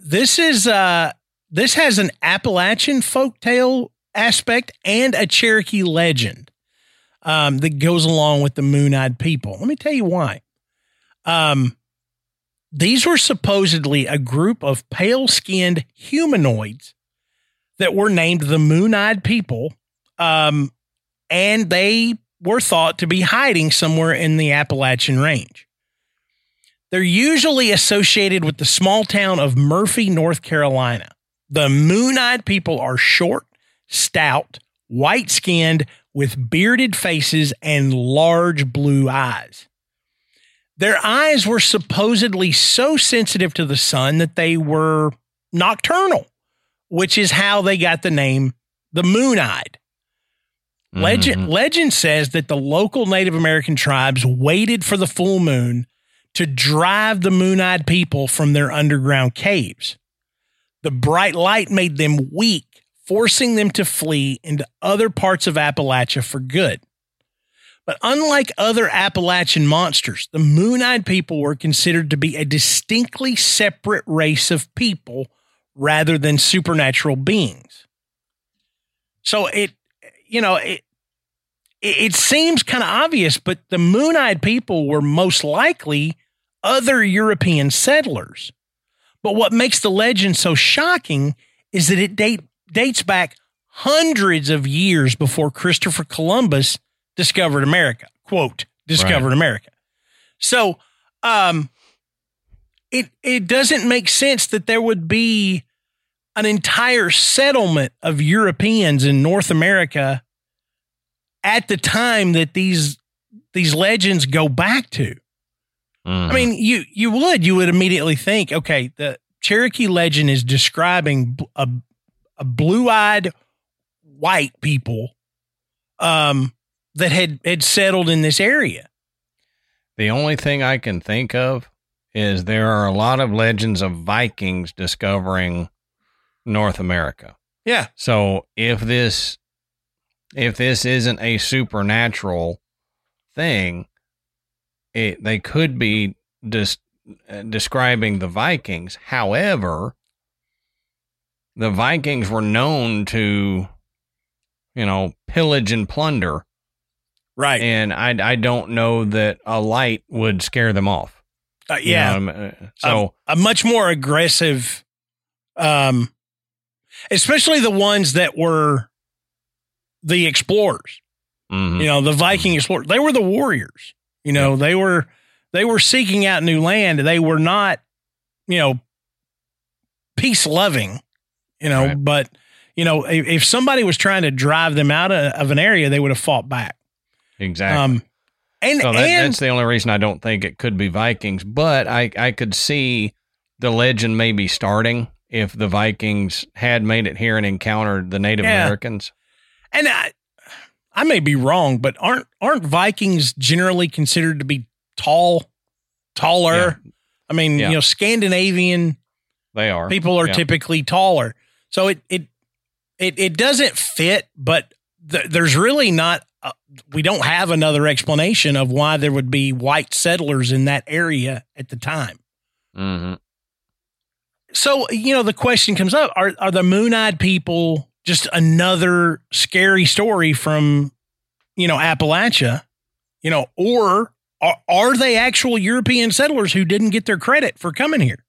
this 0.00 0.38
is 0.38 0.66
uh 0.66 1.12
this 1.50 1.74
has 1.74 1.98
an 1.98 2.10
Appalachian 2.22 3.00
folktale 3.00 3.88
aspect 4.14 4.72
and 4.84 5.14
a 5.14 5.26
Cherokee 5.26 5.82
legend 5.82 6.50
um, 7.22 7.58
that 7.58 7.78
goes 7.78 8.04
along 8.04 8.42
with 8.42 8.54
the 8.54 8.62
moon-eyed 8.62 9.18
people. 9.18 9.52
Let 9.52 9.66
me 9.68 9.76
tell 9.76 9.92
you 9.92 10.04
why. 10.04 10.42
Um, 11.24 11.76
these 12.70 13.06
were 13.06 13.16
supposedly 13.16 14.06
a 14.06 14.18
group 14.18 14.62
of 14.62 14.88
pale-skinned 14.90 15.84
humanoids 15.94 16.94
that 17.78 17.94
were 17.94 18.10
named 18.10 18.42
the 18.42 18.58
moon-eyed 18.58 19.24
people, 19.24 19.72
um, 20.18 20.70
and 21.30 21.70
they 21.70 22.14
were 22.40 22.60
thought 22.60 22.98
to 22.98 23.06
be 23.06 23.22
hiding 23.22 23.70
somewhere 23.70 24.12
in 24.12 24.36
the 24.36 24.52
Appalachian 24.52 25.18
Range. 25.18 25.66
They're 26.90 27.02
usually 27.02 27.70
associated 27.70 28.44
with 28.44 28.56
the 28.56 28.64
small 28.64 29.04
town 29.04 29.38
of 29.38 29.56
Murphy, 29.56 30.08
North 30.08 30.42
Carolina. 30.42 31.10
The 31.50 31.68
moon 31.68 32.16
eyed 32.16 32.44
people 32.44 32.80
are 32.80 32.96
short, 32.96 33.46
stout, 33.88 34.58
white 34.86 35.30
skinned, 35.30 35.86
with 36.14 36.50
bearded 36.50 36.96
faces 36.96 37.52
and 37.60 37.92
large 37.92 38.72
blue 38.72 39.08
eyes. 39.08 39.68
Their 40.76 40.98
eyes 41.04 41.46
were 41.46 41.60
supposedly 41.60 42.52
so 42.52 42.96
sensitive 42.96 43.52
to 43.54 43.64
the 43.64 43.76
sun 43.76 44.18
that 44.18 44.36
they 44.36 44.56
were 44.56 45.10
nocturnal, 45.52 46.26
which 46.88 47.18
is 47.18 47.32
how 47.32 47.62
they 47.62 47.76
got 47.76 48.02
the 48.02 48.10
name 48.10 48.54
the 48.92 49.02
moon 49.02 49.38
eyed. 49.38 49.78
Legend, 50.92 51.42
Mhm. 51.42 51.48
legend 51.48 51.92
says 51.92 52.30
that 52.30 52.48
the 52.48 52.56
local 52.56 53.06
Native 53.06 53.34
American 53.34 53.76
tribes 53.76 54.24
waited 54.24 54.84
for 54.84 54.96
the 54.96 55.06
full 55.06 55.38
moon 55.38 55.86
to 56.34 56.46
drive 56.46 57.20
the 57.20 57.30
moon 57.30 57.60
eyed 57.60 57.86
people 57.86 58.26
from 58.26 58.52
their 58.52 58.72
underground 58.72 59.34
caves. 59.34 59.96
The 60.82 60.90
bright 60.90 61.34
light 61.34 61.70
made 61.70 61.98
them 61.98 62.30
weak, 62.32 62.84
forcing 63.04 63.56
them 63.56 63.70
to 63.72 63.84
flee 63.84 64.40
into 64.42 64.66
other 64.80 65.10
parts 65.10 65.46
of 65.46 65.56
Appalachia 65.56 66.24
for 66.24 66.40
good. 66.40 66.80
But 67.84 67.98
unlike 68.02 68.52
other 68.58 68.88
Appalachian 68.88 69.66
monsters, 69.66 70.28
the 70.32 70.38
moon 70.38 70.82
eyed 70.82 71.06
people 71.06 71.40
were 71.40 71.56
considered 71.56 72.10
to 72.10 72.16
be 72.16 72.36
a 72.36 72.44
distinctly 72.44 73.34
separate 73.34 74.04
race 74.06 74.50
of 74.50 74.72
people 74.74 75.26
rather 75.74 76.18
than 76.18 76.38
supernatural 76.38 77.16
beings. 77.16 77.86
So 79.22 79.46
it, 79.46 79.72
you 80.28 80.40
know, 80.40 80.56
it, 80.56 80.82
it 81.80 82.14
seems 82.14 82.62
kind 82.62 82.82
of 82.82 82.88
obvious, 82.88 83.38
but 83.38 83.58
the 83.70 83.78
moon 83.78 84.16
eyed 84.16 84.42
people 84.42 84.86
were 84.86 85.00
most 85.00 85.44
likely 85.44 86.16
other 86.62 87.02
European 87.02 87.70
settlers. 87.70 88.52
But 89.22 89.34
what 89.34 89.52
makes 89.52 89.80
the 89.80 89.90
legend 89.90 90.36
so 90.36 90.54
shocking 90.54 91.34
is 91.72 91.88
that 91.88 91.98
it 91.98 92.16
date, 92.16 92.40
dates 92.72 93.02
back 93.02 93.36
hundreds 93.66 94.50
of 94.50 94.66
years 94.66 95.14
before 95.14 95.50
Christopher 95.50 96.04
Columbus 96.04 96.78
discovered 97.16 97.62
America. 97.62 98.06
Quote, 98.24 98.66
discovered 98.86 99.32
America. 99.32 99.70
So 100.38 100.78
um 101.22 101.70
it 102.90 103.10
it 103.22 103.46
doesn't 103.46 103.88
make 103.88 104.08
sense 104.08 104.46
that 104.48 104.66
there 104.66 104.80
would 104.80 105.08
be 105.08 105.64
an 106.38 106.46
entire 106.46 107.10
settlement 107.10 107.92
of 108.02 108.20
Europeans 108.20 109.04
in 109.04 109.22
North 109.22 109.50
America 109.50 110.22
at 111.44 111.68
the 111.68 111.76
time 111.76 112.32
that 112.32 112.54
these 112.54 112.96
these 113.54 113.74
legends 113.74 114.26
go 114.26 114.48
back 114.48 114.88
to. 114.90 115.16
Mhm. 116.06 116.30
I 116.30 116.32
mean, 116.32 116.52
you 116.54 116.84
you 116.92 117.10
would 117.10 117.44
you 117.44 117.56
would 117.56 117.68
immediately 117.68 118.16
think, 118.16 118.52
okay, 118.52 118.92
the 118.96 119.18
Cherokee 119.40 119.86
legend 119.88 120.30
is 120.30 120.44
describing 120.44 121.38
a, 121.56 121.68
a 122.38 122.44
blue-eyed 122.44 123.30
white 124.02 124.52
people 124.60 125.16
um 125.98 126.52
that 126.94 127.12
had 127.12 127.40
had 127.44 127.62
settled 127.62 128.08
in 128.08 128.22
this 128.22 128.40
area. 128.40 128.88
the 129.96 130.10
only 130.10 130.36
thing 130.36 130.62
I 130.62 130.78
can 130.78 131.00
think 131.00 131.34
of 131.34 131.68
is 132.14 132.44
there 132.44 132.68
are 132.70 132.86
a 132.86 132.92
lot 132.92 133.18
of 133.20 133.32
legends 133.32 133.82
of 133.82 133.92
Vikings 133.92 134.72
discovering 134.72 135.68
North 136.48 136.80
America. 136.80 137.36
Yeah. 137.64 137.88
So 137.94 138.46
if 138.56 138.80
this 138.80 139.38
if 140.34 140.56
this 140.56 140.84
isn't 140.84 141.20
a 141.20 141.38
supernatural 141.38 142.60
thing, 143.34 143.86
it 144.94 145.22
they 145.22 145.38
could 145.38 145.78
be 145.78 146.16
just 146.48 146.80
uh, 147.28 147.42
describing 147.42 148.18
the 148.18 148.28
Vikings. 148.28 148.96
However, 149.06 149.94
the 151.56 151.70
Vikings 151.70 152.30
were 152.30 152.40
known 152.42 153.04
to, 153.06 153.68
you 154.74 154.86
know, 154.86 155.12
pillage 155.26 155.72
and 155.72 155.88
plunder, 155.88 156.44
Right. 157.36 157.60
and 157.60 157.92
I 157.92 158.32
I 158.32 158.36
don't 158.36 158.70
know 158.70 159.04
that 159.04 159.38
a 159.46 159.60
light 159.60 160.04
would 160.08 160.42
scare 160.42 160.72
them 160.72 160.88
off. 160.88 161.22
Uh, 161.70 161.74
You 161.76 161.92
yeah. 161.92 162.10
know, 162.10 162.16
um, 162.16 162.28
uh, 162.28 162.66
so 162.76 163.14
a 163.26 163.36
much 163.36 163.64
more 163.64 163.88
aggressive 163.90 164.84
um 165.56 166.12
especially 167.10 167.60
the 167.60 167.70
ones 167.70 168.14
that 168.14 168.36
were 168.36 168.88
the 170.02 170.26
explorers 170.26 171.00
mhm. 171.50 171.80
you 171.80 171.86
know 171.86 172.00
the 172.00 172.12
viking 172.12 172.54
explorers 172.54 172.86
they 172.86 172.98
were 172.98 173.12
the 173.12 173.20
warriors 173.22 173.94
you 174.24 174.32
know 174.32 174.56
they 174.56 174.74
were 174.74 175.06
they 175.52 175.64
were 175.64 175.78
seeking 175.78 176.26
out 176.26 176.42
new 176.42 176.60
land 176.60 177.00
they 177.00 177.18
were 177.18 177.38
not 177.38 177.80
you 178.46 178.58
know 178.58 178.78
peace 180.16 180.46
loving 180.46 181.00
you 181.60 181.68
know 181.68 181.86
Right. 181.86 182.04
but 182.04 182.28
you 182.76 182.84
know 182.84 183.04
if, 183.04 183.26
if 183.26 183.44
somebody 183.44 183.84
was 183.84 183.96
trying 183.96 184.22
to 184.22 184.30
drive 184.30 184.74
them 184.74 184.90
out 184.90 185.10
of, 185.12 185.32
of 185.32 185.50
an 185.50 185.58
area 185.58 185.88
they 185.88 186.00
would 186.00 186.10
have 186.10 186.18
fought 186.18 186.48
back 186.48 186.76
exactly. 187.38 187.78
um 187.78 188.02
and 188.60 188.80
So 188.80 188.92
that, 188.92 188.98
and 188.98 189.26
that's 189.26 189.38
the 189.38 189.48
only 189.48 189.64
reason 189.64 189.90
I 189.90 189.98
don't 189.98 190.20
think 190.20 190.44
it 190.44 190.58
could 190.58 190.76
be 190.76 190.88
Vikings, 190.88 191.44
but 191.44 191.86
I, 191.86 192.10
I 192.18 192.32
could 192.32 192.56
see 192.56 193.14
the 193.60 193.70
legend 193.70 194.18
maybe 194.18 194.48
starting 194.48 195.06
if 195.28 195.52
the 195.52 195.68
Vikings 195.68 196.44
had 196.54 196.82
made 196.82 197.06
it 197.06 197.18
here 197.18 197.36
and 197.36 197.44
encountered 197.46 198.10
the 198.10 198.18
Native 198.18 198.44
Yeah. 198.44 198.62
Americans. 198.64 199.12
and 199.72 199.86
I, 199.88 200.12
I 200.94 201.04
may 201.04 201.20
be 201.20 201.36
wrong, 201.36 201.78
but 201.78 201.96
aren't 202.00 202.26
aren't 202.40 202.64
Vikings 202.64 203.32
generally 203.34 203.88
considered 203.88 204.38
to 204.40 204.44
be 204.44 204.66
tall, 204.96 205.44
taller? 206.14 206.80
I 207.28 207.32
mean, 207.34 207.58
Yeah. 207.58 207.68
you 207.68 207.74
know, 207.74 207.80
Scandinavian 207.80 208.96
They 209.54 209.70
are. 209.70 209.88
people 209.88 210.18
are 210.18 210.26
Yeah. 210.26 210.32
typically 210.32 210.82
taller, 210.82 211.34
so 211.70 211.88
it 211.88 212.00
it 212.08 212.26
it 212.98 213.18
it 213.18 213.36
doesn't 213.36 213.76
fit. 213.76 214.28
But 214.36 214.74
th- 215.08 215.26
there's 215.28 215.54
really 215.56 215.90
not. 215.90 216.24
Uh, 216.42 216.52
we 216.92 217.02
don't 217.02 217.24
have 217.24 217.50
another 217.50 217.86
explanation 217.86 218.56
of 218.56 218.70
why 218.70 218.96
there 218.96 219.10
would 219.12 219.30
be 219.30 219.52
white 219.52 219.92
settlers 219.92 220.52
in 220.52 220.64
that 220.66 220.84
area 220.86 221.44
at 221.56 221.68
the 221.68 221.76
time. 221.76 222.18
hmm 222.74 223.14
So, 224.52 224.86
you 224.90 225.14
know, 225.14 225.22
the 225.22 225.32
question 225.32 225.74
comes 225.74 225.94
up 225.94 226.10
are, 226.16 226.32
are 226.38 226.50
the 226.50 226.62
moon 226.62 226.94
eyed 226.94 227.20
people 227.20 227.90
just 228.04 228.26
another 228.32 229.20
scary 229.32 229.84
story 229.84 230.32
from, 230.32 230.90
you 231.56 231.68
know, 231.68 231.76
Appalachia? 231.76 232.62
You 233.22 233.30
know, 233.30 233.46
or 233.56 234.12
are, 234.40 234.56
are 234.68 234.96
they 234.96 235.16
actual 235.16 235.58
European 235.58 236.12
settlers 236.12 236.52
who 236.52 236.64
didn't 236.64 236.90
get 236.90 237.04
their 237.04 237.18
credit 237.18 237.58
for 237.58 237.72
coming 237.72 238.00
here? 238.00 238.24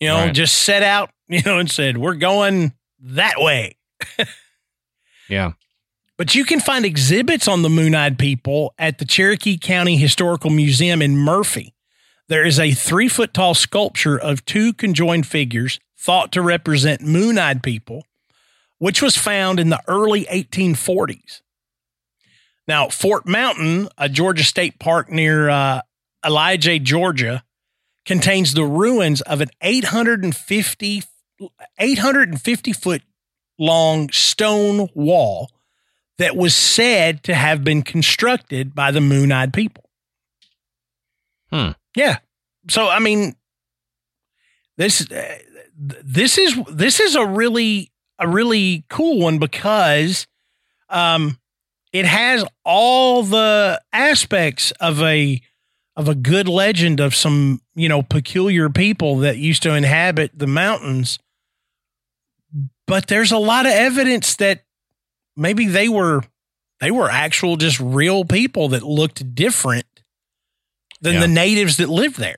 You 0.00 0.08
know, 0.08 0.16
Right. 0.16 0.34
just 0.34 0.62
set 0.64 0.82
out, 0.82 1.10
you 1.28 1.40
know, 1.42 1.58
and 1.58 1.70
said, 1.70 1.96
we're 1.98 2.14
going 2.16 2.72
that 3.00 3.34
way. 3.38 3.76
Yeah. 5.28 5.52
But 6.18 6.34
you 6.34 6.44
can 6.44 6.60
find 6.60 6.84
exhibits 6.84 7.48
on 7.48 7.62
the 7.62 7.70
moon 7.70 7.94
eyed 7.94 8.18
people 8.18 8.74
at 8.78 8.98
the 8.98 9.04
Cherokee 9.06 9.56
County 9.56 9.96
Historical 9.96 10.50
Museum 10.50 11.00
in 11.00 11.16
Murphy. 11.16 11.74
There 12.28 12.44
is 12.44 12.58
a 12.58 12.72
three 12.72 13.08
foot 13.08 13.34
tall 13.34 13.54
sculpture 13.54 14.18
of 14.18 14.44
two 14.44 14.72
conjoined 14.72 15.26
figures 15.26 15.80
thought 15.98 16.32
to 16.32 16.42
represent 16.42 17.02
moon 17.02 17.38
eyed 17.38 17.62
people, 17.62 18.04
which 18.78 19.02
was 19.02 19.16
found 19.16 19.60
in 19.60 19.70
the 19.70 19.82
early 19.86 20.24
1840s. 20.26 21.42
Now, 22.66 22.88
Fort 22.88 23.26
Mountain, 23.26 23.88
a 23.98 24.08
Georgia 24.08 24.44
state 24.44 24.78
park 24.78 25.10
near 25.10 25.48
uh, 25.48 25.80
Ellijay, 26.24 26.82
Georgia, 26.82 27.44
contains 28.04 28.54
the 28.54 28.64
ruins 28.64 29.20
of 29.22 29.40
an 29.40 29.48
850, 29.60 31.02
850 31.78 32.72
foot 32.72 33.02
long 33.58 34.10
stone 34.10 34.88
wall 34.94 35.50
that 36.18 36.36
was 36.36 36.54
said 36.54 37.22
to 37.24 37.34
have 37.34 37.64
been 37.64 37.82
constructed 37.82 38.74
by 38.74 38.90
the 38.90 39.00
moon 39.00 39.32
eyed 39.32 39.52
people. 39.52 39.84
Hmm. 41.50 41.70
Yeah. 41.96 42.18
So, 42.70 42.88
I 42.88 42.98
mean, 42.98 43.34
this, 44.76 45.10
uh, 45.10 45.38
this 45.76 46.38
is, 46.38 46.58
this 46.70 47.00
is 47.00 47.14
a 47.14 47.26
really, 47.26 47.90
a 48.18 48.28
really 48.28 48.84
cool 48.88 49.18
one 49.18 49.38
because, 49.38 50.26
um, 50.88 51.38
it 51.92 52.06
has 52.06 52.44
all 52.64 53.22
the 53.22 53.80
aspects 53.92 54.70
of 54.72 55.02
a, 55.02 55.40
of 55.96 56.08
a 56.08 56.14
good 56.14 56.48
legend 56.48 57.00
of 57.00 57.14
some, 57.14 57.60
you 57.74 57.88
know, 57.88 58.02
peculiar 58.02 58.70
people 58.70 59.18
that 59.18 59.36
used 59.36 59.62
to 59.64 59.74
inhabit 59.74 60.38
the 60.38 60.46
mountains. 60.46 61.18
But 62.86 63.08
there's 63.08 63.32
a 63.32 63.38
lot 63.38 63.66
of 63.66 63.72
evidence 63.72 64.36
that 64.36 64.64
maybe 65.36 65.66
they 65.66 65.88
were 65.88 66.22
they 66.80 66.90
were 66.90 67.08
actual 67.08 67.56
just 67.56 67.78
real 67.78 68.24
people 68.24 68.68
that 68.68 68.82
looked 68.82 69.34
different 69.34 69.86
than 71.02 71.14
Yeah. 71.14 71.20
the 71.20 71.28
natives 71.28 71.76
that 71.76 71.88
lived 71.90 72.16
there. 72.18 72.36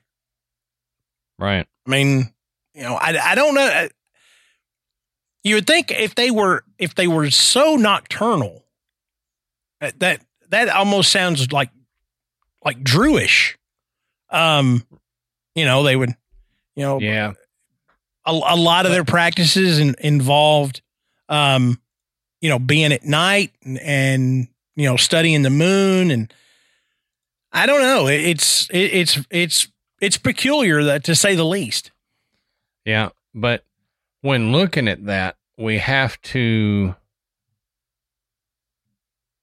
Right. 1.39 1.65
I 1.85 1.89
mean, 1.89 2.33
you 2.73 2.81
know, 2.83 2.95
I, 2.95 3.17
I 3.31 3.35
don't 3.35 3.55
know. 3.55 3.87
You 5.43 5.55
would 5.55 5.67
think 5.67 5.91
if 5.91 6.15
they 6.15 6.31
were 6.31 6.63
if 6.77 6.95
they 6.95 7.07
were 7.07 7.29
so 7.29 7.75
nocturnal, 7.75 8.65
that 9.79 9.99
that, 9.99 10.21
that 10.49 10.69
almost 10.69 11.11
sounds 11.11 11.51
like 11.51 11.69
like 12.63 12.83
Druish. 12.83 13.55
Um, 14.31 14.83
you 15.53 15.65
know, 15.65 15.83
they 15.83 15.95
would, 15.95 16.09
you 16.75 16.83
know, 16.83 16.99
Yeah. 16.99 17.33
a, 18.25 18.31
a 18.31 18.55
lot 18.57 18.85
of 18.87 18.91
their 18.91 19.05
practices 19.05 19.77
in, 19.79 19.95
involved, 19.99 20.81
um, 21.29 21.79
you 22.41 22.49
know, 22.49 22.57
being 22.59 22.91
at 22.91 23.05
night 23.05 23.53
and, 23.63 23.77
and 23.79 24.47
you 24.75 24.89
know 24.89 24.97
studying 24.97 25.43
the 25.43 25.49
moon 25.51 26.09
and 26.11 26.33
I 27.55 27.65
don't 27.65 27.81
know. 27.81 28.07
It's 28.07 28.69
it, 28.69 28.93
it's 28.93 29.19
it's 29.31 29.69
it's 30.01 30.17
peculiar 30.17 30.83
that 30.83 31.05
to 31.05 31.15
say 31.15 31.35
the 31.35 31.45
least. 31.45 31.91
Yeah. 32.83 33.09
But 33.33 33.63
when 34.21 34.51
looking 34.51 34.89
at 34.89 35.05
that, 35.05 35.37
we 35.57 35.77
have 35.77 36.21
to 36.23 36.95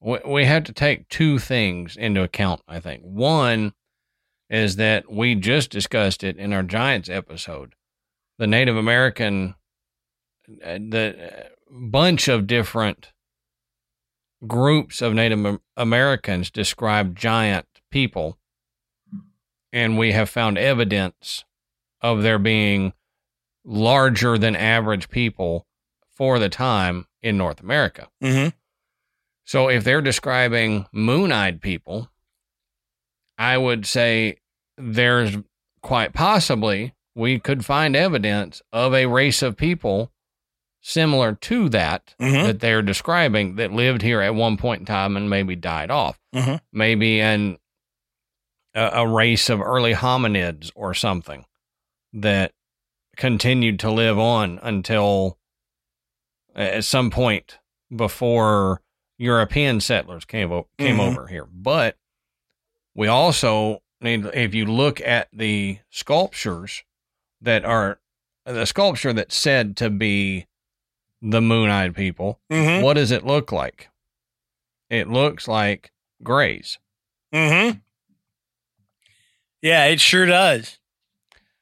we 0.03 0.45
have 0.45 0.65
to 0.65 0.75
take 0.75 1.09
two 1.09 1.39
things 1.39 1.97
into 1.97 2.23
account, 2.23 2.61
I 2.69 2.81
think. 2.81 3.03
One 3.03 3.73
is 4.51 4.77
that 4.77 5.11
we 5.11 5.35
just 5.35 5.71
discussed 5.71 6.23
it 6.23 6.37
in 6.37 6.53
our 6.53 6.63
Giants 6.63 7.09
episode. 7.09 7.75
The 8.39 8.47
Native 8.47 8.77
American 8.77 9.55
uh, 10.63 10.79
the 10.79 11.17
uh, 11.19 11.49
bunch 11.71 12.29
of 12.29 12.47
different 12.47 13.13
groups 14.47 15.01
of 15.01 15.15
Native 15.15 15.61
Americans 15.79 16.51
describe 16.51 17.17
giant 17.17 17.72
people 17.93 18.37
and 19.73 19.97
we 19.97 20.11
have 20.13 20.29
found 20.29 20.59
evidence 20.59 21.45
of 22.01 22.23
there 22.23 22.39
being 22.41 22.93
larger 23.65 24.37
than 24.37 24.57
average 24.57 25.09
people 25.09 25.67
for 26.17 26.39
the 26.41 26.49
time 26.49 27.07
in 27.23 27.39
North 27.39 27.61
America. 27.61 28.09
Mm-hmm. 28.23 28.49
So 29.45 29.69
if 29.69 29.85
they're 29.85 30.03
describing 30.03 30.87
moon-eyed 30.93 31.61
people, 31.63 32.11
I 33.39 33.57
would 33.57 33.87
say 33.87 34.37
there's 34.77 35.37
quite 35.83 36.13
possibly 36.13 36.95
we 37.15 37.39
could 37.39 37.65
find 37.65 37.95
evidence 37.95 38.63
of 38.73 38.95
a 38.95 39.07
race 39.07 39.43
of 39.43 39.57
people 39.57 40.13
similar 40.81 41.33
to 41.35 41.69
that 41.69 42.15
Mhm. 42.21 42.47
that 42.47 42.61
they're 42.61 42.83
describing 42.83 43.57
that 43.57 43.73
lived 43.73 44.03
here 44.03 44.21
at 44.21 44.35
one 44.35 44.57
point 44.57 44.81
in 44.81 44.87
time 44.87 45.17
and 45.17 45.29
maybe 45.31 45.55
died 45.55 45.91
off. 45.91 46.19
Mhm. 46.35 46.61
Maybe 46.73 47.21
an 47.21 47.59
a, 48.75 48.91
a 48.95 49.07
race 49.09 49.49
of 49.51 49.61
early 49.61 49.95
hominids 49.95 50.71
or 50.75 50.95
something 50.95 51.45
that 52.13 52.53
continued 53.17 53.79
to 53.81 53.91
live 53.91 54.19
on 54.19 54.59
until 54.63 55.39
at 56.55 56.85
some 56.85 57.11
point 57.11 57.59
before 57.95 58.81
European 59.19 59.81
settlers 59.81 60.25
came 60.25 60.51
o- 60.53 60.69
came 60.79 60.97
Mhm. 60.97 61.11
over 61.13 61.27
here. 61.29 61.47
But 61.47 61.97
we 62.95 63.07
also 63.09 63.83
need 64.01 64.27
if 64.35 64.55
you 64.55 64.67
look 64.67 65.01
at 65.01 65.29
the 65.33 65.79
sculptures 65.91 66.83
that 67.41 67.65
are 67.65 68.01
the 68.45 68.65
sculpture 68.67 69.13
that's 69.13 69.37
said 69.37 69.77
to 69.77 69.89
be 69.91 70.47
the 71.21 71.41
moon-eyed 71.41 71.95
people, 71.95 72.41
Mm-hmm. 72.51 72.83
what 72.83 72.95
does 72.95 73.11
it 73.13 73.25
look 73.25 73.53
like? 73.53 73.89
It 74.91 75.09
looks 75.09 75.47
like 75.47 75.93
grays. 76.23 76.79
Mm-hmm. 77.33 77.79
Yeah, 79.63 79.87
it 79.87 80.01
sure 80.01 80.27
does. 80.27 80.79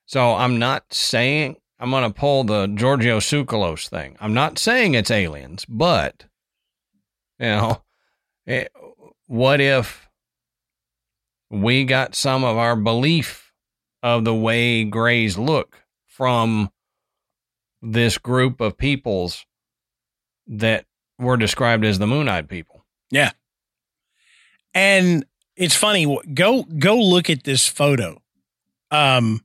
So 0.06 0.35
I'm 0.35 0.59
not 0.59 0.93
saying 0.93 1.56
I'm 1.78 1.90
going 1.90 2.10
to 2.10 2.18
pull 2.18 2.44
the 2.44 2.66
Giorgio 2.66 3.20
Tsoukalos 3.20 3.89
thing. 3.89 4.16
I'm 4.20 4.35
not 4.35 4.59
saying 4.59 4.94
it's 4.94 5.10
aliens, 5.10 5.64
but 5.68 6.24
you 7.39 7.47
know, 7.47 7.82
it, 8.47 8.72
what 9.27 9.60
if 9.60 10.09
we 11.51 11.85
got 11.85 12.14
some 12.14 12.43
of 12.43 12.56
our 12.56 12.77
belief 12.77 13.52
of 14.02 14.24
the 14.24 14.35
way 14.35 14.85
grays 14.85 15.39
look 15.39 15.82
from 16.06 16.70
this 17.82 18.18
group 18.18 18.60
of 18.60 18.77
peoples 18.77 19.47
that 20.47 20.85
were 21.18 21.36
described 21.36 21.85
as 21.85 21.98
the 21.98 22.06
moon-eyed 22.06 22.48
people? 22.48 22.85
Yeah. 23.10 23.31
And 24.74 25.24
it's 25.60 25.76
funny. 25.76 26.18
Go 26.32 26.62
go 26.62 26.96
look 26.96 27.28
at 27.28 27.44
this 27.44 27.68
photo, 27.68 28.20
um, 28.90 29.42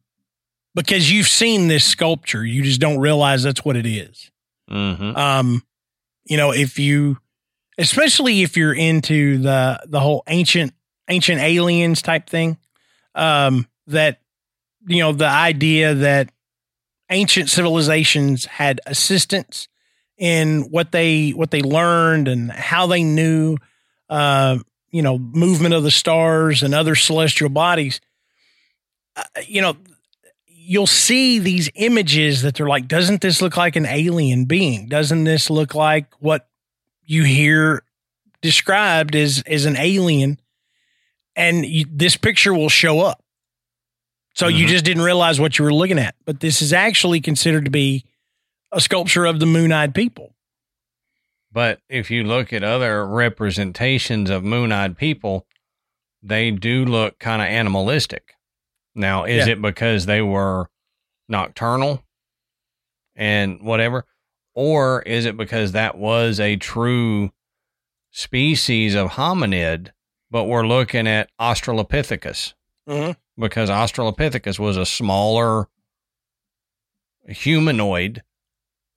because 0.73 1.11
you've 1.11 1.27
seen 1.27 1.67
this 1.67 1.83
sculpture. 1.83 2.43
You 2.43 2.63
just 2.63 2.79
don't 2.79 2.99
realize 2.99 3.43
that's 3.43 3.65
what 3.65 3.75
it 3.75 3.85
is. 3.85 4.31
Mm-hmm. 4.71 5.15
Um, 5.17 5.61
you 6.23 6.37
know, 6.37 6.51
if 6.51 6.79
you, 6.79 7.17
especially 7.77 8.43
if 8.43 8.55
you're 8.55 8.73
into 8.73 9.39
the 9.39 9.81
the 9.85 9.99
whole 9.99 10.23
ancient 10.27 10.73
ancient 11.09 11.41
aliens 11.41 12.01
type 12.01 12.29
thing, 12.29 12.57
um, 13.13 13.67
that 13.87 14.21
you 14.87 14.99
know 14.99 15.11
the 15.11 15.27
idea 15.27 15.95
that 15.95 16.31
ancient 17.09 17.49
civilizations 17.49 18.45
had 18.45 18.79
assistance 18.85 19.67
in 20.17 20.61
what 20.71 20.93
they 20.93 21.31
what 21.31 21.51
they 21.51 21.61
learned 21.61 22.29
and 22.29 22.49
how 22.49 22.87
they 22.87 23.03
knew 23.03 23.57
uh 24.09 24.57
you 24.95 25.01
know 25.01 25.17
movement 25.17 25.73
of 25.73 25.83
the 25.83 25.91
stars 25.91 26.63
and 26.63 26.73
other 26.73 26.95
celestial 26.95 27.49
bodies 27.49 27.99
uh, 29.15 29.23
you 29.45 29.61
know 29.61 29.75
you'll 30.67 30.87
see 30.87 31.37
these 31.39 31.69
images 31.75 32.41
that 32.41 32.55
they're 32.55 32.67
like 32.67 32.87
doesn't 32.87 33.21
this 33.21 33.41
look 33.41 33.55
like 33.55 33.75
an 33.75 33.85
alien 33.85 34.45
being? 34.45 34.87
Doesn't 34.87 35.23
this 35.23 35.49
look 35.49 35.75
like 35.75 36.07
what 36.19 36.47
you 37.03 37.23
hear 37.23 37.83
described 38.41 39.15
as 39.15 39.43
as 39.45 39.65
an 39.65 39.77
alien? 39.77 40.39
And 41.35 41.65
you, 41.65 41.85
this 41.91 42.15
picture 42.17 42.53
will 42.53 42.69
show 42.69 43.01
up. 43.01 43.23
So 44.33 44.47
you 44.47 44.65
Mhm. 44.65 44.69
just 44.69 44.85
didn't 44.85 45.03
realize 45.03 45.39
what 45.39 45.59
you 45.59 45.65
were 45.65 45.73
looking 45.73 45.99
at. 45.99 46.15
But 46.25 46.39
this 46.39 46.61
is 46.61 46.73
actually 46.73 47.21
considered 47.21 47.65
to 47.65 47.71
be 47.71 48.05
a 48.71 48.81
sculpture 48.81 49.25
of 49.25 49.39
the 49.39 49.45
moon-eyed 49.45 49.93
people 49.93 50.34
But 51.55 51.79
if 51.87 52.11
you 52.11 52.25
look 52.25 52.51
at 52.51 52.65
other 52.65 53.07
representations 53.07 54.29
of 54.29 54.43
moon 54.43 54.73
eyed 54.73 54.97
people, 54.97 55.47
they 56.21 56.51
do 56.51 56.83
look 56.83 57.17
kind 57.17 57.41
of 57.41 57.47
animalistic. 57.47 58.33
Now, 58.93 59.23
is 59.23 59.47
Yeah. 59.47 59.53
it 59.53 59.61
because 59.61 60.05
they 60.05 60.21
were 60.21 60.69
nocturnal 61.29 62.03
and 63.15 63.61
whatever? 63.61 64.05
Or 64.53 65.01
is 65.03 65.23
it 65.25 65.37
because 65.37 65.71
that 65.71 65.97
was 65.97 66.41
a 66.41 66.57
true 66.57 67.31
species 68.11 68.93
of 68.93 69.11
hominid, 69.11 69.91
but 70.29 70.43
we're 70.45 70.67
looking 70.67 71.07
at 71.07 71.29
Australopithecus? 71.39 72.53
mm-hmm. 72.85 73.41
because 73.41 73.69
Australopithecus 73.69 74.59
was 74.59 74.75
a 74.75 74.85
smaller 74.85 75.69
humanoid 77.29 78.23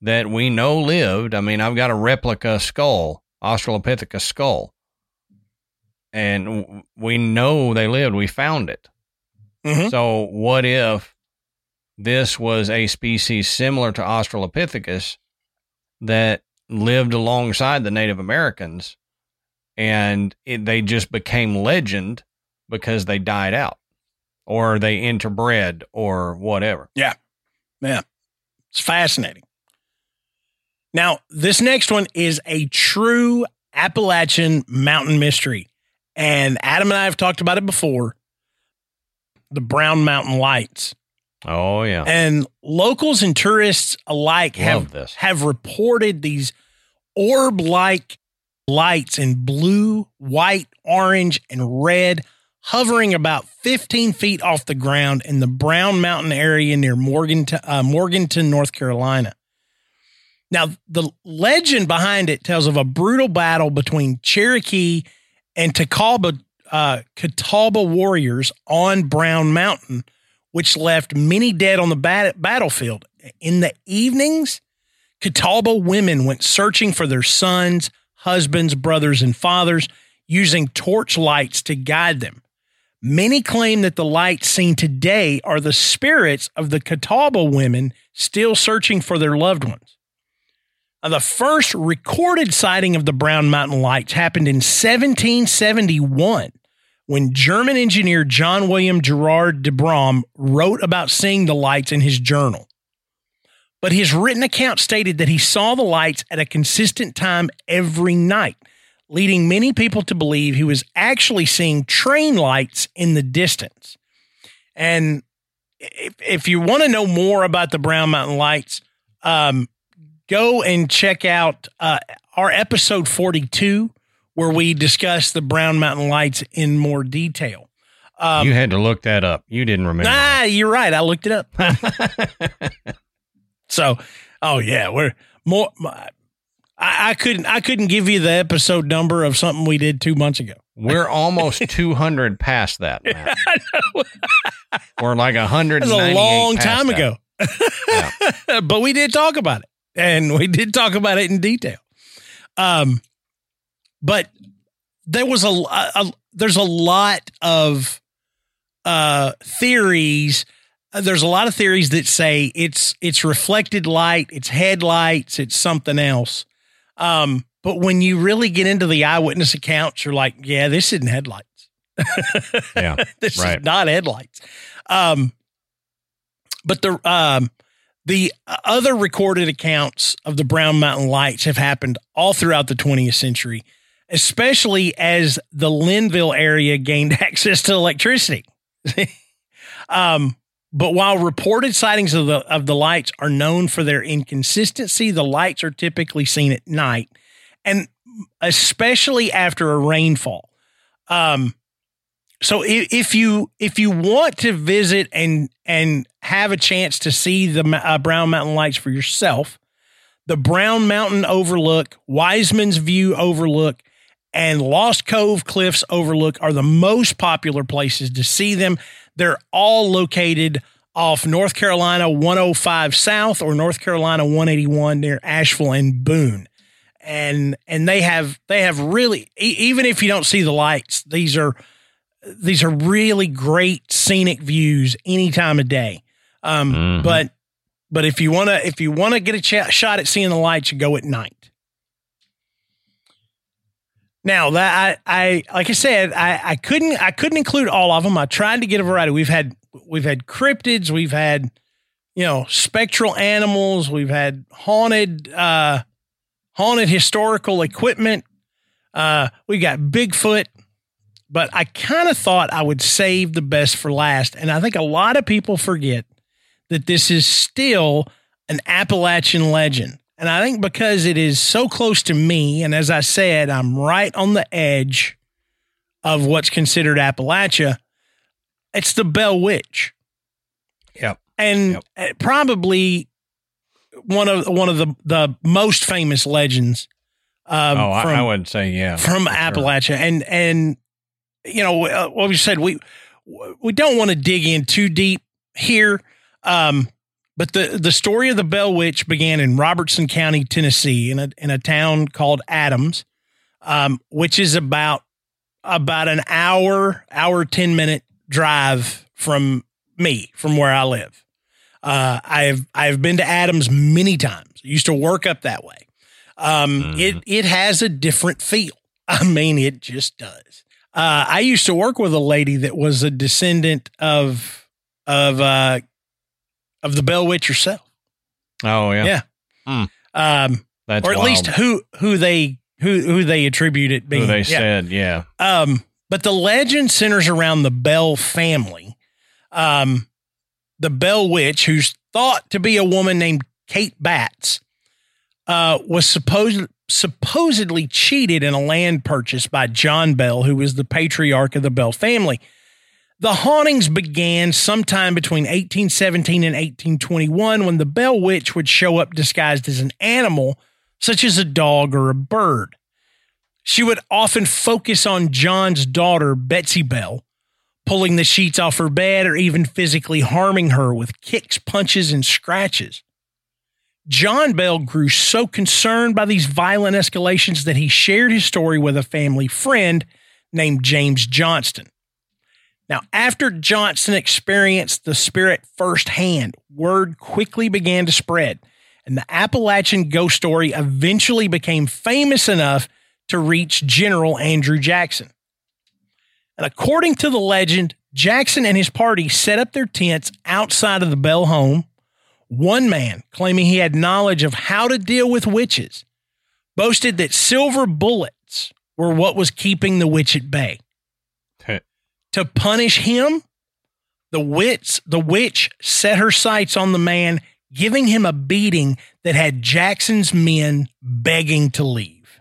that 0.01 0.29
we 0.29 0.51
know 0.51 0.81
lived. 0.81 1.35
I 1.35 1.41
mean, 1.41 1.61
I've 1.61 1.77
got 1.77 1.91
a 1.91 1.95
replica 1.95 2.61
skull, 2.61 3.23
Australopithecus 3.43 4.21
skull, 4.23 4.73
and 6.13 6.83
we 6.97 7.19
know 7.19 7.75
they 7.75 7.89
lived. 7.89 8.15
We 8.15 8.27
found 8.27 8.71
it. 8.71 8.89
Mhm. 9.65 9.91
So, 9.91 10.23
what 10.31 10.65
if 10.65 11.15
this 11.97 12.39
was 12.39 12.71
a 12.71 12.87
species 12.87 13.49
similar 13.49 13.93
to 13.93 14.03
Australopithecus 14.03 15.19
that 16.01 16.43
lived 16.69 17.13
alongside 17.13 17.83
the 17.83 17.91
Native 17.91 18.19
Americans 18.19 18.97
and 19.77 20.35
it, 20.47 20.65
they 20.65 20.81
just 20.83 21.11
became 21.11 21.57
legend 21.57 22.23
because 22.69 23.05
they 23.07 23.19
died 23.19 23.55
out 23.55 23.79
or 24.47 24.79
they 24.79 25.01
interbred 25.01 25.83
or 25.93 26.35
whatever? 26.37 26.89
Yeah. 26.95 27.15
Yeah. 27.81 28.03
It's 28.71 28.81
fascinating. 28.81 29.43
Now, 30.99 31.21
this 31.31 31.61
next 31.61 31.93
one 31.93 32.09
is 32.13 32.41
a 32.45 32.67
true 32.67 33.47
Appalachian 33.73 34.65
mountain 34.67 35.21
mystery. 35.21 35.69
And 36.17 36.59
Adam 36.61 36.91
and 36.91 36.99
I 36.99 37.05
have 37.05 37.17
talked 37.17 37.41
about 37.41 37.57
it 37.57 37.65
before 37.65 38.17
the 39.53 39.61
Brown 39.61 40.03
Mountain 40.03 40.41
Lights. 40.41 40.97
Oh, 41.47 41.85
yeah. 41.85 42.03
And 42.05 42.49
locals 42.65 43.23
and 43.23 43.37
tourists 43.37 43.97
alike 44.09 44.57
have, 44.57 44.93
have 45.19 45.45
reported 45.45 46.21
these 46.21 46.53
orb 47.15 47.61
like 47.61 48.19
lights 48.67 49.21
in 49.21 49.45
blue, 49.45 50.09
white, 50.19 50.67
orange, 50.83 51.41
and 51.49 51.85
red 51.85 52.23
hovering 52.59 53.15
about 53.15 53.49
15 53.49 54.15
feet 54.15 54.43
off 54.43 54.67
the 54.67 54.75
ground 54.75 55.23
in 55.25 55.39
the 55.39 55.47
Brown 55.47 56.01
Mountain 56.01 56.33
area 56.33 56.77
near 56.77 56.97
Morganton, 56.97 57.61
uh, 57.63 57.85
Morganton, 57.85 58.51
North 58.51 58.73
Carolina. 58.73 59.37
Now, 60.51 60.69
the 60.89 61.11
legend 61.25 61.89
behind 61.89 62.31
it 62.31 62.43
tells 62.43 62.67
of 62.67 62.77
a 62.77 62.85
brutal 62.85 63.29
battle 63.29 63.71
between 63.71 64.21
Cherokee 64.23 65.03
and 65.55 65.75
Catawba, 65.75 66.39
uh, 66.73 67.03
Catawba 67.17 67.83
warriors 67.83 68.51
on 68.67 69.05
Brown 69.05 69.53
Mountain, 69.53 70.05
which 70.53 70.77
left 70.77 71.15
many 71.15 71.53
dead 71.53 71.79
on 71.79 71.91
the 71.91 71.97
bat- 71.97 72.41
battlefield. 72.41 73.05
In 73.41 73.61
the 73.61 73.75
evenings, 73.85 74.63
Catawba 75.21 75.75
women 75.75 76.25
went 76.25 76.43
searching 76.43 76.93
for 76.93 77.07
their 77.07 77.23
sons, 77.23 77.91
husbands, 78.15 78.75
brothers, 78.75 79.21
and 79.21 79.37
fathers 79.37 79.89
using 80.27 80.69
torch 80.69 81.19
lights 81.19 81.61
to 81.63 81.75
guide 81.75 82.21
them. 82.21 82.43
Many 83.03 83.43
claim 83.43 83.83
that 83.83 83.97
the 83.97 84.05
lights 84.05 84.49
seen 84.49 84.75
today 84.75 85.41
are 85.45 85.61
the 85.61 85.73
spirits 85.73 86.51
of 86.57 86.71
the 86.71 86.81
Catawba 86.81 87.45
women 87.45 87.93
still 88.13 88.55
searching 88.57 89.01
for 89.01 89.19
their 89.19 89.37
loved 89.37 89.65
ones. 89.65 89.98
Now, 91.03 91.11
the 91.11 91.21
first 91.21 91.75
recorded 91.75 92.53
sighting 92.53 92.97
of 92.97 93.05
the 93.05 93.13
Brown 93.13 93.51
Mountain 93.51 93.81
Lights 93.81 94.15
happened 94.15 94.49
in 94.49 94.57
1771 94.57 96.51
when 97.07 97.33
German 97.33 97.77
engineer 97.77 98.25
John 98.25 98.69
William 98.69 99.01
Gerard 99.01 99.63
de 99.63 99.71
Brahm 99.71 100.25
wrote 100.37 100.83
about 100.83 101.11
seeing 101.11 101.47
the 101.47 101.55
lights 101.55 101.93
in 101.93 102.01
his 102.01 102.19
journal. 102.19 102.69
But 103.81 103.93
his 103.93 104.13
written 104.13 104.43
account 104.43 104.81
stated 104.81 105.19
that 105.19 105.29
he 105.29 105.39
saw 105.39 105.77
the 105.77 105.83
lights 105.83 106.25
at 106.31 106.41
a 106.41 106.45
consistent 106.45 107.15
time 107.15 107.49
every 107.69 108.17
night, 108.17 108.57
leading 109.09 109.49
many 109.49 109.73
people 109.73 110.03
to 110.03 110.17
believe 110.17 110.57
he 110.57 110.65
was 110.65 110.85
actually 110.97 111.47
seeing 111.47 111.85
train 111.85 112.37
lights 112.37 112.89
in 112.97 113.15
the 113.15 113.23
distance. 113.23 113.97
And 114.75 115.23
if, 115.79 116.15
if 116.19 116.49
you 116.49 116.61
want 116.61 116.83
to 116.83 116.89
know 116.89 117.07
more 117.07 117.45
about 117.45 117.71
the 117.71 117.79
Brown 117.79 118.11
Mountain 118.11 118.37
Lights, 118.37 118.81
um, 119.23 119.69
go 120.29 120.63
and 120.63 120.89
check 120.91 121.25
out 121.25 121.69
uh, 121.81 121.99
our 122.37 122.51
episode 122.51 123.09
42, 123.09 123.91
where 124.35 124.51
we 124.51 124.75
discuss 124.75 125.33
the 125.33 125.43
Brown 125.43 125.79
Mountain 125.79 126.09
Lights 126.09 126.45
in 126.53 126.79
more 126.79 127.03
detail. 127.03 127.69
Um, 128.21 128.47
you 128.47 128.53
had 128.53 128.71
to 128.71 128.79
look 128.79 129.03
that 129.03 129.23
up. 129.25 129.45
You 129.49 129.65
didn't 129.65 129.87
remember. 129.87 130.11
ah, 130.13 130.43
you're 130.45 130.71
right. 130.71 130.93
I 130.93 131.01
looked 131.01 131.27
it 131.27 131.33
up. 131.33 131.49
So, 133.69 133.99
oh 134.41 134.59
yeah, 134.61 134.89
we're 134.89 135.15
more. 135.45 135.69
I, 136.79 137.11
I 137.11 137.15
couldn't. 137.15 137.45
I 137.47 137.61
couldn't 137.61 137.89
give 137.89 138.09
you 138.09 138.19
the 138.19 138.31
episode 138.31 138.87
number 138.87 139.25
of 139.25 139.37
something 139.37 139.65
we 139.67 139.77
did 139.79 140.01
two 140.01 140.15
months 140.15 140.41
ago. 140.41 140.55
We're 140.75 141.07
almost 141.11 141.61
200 141.69 142.41
past 142.41 142.79
that. 142.79 143.05
Matt. 143.05 143.37
We're 145.03 145.15
like 145.17 145.35
100. 145.35 145.83
That's 145.83 145.93
a 145.93 146.15
long 146.15 146.57
time 146.57 146.89
ago. 146.89 147.17
but 148.63 148.81
we 148.81 148.93
did 148.93 149.13
talk 149.13 149.37
about 149.37 149.61
it, 149.61 149.69
and 149.99 150.35
we 150.35 150.47
did 150.47 150.73
talk 150.73 150.95
about 150.95 151.19
it 151.19 151.31
in 151.31 151.41
detail. 151.41 151.79
Um, 152.57 153.01
but 154.01 154.29
there 155.07 155.27
was 155.27 155.45
a, 155.45 155.49
a, 155.49 156.13
there's 156.33 156.57
a 156.57 156.63
lot 156.63 157.31
of 157.43 158.01
uh 158.85 159.33
theories 159.43 160.47
there's 160.93 161.23
a 161.23 161.27
lot 161.27 161.49
of 161.49 161.55
theories 161.55 161.91
that 161.91 162.07
say 162.07 162.51
it's 162.55 162.95
it's 163.01 163.25
reflected 163.25 163.87
light, 163.87 164.29
it's 164.33 164.49
headlights, 164.49 165.39
it's 165.39 165.57
something 165.57 165.99
else. 165.99 166.47
Um, 166.97 167.45
but 167.63 167.81
when 167.81 168.01
you 168.01 168.19
really 168.19 168.49
get 168.49 168.67
into 168.67 168.87
the 168.87 169.05
eyewitness 169.05 169.55
accounts, 169.55 170.05
you're 170.05 170.15
like, 170.15 170.35
yeah, 170.43 170.69
this 170.69 170.93
isn't 170.93 171.07
headlights. 171.07 171.69
Yeah, 172.75 172.97
this 173.21 173.39
right. 173.39 173.59
is 173.59 173.65
not 173.65 173.89
headlights. 173.89 174.41
Um, 174.89 175.33
but 176.65 176.81
the 176.83 176.99
um, 177.05 177.51
the 178.09 178.33
other 178.65 178.97
recorded 178.97 179.49
accounts 179.49 180.17
of 180.25 180.39
the 180.39 180.45
Brown 180.45 180.81
Mountain 180.81 181.09
Lights 181.09 181.45
have 181.45 181.59
happened 181.59 181.99
all 182.15 182.33
throughout 182.33 182.67
the 182.67 182.75
20th 182.75 183.15
century, 183.15 183.65
especially 184.09 184.97
as 184.97 185.39
the 185.53 185.71
Linville 185.71 186.33
area 186.33 186.79
gained 186.79 187.13
access 187.21 187.63
to 187.65 187.75
electricity. 187.75 188.45
um, 189.91 190.37
but 190.73 190.95
while 190.95 191.19
reported 191.19 191.75
sightings 191.75 192.15
of 192.15 192.27
the 192.27 192.39
of 192.53 192.67
the 192.67 192.75
lights 192.75 193.13
are 193.19 193.31
known 193.31 193.69
for 193.69 193.85
their 193.85 194.03
inconsistency, 194.03 195.11
the 195.11 195.25
lights 195.25 195.63
are 195.63 195.71
typically 195.71 196.25
seen 196.25 196.53
at 196.53 196.67
night, 196.67 197.11
and 197.65 197.89
especially 198.41 199.31
after 199.31 199.71
a 199.71 199.79
rainfall. 199.79 200.49
Um, 201.09 201.55
so 202.41 202.63
if, 202.65 203.15
you 203.15 203.51
if 203.59 203.79
you 203.79 203.91
want 203.91 204.39
to 204.39 204.53
visit 204.53 205.09
and 205.13 205.51
and 205.67 206.07
have 206.23 206.53
a 206.53 206.57
chance 206.57 206.99
to 207.01 207.13
see 207.13 207.49
the 207.49 207.65
uh, 207.67 207.99
Brown 207.99 208.31
Mountain 208.31 208.55
Lights 208.55 208.77
for 208.77 208.91
yourself, 208.91 209.59
the 210.27 210.37
Brown 210.37 210.87
Mountain 210.87 211.25
Overlook, 211.25 211.97
Wiseman's 212.07 212.77
View 212.77 213.15
Overlook, 213.17 213.83
and 214.33 214.63
Lost 214.63 215.07
Cove 215.07 215.45
Cliffs 215.45 215.83
Overlook 215.91 216.39
are 216.41 216.53
the 216.53 216.63
most 216.63 217.19
popular 217.19 217.65
places 217.65 218.11
to 218.11 218.23
see 218.23 218.55
them. 218.55 218.79
They're 219.17 219.39
all 219.53 219.91
located 219.91 220.63
off 220.95 221.27
North 221.27 221.55
Carolina 221.55 222.09
105 222.11 222.95
South 222.95 223.43
or 223.43 223.55
North 223.55 223.81
Carolina 223.81 224.25
181 224.25 225.01
near 225.01 225.19
Asheville 225.23 225.73
and 225.73 226.05
Boone. 226.05 226.47
And 227.01 227.57
and 227.67 227.89
they 227.89 228.03
have 228.03 228.39
they 228.49 228.63
have 228.63 228.79
really 228.79 229.31
even 229.37 229.87
if 229.87 230.03
you 230.03 230.09
don't 230.09 230.27
see 230.27 230.43
the 230.43 230.53
lights, 230.53 231.03
these 231.05 231.37
are 231.37 231.55
these 232.39 232.63
are 232.63 232.71
really 232.71 233.27
great 233.27 233.91
scenic 233.93 234.41
views 234.41 234.97
any 235.07 235.31
time 235.31 235.59
of 235.59 235.69
day. 235.69 236.03
Um, 236.43 236.73
Mhm. 236.75 237.03
but 237.03 237.33
but 237.91 238.05
if 238.05 238.21
you 238.21 238.31
want 238.31 238.49
to 238.51 238.67
if 238.67 238.81
you 238.81 238.93
want 238.93 239.15
to 239.15 239.21
get 239.21 239.35
a 239.35 239.41
ch- 239.41 239.73
shot 239.73 239.99
at 239.99 240.07
seeing 240.09 240.29
the 240.29 240.37
lights, 240.37 240.71
you 240.73 240.79
go 240.79 240.97
at 240.97 241.05
night. 241.05 241.51
Now 244.25 244.51
that 244.51 244.99
I, 245.07 245.43
I 245.49 245.55
like 245.55 245.71
I 245.71 245.73
said, 245.73 246.13
I, 246.13 246.41
I 246.43 246.57
couldn't 246.57 247.01
I 247.01 247.11
couldn't 247.13 247.39
include 247.39 247.69
all 247.69 247.93
of 247.93 248.03
them. 248.05 248.19
I 248.19 248.27
tried 248.27 248.61
to 248.61 248.67
get 248.67 248.81
a 248.81 248.85
variety. 248.85 249.11
We've 249.13 249.29
had 249.29 249.55
we've 249.87 250.05
had 250.05 250.27
cryptids, 250.27 250.91
we've 250.91 251.13
had 251.13 251.51
you 252.15 252.25
know 252.25 252.45
spectral 252.49 253.17
animals, 253.17 253.89
we've 253.91 254.09
had 254.11 254.45
haunted 254.51 255.33
uh, 255.33 255.83
haunted 256.53 256.89
historical 256.89 257.63
equipment. 257.63 258.25
Uh, 258.93 259.29
we 259.47 259.59
got 259.59 259.79
Bigfoot, 259.79 260.47
but 261.31 261.51
I 261.53 261.65
kind 261.65 262.09
of 262.09 262.17
thought 262.17 262.53
I 262.53 262.63
would 262.63 262.81
save 262.81 263.33
the 263.35 263.43
best 263.43 263.77
for 263.77 263.93
last, 263.93 264.35
and 264.37 264.51
I 264.51 264.61
think 264.61 264.77
a 264.77 264.83
lot 264.83 265.17
of 265.17 265.27
people 265.27 265.57
forget 265.57 266.05
that 266.69 266.87
this 266.87 267.11
is 267.11 267.27
still 267.27 268.07
an 268.49 268.61
Appalachian 268.67 269.51
legend. 269.51 269.99
And 270.17 270.29
I 270.29 270.43
think 270.43 270.61
because 270.61 271.05
it 271.05 271.17
is 271.17 271.39
so 271.39 271.69
close 271.69 272.03
to 272.05 272.15
me, 272.15 272.63
and 272.65 272.75
as 272.75 272.91
I 272.91 273.01
said, 273.01 273.51
I'm 273.51 273.79
right 273.79 274.15
on 274.17 274.35
the 274.35 274.53
edge 274.55 275.17
of 276.03 276.27
what's 276.27 276.51
considered 276.51 276.99
Appalachia, 276.99 277.77
it's 278.75 278.93
the 278.95 279.05
Bell 279.05 279.39
Witch. 279.39 279.95
Yep. 281.01 281.21
And 281.37 281.73
Yep. 281.73 281.85
uh, 281.97 282.15
probably 282.19 283.09
one 284.05 284.29
of 284.29 284.49
one 284.49 284.69
of 284.69 284.79
the, 284.79 284.95
the 285.05 285.37
most 285.45 285.85
famous 285.85 286.27
legends 286.27 286.89
um, 287.47 287.79
oh, 287.79 287.93
I, 287.93 288.03
from, 288.03 288.13
I 288.13 288.23
would 288.23 288.49
say 288.49 288.71
yeah. 288.71 288.97
from 288.97 289.25
for 289.25 289.31
sure. 289.31 289.39
Appalachia. 289.39 289.97
And 289.97 290.23
and 290.25 290.77
you 291.49 291.63
know 291.63 291.87
uh, 291.87 292.09
what 292.09 292.29
we 292.29 292.37
said 292.37 292.59
we 292.59 292.79
we 293.61 293.73
don't 293.73 293.97
want 293.99 294.11
to 294.11 294.17
dig 294.17 294.47
in 294.47 294.65
too 294.65 294.89
deep 294.89 295.23
here. 295.57 296.01
Um, 296.43 296.89
but 297.37 297.53
the 297.53 297.79
the 297.81 297.93
story 297.93 298.31
of 298.31 298.37
the 298.37 298.45
Bell 298.45 298.73
Witch 298.75 299.07
began 299.07 299.41
in 299.41 299.57
Robertson 299.57 300.07
County, 300.09 300.45
Tennessee, 300.45 301.11
in 301.11 301.19
a 301.19 301.29
in 301.39 301.51
a 301.51 301.59
town 301.59 302.09
called 302.09 302.43
Adams, 302.49 303.05
um, 303.63 304.01
which 304.11 304.39
is 304.39 304.55
about 304.55 305.03
about 305.63 306.09
an 306.09 306.21
hour 306.29 307.05
hour 307.11 307.45
ten 307.45 307.77
minute 307.77 308.03
drive 308.29 309.07
from 309.15 309.65
me 309.97 310.33
from 310.35 310.57
where 310.57 310.73
I 310.73 310.85
live. 310.85 311.25
Uh, 311.83 312.19
I've 312.25 312.67
I've 312.75 313.01
been 313.03 313.19
to 313.19 313.25
Adams 313.25 313.71
many 313.71 314.17
times. 314.17 314.61
I 314.65 314.69
used 314.69 314.87
to 314.87 314.95
work 314.95 315.27
up 315.27 315.43
that 315.43 315.63
way. 315.65 315.87
Um, 316.37 316.83
Mhm. 316.83 317.01
It 317.01 317.23
it 317.27 317.45
has 317.45 317.83
a 317.83 317.89
different 317.89 318.43
feel. 318.43 318.75
I 319.07 319.23
mean, 319.25 319.59
it 319.59 319.81
just 319.81 320.19
does. 320.19 320.43
Uh, 320.99 321.25
I 321.29 321.41
used 321.41 321.67
to 321.67 321.75
work 321.75 321.99
with 322.01 322.13
a 322.13 322.19
lady 322.19 322.57
that 322.57 322.77
was 322.77 323.05
a 323.05 323.11
descendant 323.11 323.89
of 324.01 324.69
of 325.07 325.41
uh, 325.41 325.79
of 326.83 326.97
the 326.97 327.03
Bell 327.05 327.25
Witch 327.27 327.47
herself. 327.47 327.81
Oh 328.65 328.91
yeah. 328.91 329.05
Yeah. 329.05 329.21
Hmm. 329.67 329.85
Um, 330.15 330.67
That's 330.89 331.07
or 331.07 331.13
at 331.13 331.19
wild. 331.19 331.29
least 331.31 331.47
who 331.47 331.83
who 332.01 332.19
they 332.19 332.59
who 332.81 333.01
who 333.03 333.23
they 333.25 333.47
attribute 333.47 333.93
it 333.93 334.09
being. 334.09 334.23
who 334.23 334.27
they 334.27 334.39
Yeah. 334.39 334.45
said 334.59 334.87
yeah. 334.89 335.25
Um, 335.39 335.85
but 336.11 336.25
the 336.25 336.33
legend 336.33 336.91
centers 336.91 337.29
around 337.29 337.63
the 337.63 337.71
Bell 337.71 338.17
family. 338.17 338.97
Um, 339.53 340.09
the 340.81 340.91
Bell 340.91 341.29
Witch, 341.29 341.67
who's 341.67 341.95
thought 342.13 342.51
to 342.51 342.59
be 342.59 342.77
a 342.77 342.85
woman 342.85 343.19
named 343.21 343.43
Kate 343.69 343.95
Batts, 344.01 344.61
uh, 345.47 345.79
was 345.87 346.07
supposed 346.07 346.67
supposedly 346.89 347.87
cheated 347.87 348.43
in 348.43 348.55
a 348.55 348.61
land 348.61 349.05
purchase 349.05 349.47
by 349.47 349.67
John 349.67 350.15
Bell, 350.15 350.45
who 350.45 350.57
was 350.57 350.75
the 350.75 350.85
patriarch 350.85 351.55
of 351.55 351.63
the 351.63 351.71
Bell 351.71 351.93
family. 351.93 352.41
The 353.21 353.35
hauntings 353.35 353.89
began 353.89 354.53
sometime 354.53 355.15
between 355.15 355.43
1817 355.43 356.45
and 356.45 356.55
1821 356.55 357.67
when 357.67 357.79
the 357.79 357.87
Bell 357.87 358.19
Witch 358.19 358.55
would 358.55 358.69
show 358.69 358.99
up 358.99 359.13
disguised 359.13 359.69
as 359.69 359.81
an 359.81 359.91
animal, 360.01 360.59
such 361.01 361.25
as 361.25 361.37
a 361.37 361.45
dog 361.45 361.95
or 361.95 362.11
a 362.11 362.15
bird. 362.15 362.77
She 363.65 363.83
would 363.83 363.99
often 364.11 364.47
focus 364.47 365.05
on 365.05 365.33
John's 365.33 365.85
daughter, 365.85 366.35
Betsy 366.35 366.83
Bell, 366.83 367.25
pulling 367.85 368.17
the 368.17 368.25
sheets 368.25 368.59
off 368.59 368.79
her 368.79 368.89
bed 368.89 369.27
or 369.27 369.37
even 369.37 369.65
physically 369.65 370.21
harming 370.21 370.71
her 370.71 370.95
with 370.95 371.21
kicks, 371.21 371.59
punches, 371.59 372.13
and 372.13 372.25
scratches. 372.25 373.03
John 374.09 374.55
Bell 374.55 374.79
grew 374.79 375.11
so 375.11 375.47
concerned 375.47 376.15
by 376.15 376.25
these 376.25 376.47
violent 376.47 376.97
escalations 376.97 377.65
that 377.65 377.77
he 377.77 377.89
shared 377.89 378.33
his 378.33 378.45
story 378.45 378.79
with 378.79 378.97
a 378.97 379.03
family 379.03 379.49
friend 379.49 380.05
named 380.53 380.83
James 380.83 381.27
Johnston. 381.27 381.89
Now, 382.89 383.03
after 383.13 383.51
Johnston 383.51 384.15
experienced 384.15 385.05
the 385.05 385.15
spirit 385.15 385.61
firsthand, 385.77 386.55
word 386.75 387.19
quickly 387.19 387.69
began 387.69 388.07
to 388.07 388.13
spread, 388.13 388.61
and 389.05 389.17
the 389.17 389.27
Appalachian 389.29 390.09
ghost 390.09 390.37
story 390.37 390.73
eventually 390.73 391.49
became 391.49 391.87
famous 391.87 392.49
enough 392.49 392.89
to 393.29 393.39
reach 393.39 393.87
General 393.87 394.39
Andrew 394.39 394.79
Jackson. 394.79 395.29
And 396.57 396.67
according 396.67 397.17
to 397.17 397.29
the 397.29 397.39
legend, 397.39 397.95
Jackson 398.15 398.65
and 398.65 398.77
his 398.77 398.89
party 398.89 399.29
set 399.29 399.59
up 399.59 399.73
their 399.73 399.87
tents 399.87 400.33
outside 400.47 401.03
of 401.03 401.11
the 401.11 401.17
Bell 401.17 401.47
home. 401.47 401.85
One 402.49 402.89
man, 402.89 403.23
claiming 403.31 403.67
he 403.67 403.77
had 403.77 403.95
knowledge 403.95 404.43
of 404.43 404.55
how 404.55 404.89
to 404.89 404.99
deal 404.99 405.31
with 405.31 405.47
witches, 405.47 406.05
boasted 406.77 407.19
that 407.19 407.35
silver 407.35 407.87
bullets 407.87 408.73
were 408.97 409.13
what 409.13 409.37
was 409.37 409.51
keeping 409.51 409.99
the 409.99 410.07
witch 410.07 410.35
at 410.35 410.51
bay. 410.51 410.79
to 412.33 412.45
punish 412.45 412.99
him, 412.99 413.43
the 414.33 414.41
witch, 414.41 415.01
the 415.07 415.21
witch 415.21 415.71
set 415.81 416.19
her 416.19 416.31
sights 416.31 416.77
on 416.77 416.93
the 416.93 416.99
man, 416.99 417.41
giving 417.73 418.07
him 418.07 418.25
a 418.25 418.33
beating 418.33 418.97
that 419.25 419.35
had 419.35 419.63
Jackson's 419.63 420.33
men 420.33 420.89
begging 421.03 421.71
to 421.73 421.85
leave. 421.85 422.41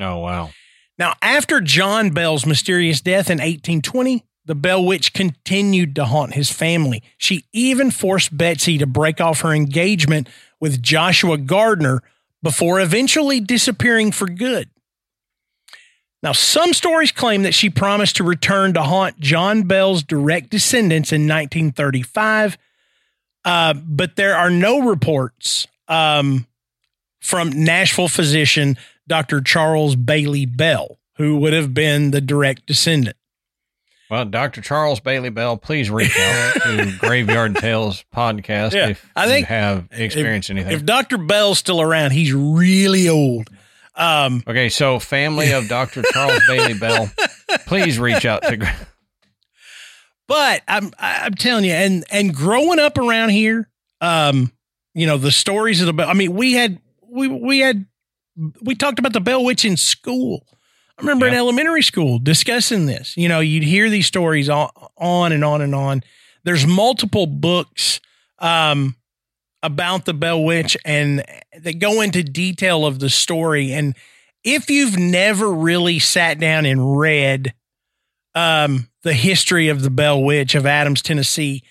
Oh 0.00 0.18
wow. 0.18 0.50
Now, 0.98 1.14
after 1.22 1.60
John 1.60 2.10
Bell's 2.10 2.44
mysterious 2.44 3.00
death 3.00 3.30
in 3.30 3.38
1820, 3.38 4.24
the 4.48 4.54
Bell 4.54 4.82
Witch 4.82 5.12
continued 5.12 5.94
to 5.94 6.06
haunt 6.06 6.32
his 6.32 6.50
family. 6.50 7.02
She 7.18 7.44
even 7.52 7.90
forced 7.90 8.36
Betsy 8.36 8.78
to 8.78 8.86
break 8.86 9.20
off 9.20 9.42
her 9.42 9.52
engagement 9.52 10.26
with 10.58 10.82
Joshua 10.82 11.36
Gardner 11.36 12.02
before 12.42 12.80
eventually 12.80 13.40
disappearing 13.40 14.10
for 14.10 14.26
good. 14.26 14.70
Now, 16.22 16.32
some 16.32 16.72
stories 16.72 17.12
claim 17.12 17.42
that 17.42 17.54
she 17.54 17.68
promised 17.68 18.16
to 18.16 18.24
return 18.24 18.72
to 18.72 18.82
haunt 18.82 19.20
John 19.20 19.64
Bell's 19.64 20.02
direct 20.02 20.48
descendants 20.48 21.12
in 21.12 21.22
1935, 21.22 22.56
uh, 23.44 23.74
but 23.74 24.16
there 24.16 24.34
are 24.34 24.50
no 24.50 24.80
reports 24.80 25.68
um, 25.88 26.46
from 27.20 27.50
Nashville 27.50 28.08
physician 28.08 28.78
Dr. 29.06 29.42
Charles 29.42 29.94
Bailey 29.94 30.46
Bell, 30.46 30.98
who 31.16 31.36
would 31.36 31.52
have 31.52 31.74
been 31.74 32.12
the 32.12 32.22
direct 32.22 32.64
descendant. 32.64 33.16
Well, 34.10 34.24
Dr. 34.24 34.62
Charles 34.62 35.00
Bailey 35.00 35.28
Bell, 35.28 35.56
please 35.58 35.90
reach 35.90 36.18
out 36.18 36.54
to 36.62 36.96
Graveyard 36.98 37.56
Tales 37.56 38.04
podcast 38.14 38.72
Yeah, 38.72 38.88
if 38.88 39.10
I 39.14 39.26
think 39.26 39.48
you 39.48 39.54
have 39.54 39.88
experienced 39.92 40.50
anything. 40.50 40.72
If 40.72 40.84
Dr. 40.84 41.18
Bell's 41.18 41.58
still 41.58 41.80
around, 41.82 42.12
he's 42.12 42.32
really 42.32 43.08
old. 43.08 43.50
Um, 43.94 44.42
okay, 44.46 44.68
so 44.68 44.98
family 44.98 45.52
of 45.52 45.68
Dr. 45.68 46.02
Charles 46.12 46.40
Bailey 46.46 46.74
Bell, 46.74 47.10
please 47.66 47.98
reach 47.98 48.24
out 48.24 48.42
to. 48.44 48.56
Gra- 48.56 48.76
but 50.28 50.62
I'm 50.68 50.92
I'm 50.98 51.34
telling 51.34 51.64
you, 51.64 51.72
and 51.72 52.04
and 52.10 52.32
growing 52.32 52.78
up 52.78 52.96
around 52.96 53.30
here, 53.30 53.68
um, 54.00 54.52
you 54.94 55.06
know, 55.06 55.18
the 55.18 55.32
stories 55.32 55.80
of 55.80 55.86
the 55.86 55.92
Bell. 55.92 56.08
I 56.08 56.12
mean, 56.12 56.34
we 56.34 56.52
had 56.52 56.80
we 57.10 57.26
we 57.26 57.58
had 57.58 57.86
we 58.62 58.74
talked 58.74 58.98
about 59.00 59.12
the 59.12 59.20
Bell 59.20 59.44
Witch 59.44 59.64
in 59.64 59.76
school. 59.76 60.46
I 60.98 61.02
remember 61.02 61.26
in 61.28 61.34
elementary 61.34 61.82
school 61.82 62.18
discussing 62.18 62.86
this. 62.86 63.16
You 63.16 63.28
know, 63.28 63.40
you'd 63.40 63.62
hear 63.62 63.88
these 63.88 64.06
stories 64.06 64.48
on, 64.48 64.70
on 64.96 65.32
and 65.32 65.44
on 65.44 65.60
and 65.60 65.74
on. 65.74 66.02
There's 66.44 66.66
multiple 66.66 67.26
books 67.26 68.00
um, 68.40 68.96
about 69.62 70.06
the 70.06 70.14
Bell 70.14 70.42
Witch 70.42 70.76
and 70.84 71.24
that 71.60 71.78
go 71.78 72.00
into 72.00 72.22
detail 72.24 72.84
of 72.84 72.98
the 72.98 73.10
story. 73.10 73.72
And 73.72 73.94
if 74.42 74.70
you've 74.70 74.96
never 74.98 75.50
really 75.52 75.98
sat 76.00 76.40
down 76.40 76.66
and 76.66 76.98
read 76.98 77.54
um, 78.34 78.88
the 79.02 79.12
history 79.14 79.68
of 79.68 79.82
the 79.82 79.90
Bell 79.90 80.20
Witch 80.22 80.54
of 80.56 80.66
Adams, 80.66 81.02
Tennessee, 81.02 81.62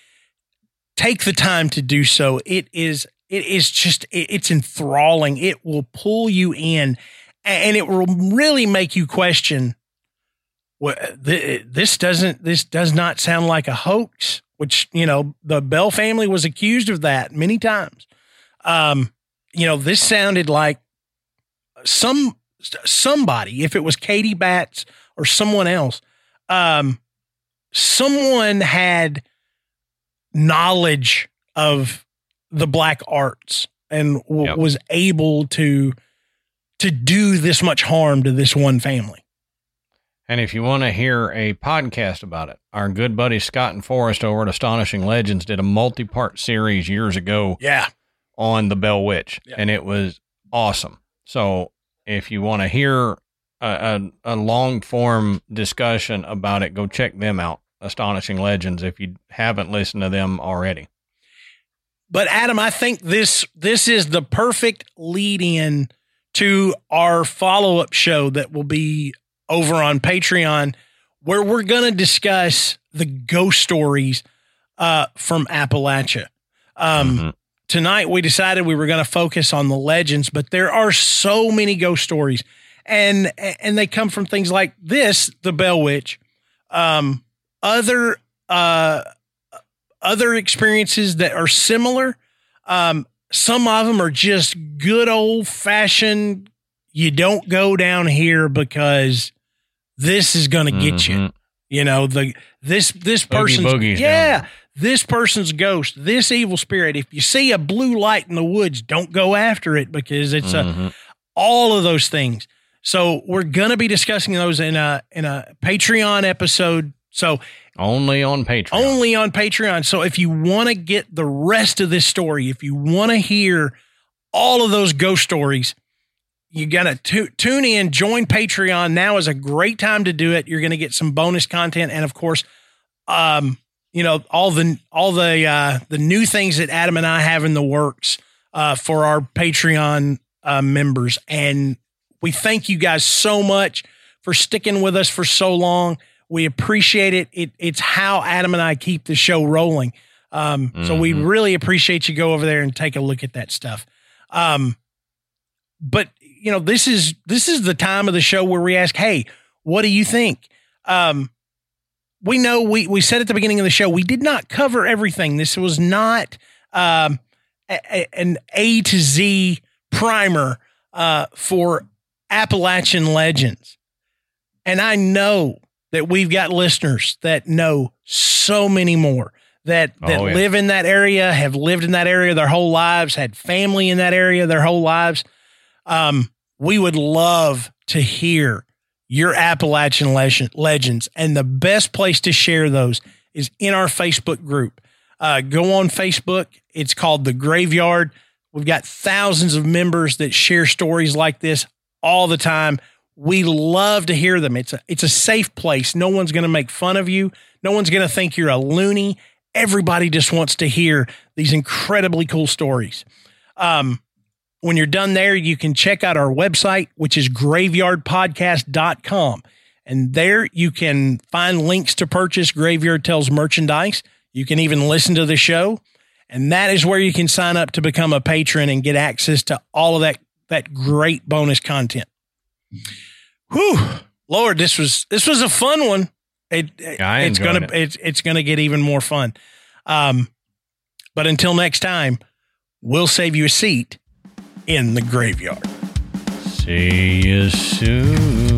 take 0.96 1.24
the 1.24 1.32
time 1.32 1.68
to 1.70 1.82
do 1.82 2.04
so. 2.04 2.40
It 2.46 2.68
is 2.72 3.06
it 3.28 3.44
is 3.44 3.70
just 3.70 4.04
it- 4.10 4.30
it's 4.30 4.50
enthralling. 4.50 5.36
It 5.36 5.64
will 5.64 5.86
pull 5.92 6.30
you 6.30 6.54
in, 6.54 6.96
and 7.48 7.76
it 7.76 7.86
will 7.88 8.06
really 8.06 8.66
make 8.66 8.94
you 8.96 9.06
question. 9.06 9.74
Well, 10.80 10.94
th- 11.24 11.64
this 11.66 11.98
doesn't 11.98 12.44
this 12.44 12.64
does 12.64 12.92
not 12.94 13.18
sound 13.20 13.46
like 13.46 13.68
a 13.68 13.74
hoax. 13.74 14.42
Which 14.58 14.88
you 14.92 15.06
know 15.06 15.34
the 15.42 15.60
Bell 15.62 15.90
family 15.92 16.26
was 16.26 16.44
accused 16.44 16.88
of 16.88 17.00
that 17.02 17.32
many 17.32 17.58
times. 17.58 18.06
Um, 18.64 19.12
you 19.54 19.66
know 19.66 19.76
this 19.76 20.02
sounded 20.02 20.48
like 20.48 20.80
some 21.84 22.36
somebody, 22.84 23.62
if 23.62 23.76
it 23.76 23.84
was 23.84 23.94
Katie 23.96 24.34
Batts 24.34 24.84
or 25.16 25.24
someone 25.24 25.68
else, 25.68 26.00
um, 26.48 26.98
someone 27.72 28.60
had 28.60 29.22
knowledge 30.34 31.28
of 31.56 32.04
the 32.50 32.66
black 32.66 33.00
arts 33.06 33.68
and 33.90 34.22
w- 34.24 34.46
Yep. 34.46 34.58
was 34.58 34.76
able 34.90 35.46
to 35.48 35.92
to 36.78 36.90
do 36.90 37.38
this 37.38 37.62
much 37.62 37.82
harm 37.82 38.22
to 38.22 38.32
this 38.32 38.54
one 38.56 38.80
family. 38.80 39.24
and 40.28 40.40
if 40.40 40.52
you 40.52 40.62
want 40.62 40.82
to 40.82 40.90
hear 40.92 41.30
a 41.34 41.54
podcast 41.54 42.22
about 42.22 42.48
it, 42.50 42.58
our 42.72 42.88
good 42.90 43.16
buddy 43.16 43.38
Scott 43.38 43.72
and 43.74 43.84
Forrest 43.84 44.22
over 44.24 44.42
at 44.42 44.48
Astonishing 44.48 45.06
Legends 45.06 45.44
did 45.44 45.58
a 45.58 45.62
multi 45.62 46.04
part 46.04 46.38
series 46.38 46.88
years 46.88 47.16
ago 47.16 47.56
Yeah. 47.60 47.88
on 48.36 48.68
the 48.68 48.76
Bell 48.76 49.04
Witch, 49.04 49.40
Yeah. 49.46 49.54
and 49.58 49.70
it 49.70 49.84
was 49.84 50.20
awesome. 50.52 50.98
So 51.24 51.72
if 52.06 52.30
you 52.30 52.42
want 52.42 52.62
to 52.62 52.68
hear 52.68 53.12
a, 53.12 53.18
a, 53.62 54.10
a 54.24 54.36
long 54.36 54.80
form 54.82 55.42
discussion 55.52 56.24
about 56.26 56.62
it, 56.62 56.74
go 56.74 56.86
check 56.86 57.18
them 57.18 57.40
out. 57.40 57.60
Astonishing 57.80 58.38
Legends, 58.38 58.82
if 58.82 58.98
you 59.00 59.14
haven't 59.30 59.70
listened 59.70 60.02
to 60.02 60.08
them 60.08 60.40
already. 60.40 60.88
But 62.10 62.26
Adam, 62.28 62.58
I 62.58 62.70
think 62.70 63.00
this 63.00 63.46
this 63.54 63.86
is 63.88 64.08
the 64.10 64.22
perfect 64.22 64.84
lead 64.96 65.40
in 65.42 65.88
to 66.34 66.74
our 66.90 67.24
follow 67.24 67.78
up 67.78 67.92
show 67.92 68.30
that 68.30 68.52
will 68.52 68.64
be 68.64 69.14
over 69.48 69.74
on 69.76 70.00
Patreon, 70.00 70.74
where 71.22 71.42
we're 71.42 71.62
going 71.62 71.90
to 71.90 71.96
discuss 71.96 72.78
the 72.92 73.04
ghost 73.04 73.60
stories 73.60 74.22
uh, 74.78 75.06
from 75.16 75.46
Appalachia. 75.46 76.26
Um, 76.76 77.18
Mhm. 77.18 77.34
Tonight, 77.68 78.08
we 78.08 78.22
decided 78.22 78.62
we 78.64 78.74
were 78.74 78.86
going 78.86 79.04
to 79.04 79.10
focus 79.10 79.52
on 79.52 79.68
the 79.68 79.76
legends, 79.76 80.30
but 80.30 80.48
there 80.50 80.72
are 80.72 80.90
so 80.90 81.50
many 81.50 81.74
ghost 81.74 82.02
stories, 82.02 82.42
and 82.86 83.30
and 83.60 83.76
they 83.76 83.86
come 83.86 84.08
from 84.08 84.24
things 84.24 84.50
like 84.50 84.72
this, 84.82 85.30
the 85.42 85.52
Bell 85.52 85.82
Witch, 85.82 86.18
um, 86.70 87.22
other 87.62 88.16
uh, 88.48 89.02
other 90.00 90.34
experiences 90.34 91.16
that 91.16 91.32
are 91.32 91.46
similar. 91.46 92.16
Um, 92.66 93.06
some 93.32 93.68
of 93.68 93.86
them 93.86 94.00
are 94.00 94.10
just 94.10 94.56
good 94.78 95.08
old 95.08 95.46
fashioned. 95.48 96.50
You 96.92 97.10
don't 97.10 97.48
go 97.48 97.76
down 97.76 98.06
here 98.06 98.48
because 98.48 99.32
this 99.96 100.34
is 100.34 100.48
going 100.48 100.66
to 100.66 100.72
get 100.72 101.06
you. 101.08 101.16
Mhm. 101.16 101.32
You 101.70 101.84
know 101.84 102.06
the 102.06 102.34
this 102.62 102.92
this 102.92 103.24
person's 103.26 103.64
yeah 104.00 104.46
this 104.74 105.02
person's 105.02 105.52
ghost 105.52 106.02
this 106.02 106.32
evil 106.32 106.56
spirit. 106.56 106.96
If 106.96 107.12
you 107.12 107.20
see 107.20 107.52
a 107.52 107.58
blue 107.58 107.98
light 107.98 108.26
in 108.28 108.36
the 108.36 108.44
woods, 108.44 108.80
don't 108.80 109.12
go 109.12 109.34
after 109.36 109.76
it 109.76 109.92
because 109.92 110.32
it's 110.32 110.54
a 110.54 110.62
Mhm. 110.64 110.94
all 111.36 111.76
of 111.76 111.84
those 111.84 112.08
things. 112.08 112.48
So 112.80 113.20
we're 113.26 113.42
gonna 113.42 113.76
be 113.76 113.86
discussing 113.88 114.32
those 114.32 114.60
in 114.60 114.76
a 114.76 115.02
in 115.12 115.26
a 115.26 115.54
Patreon 115.62 116.24
episode. 116.24 116.94
So 117.10 117.38
only 117.78 118.22
on 118.22 118.44
Patreon. 118.44 118.72
only 118.84 119.14
on 119.14 119.30
Patreon. 119.30 119.84
So 119.84 120.02
if 120.02 120.18
you 120.18 120.28
want 120.30 120.68
to 120.68 120.74
get 120.74 121.14
the 121.14 121.24
rest 121.24 121.80
of 121.80 121.90
this 121.90 122.04
story, 122.04 122.50
if 122.50 122.62
you 122.62 122.74
want 122.74 123.10
to 123.10 123.16
hear 123.16 123.72
all 124.32 124.64
of 124.64 124.70
those 124.70 124.92
ghost 124.92 125.22
stories, 125.22 125.74
you 126.50 126.66
got 126.66 126.84
to 126.84 126.96
tu- 126.96 127.28
tune 127.36 127.64
in, 127.64 127.90
join 127.90 128.26
Patreon. 128.26 128.92
Now 128.92 129.16
is 129.16 129.28
a 129.28 129.34
great 129.34 129.78
time 129.78 130.04
to 130.04 130.12
do 130.12 130.32
it. 130.32 130.48
You're 130.48 130.60
going 130.60 130.70
to 130.70 130.76
get 130.76 130.92
some 130.92 131.12
bonus 131.12 131.46
content 131.46 131.92
and 131.92 132.04
of 132.04 132.14
course 132.14 132.44
um 133.06 133.56
you 133.92 134.02
know 134.02 134.22
all 134.30 134.50
the 134.50 134.78
all 134.92 135.12
the 135.12 135.46
uh 135.46 135.78
the 135.88 135.98
new 135.98 136.26
things 136.26 136.58
that 136.58 136.68
Adam 136.70 136.96
and 136.96 137.06
I 137.06 137.20
have 137.20 137.44
in 137.44 137.54
the 137.54 137.62
works 137.62 138.18
uh 138.52 138.74
for 138.74 139.04
our 139.04 139.20
Patreon 139.20 140.18
uh 140.42 140.62
members 140.62 141.18
and 141.26 141.76
we 142.20 142.32
thank 142.32 142.68
you 142.68 142.76
guys 142.78 143.04
so 143.04 143.42
much 143.42 143.84
for 144.22 144.34
sticking 144.34 144.82
with 144.82 144.96
us 144.96 145.08
for 145.08 145.24
so 145.24 145.54
long. 145.54 145.96
We 146.28 146.44
appreciate 146.44 147.14
it. 147.14 147.28
It 147.32 147.52
it's 147.58 147.80
how 147.80 148.22
Adam 148.22 148.54
and 148.54 148.62
I 148.62 148.74
keep 148.74 149.04
the 149.04 149.14
show 149.14 149.44
rolling. 149.44 149.92
Um, 150.30 150.72
So 150.84 150.94
we 150.94 151.12
Mhm. 151.14 151.26
really 151.26 151.54
appreciate 151.54 152.08
you 152.08 152.14
go 152.14 152.34
over 152.34 152.44
there 152.44 152.60
and 152.60 152.74
take 152.76 152.96
a 152.96 153.00
look 153.00 153.24
at 153.24 153.32
that 153.32 153.50
stuff. 153.50 153.86
Um, 154.30 154.76
but 155.80 156.10
you 156.20 156.52
know 156.52 156.58
this 156.58 156.86
is 156.86 157.14
this 157.26 157.48
is 157.48 157.62
the 157.62 157.74
time 157.74 158.08
of 158.08 158.14
the 158.14 158.20
show 158.20 158.44
where 158.44 158.60
we 158.60 158.76
ask, 158.76 158.94
hey, 158.96 159.24
what 159.62 159.82
do 159.82 159.88
you 159.88 160.04
think? 160.04 160.48
Um, 160.84 161.30
we 162.22 162.36
know 162.38 162.62
we 162.62 162.86
we 162.86 163.00
said 163.00 163.20
at 163.20 163.26
the 163.28 163.34
beginning 163.34 163.60
of 163.60 163.64
the 163.64 163.70
show 163.70 163.88
we 163.88 164.02
did 164.02 164.22
not 164.22 164.48
cover 164.48 164.86
everything. 164.86 165.36
This 165.36 165.56
was 165.56 165.78
not 165.78 166.36
um, 166.72 167.20
a, 167.70 167.78
a- 167.90 168.08
an 168.20 168.36
A 168.52 168.82
to 168.82 168.98
Z 168.98 169.60
primer 169.90 170.58
uh, 170.92 171.26
for 171.34 171.86
Appalachian 172.28 173.14
legends. 173.14 173.78
And 174.66 174.80
I 174.80 174.96
know 174.96 175.58
that 175.92 176.08
we've 176.08 176.30
got 176.30 176.50
listeners 176.52 177.18
that 177.22 177.46
know 177.46 177.92
so 178.04 178.68
many 178.68 178.96
more 178.96 179.32
that 179.64 179.94
that 180.00 180.20
Oh, 180.20 180.26
yeah. 180.26 180.34
live 180.34 180.54
in 180.54 180.68
that 180.68 180.86
area, 180.86 181.32
have 181.32 181.54
lived 181.54 181.84
in 181.84 181.90
that 181.92 182.06
area 182.06 182.34
their 182.34 182.48
whole 182.48 182.70
lives, 182.70 183.14
had 183.14 183.36
family 183.36 183.90
in 183.90 183.98
that 183.98 184.14
area 184.14 184.46
their 184.46 184.62
whole 184.62 184.80
lives. 184.82 185.24
Um, 185.86 186.30
we 186.58 186.78
would 186.78 186.96
love 186.96 187.70
to 187.88 188.00
hear 188.00 188.64
your 189.08 189.34
Appalachian 189.34 190.12
legend, 190.14 190.50
legends, 190.54 191.08
and 191.16 191.36
the 191.36 191.44
best 191.44 191.92
place 191.92 192.20
to 192.20 192.32
share 192.32 192.68
those 192.68 193.00
is 193.34 193.50
in 193.58 193.74
our 193.74 193.86
Facebook 193.86 194.44
group. 194.44 194.80
Uh, 195.20 195.40
go 195.40 195.72
on 195.74 195.88
Facebook. 195.88 196.46
It's 196.74 196.94
called 196.94 197.24
the 197.24 197.32
Graveyard. 197.32 198.10
We've 198.52 198.64
got 198.66 198.84
thousands 198.86 199.54
of 199.54 199.64
members 199.66 200.16
that 200.18 200.32
share 200.34 200.66
stories 200.66 201.16
like 201.16 201.40
this 201.40 201.66
all 202.02 202.26
the 202.26 202.36
time. 202.36 202.78
We 203.20 203.42
love 203.42 204.06
to 204.06 204.14
hear 204.14 204.38
them. 204.38 204.56
It's 204.56 204.72
a 204.72 204.80
it's 204.86 205.02
a 205.02 205.08
safe 205.08 205.52
place. 205.56 205.96
No 205.96 206.08
one's 206.08 206.30
going 206.30 206.42
to 206.42 206.48
make 206.48 206.70
fun 206.70 206.96
of 206.96 207.08
you. 207.08 207.32
No 207.64 207.72
one's 207.72 207.90
going 207.90 208.02
to 208.02 208.08
think 208.08 208.36
you're 208.36 208.48
a 208.48 208.56
loony. 208.56 209.18
Everybody 209.56 210.08
just 210.08 210.32
wants 210.32 210.54
to 210.56 210.68
hear 210.68 211.08
these 211.34 211.52
incredibly 211.52 212.26
cool 212.26 212.46
stories. 212.46 213.04
Um, 213.56 214.00
when 214.60 214.76
you're 214.76 214.86
done 214.86 215.14
there, 215.14 215.34
you 215.34 215.56
can 215.56 215.74
check 215.74 216.04
out 216.04 216.16
our 216.16 216.32
website, 216.32 216.90
which 216.94 217.16
is 217.16 217.28
graveyardpodcast.com. 217.28 219.42
And 219.84 220.14
there 220.14 220.48
you 220.52 220.70
can 220.70 221.18
find 221.32 221.62
links 221.62 221.96
to 221.96 222.06
purchase 222.06 222.52
Graveyard 222.52 223.04
Tales 223.04 223.32
merchandise. 223.32 224.04
You 224.32 224.44
can 224.44 224.60
even 224.60 224.86
listen 224.86 225.16
to 225.16 225.26
the 225.26 225.34
show. 225.34 225.80
And 226.28 226.52
that 226.52 226.70
is 226.70 226.86
where 226.86 227.00
you 227.00 227.12
can 227.12 227.26
sign 227.26 227.56
up 227.56 227.72
to 227.72 227.80
become 227.80 228.12
a 228.12 228.20
patron 228.20 228.68
and 228.68 228.80
get 228.82 228.94
access 228.94 229.42
to 229.44 229.60
all 229.72 229.96
of 229.96 230.02
that, 230.02 230.18
that 230.48 230.72
great 230.72 231.28
bonus 231.28 231.58
content. 231.58 232.04
Whew. 233.52 233.78
Lord, 234.28 234.58
this 234.58 234.78
was 234.78 235.06
this 235.10 235.26
was 235.26 235.40
a 235.42 235.48
fun 235.48 235.86
one. 235.86 236.10
It, 236.50 236.70
Yeah, 236.78 237.10
I 237.10 237.20
it's 237.20 237.38
gonna 237.38 237.66
it's 237.72 237.96
it's 238.02 238.20
gonna 238.20 238.42
get 238.42 238.58
even 238.58 238.80
more 238.80 239.00
fun. 239.00 239.34
Um, 239.86 240.28
but 241.14 241.26
until 241.26 241.54
next 241.54 241.80
time, 241.80 242.18
we'll 242.82 243.06
save 243.06 243.34
you 243.34 243.46
a 243.46 243.48
seat 243.48 243.98
in 244.66 244.94
the 244.94 245.02
graveyard. 245.02 245.66
See 246.46 247.22
you 247.26 247.50
soon. 247.50 248.57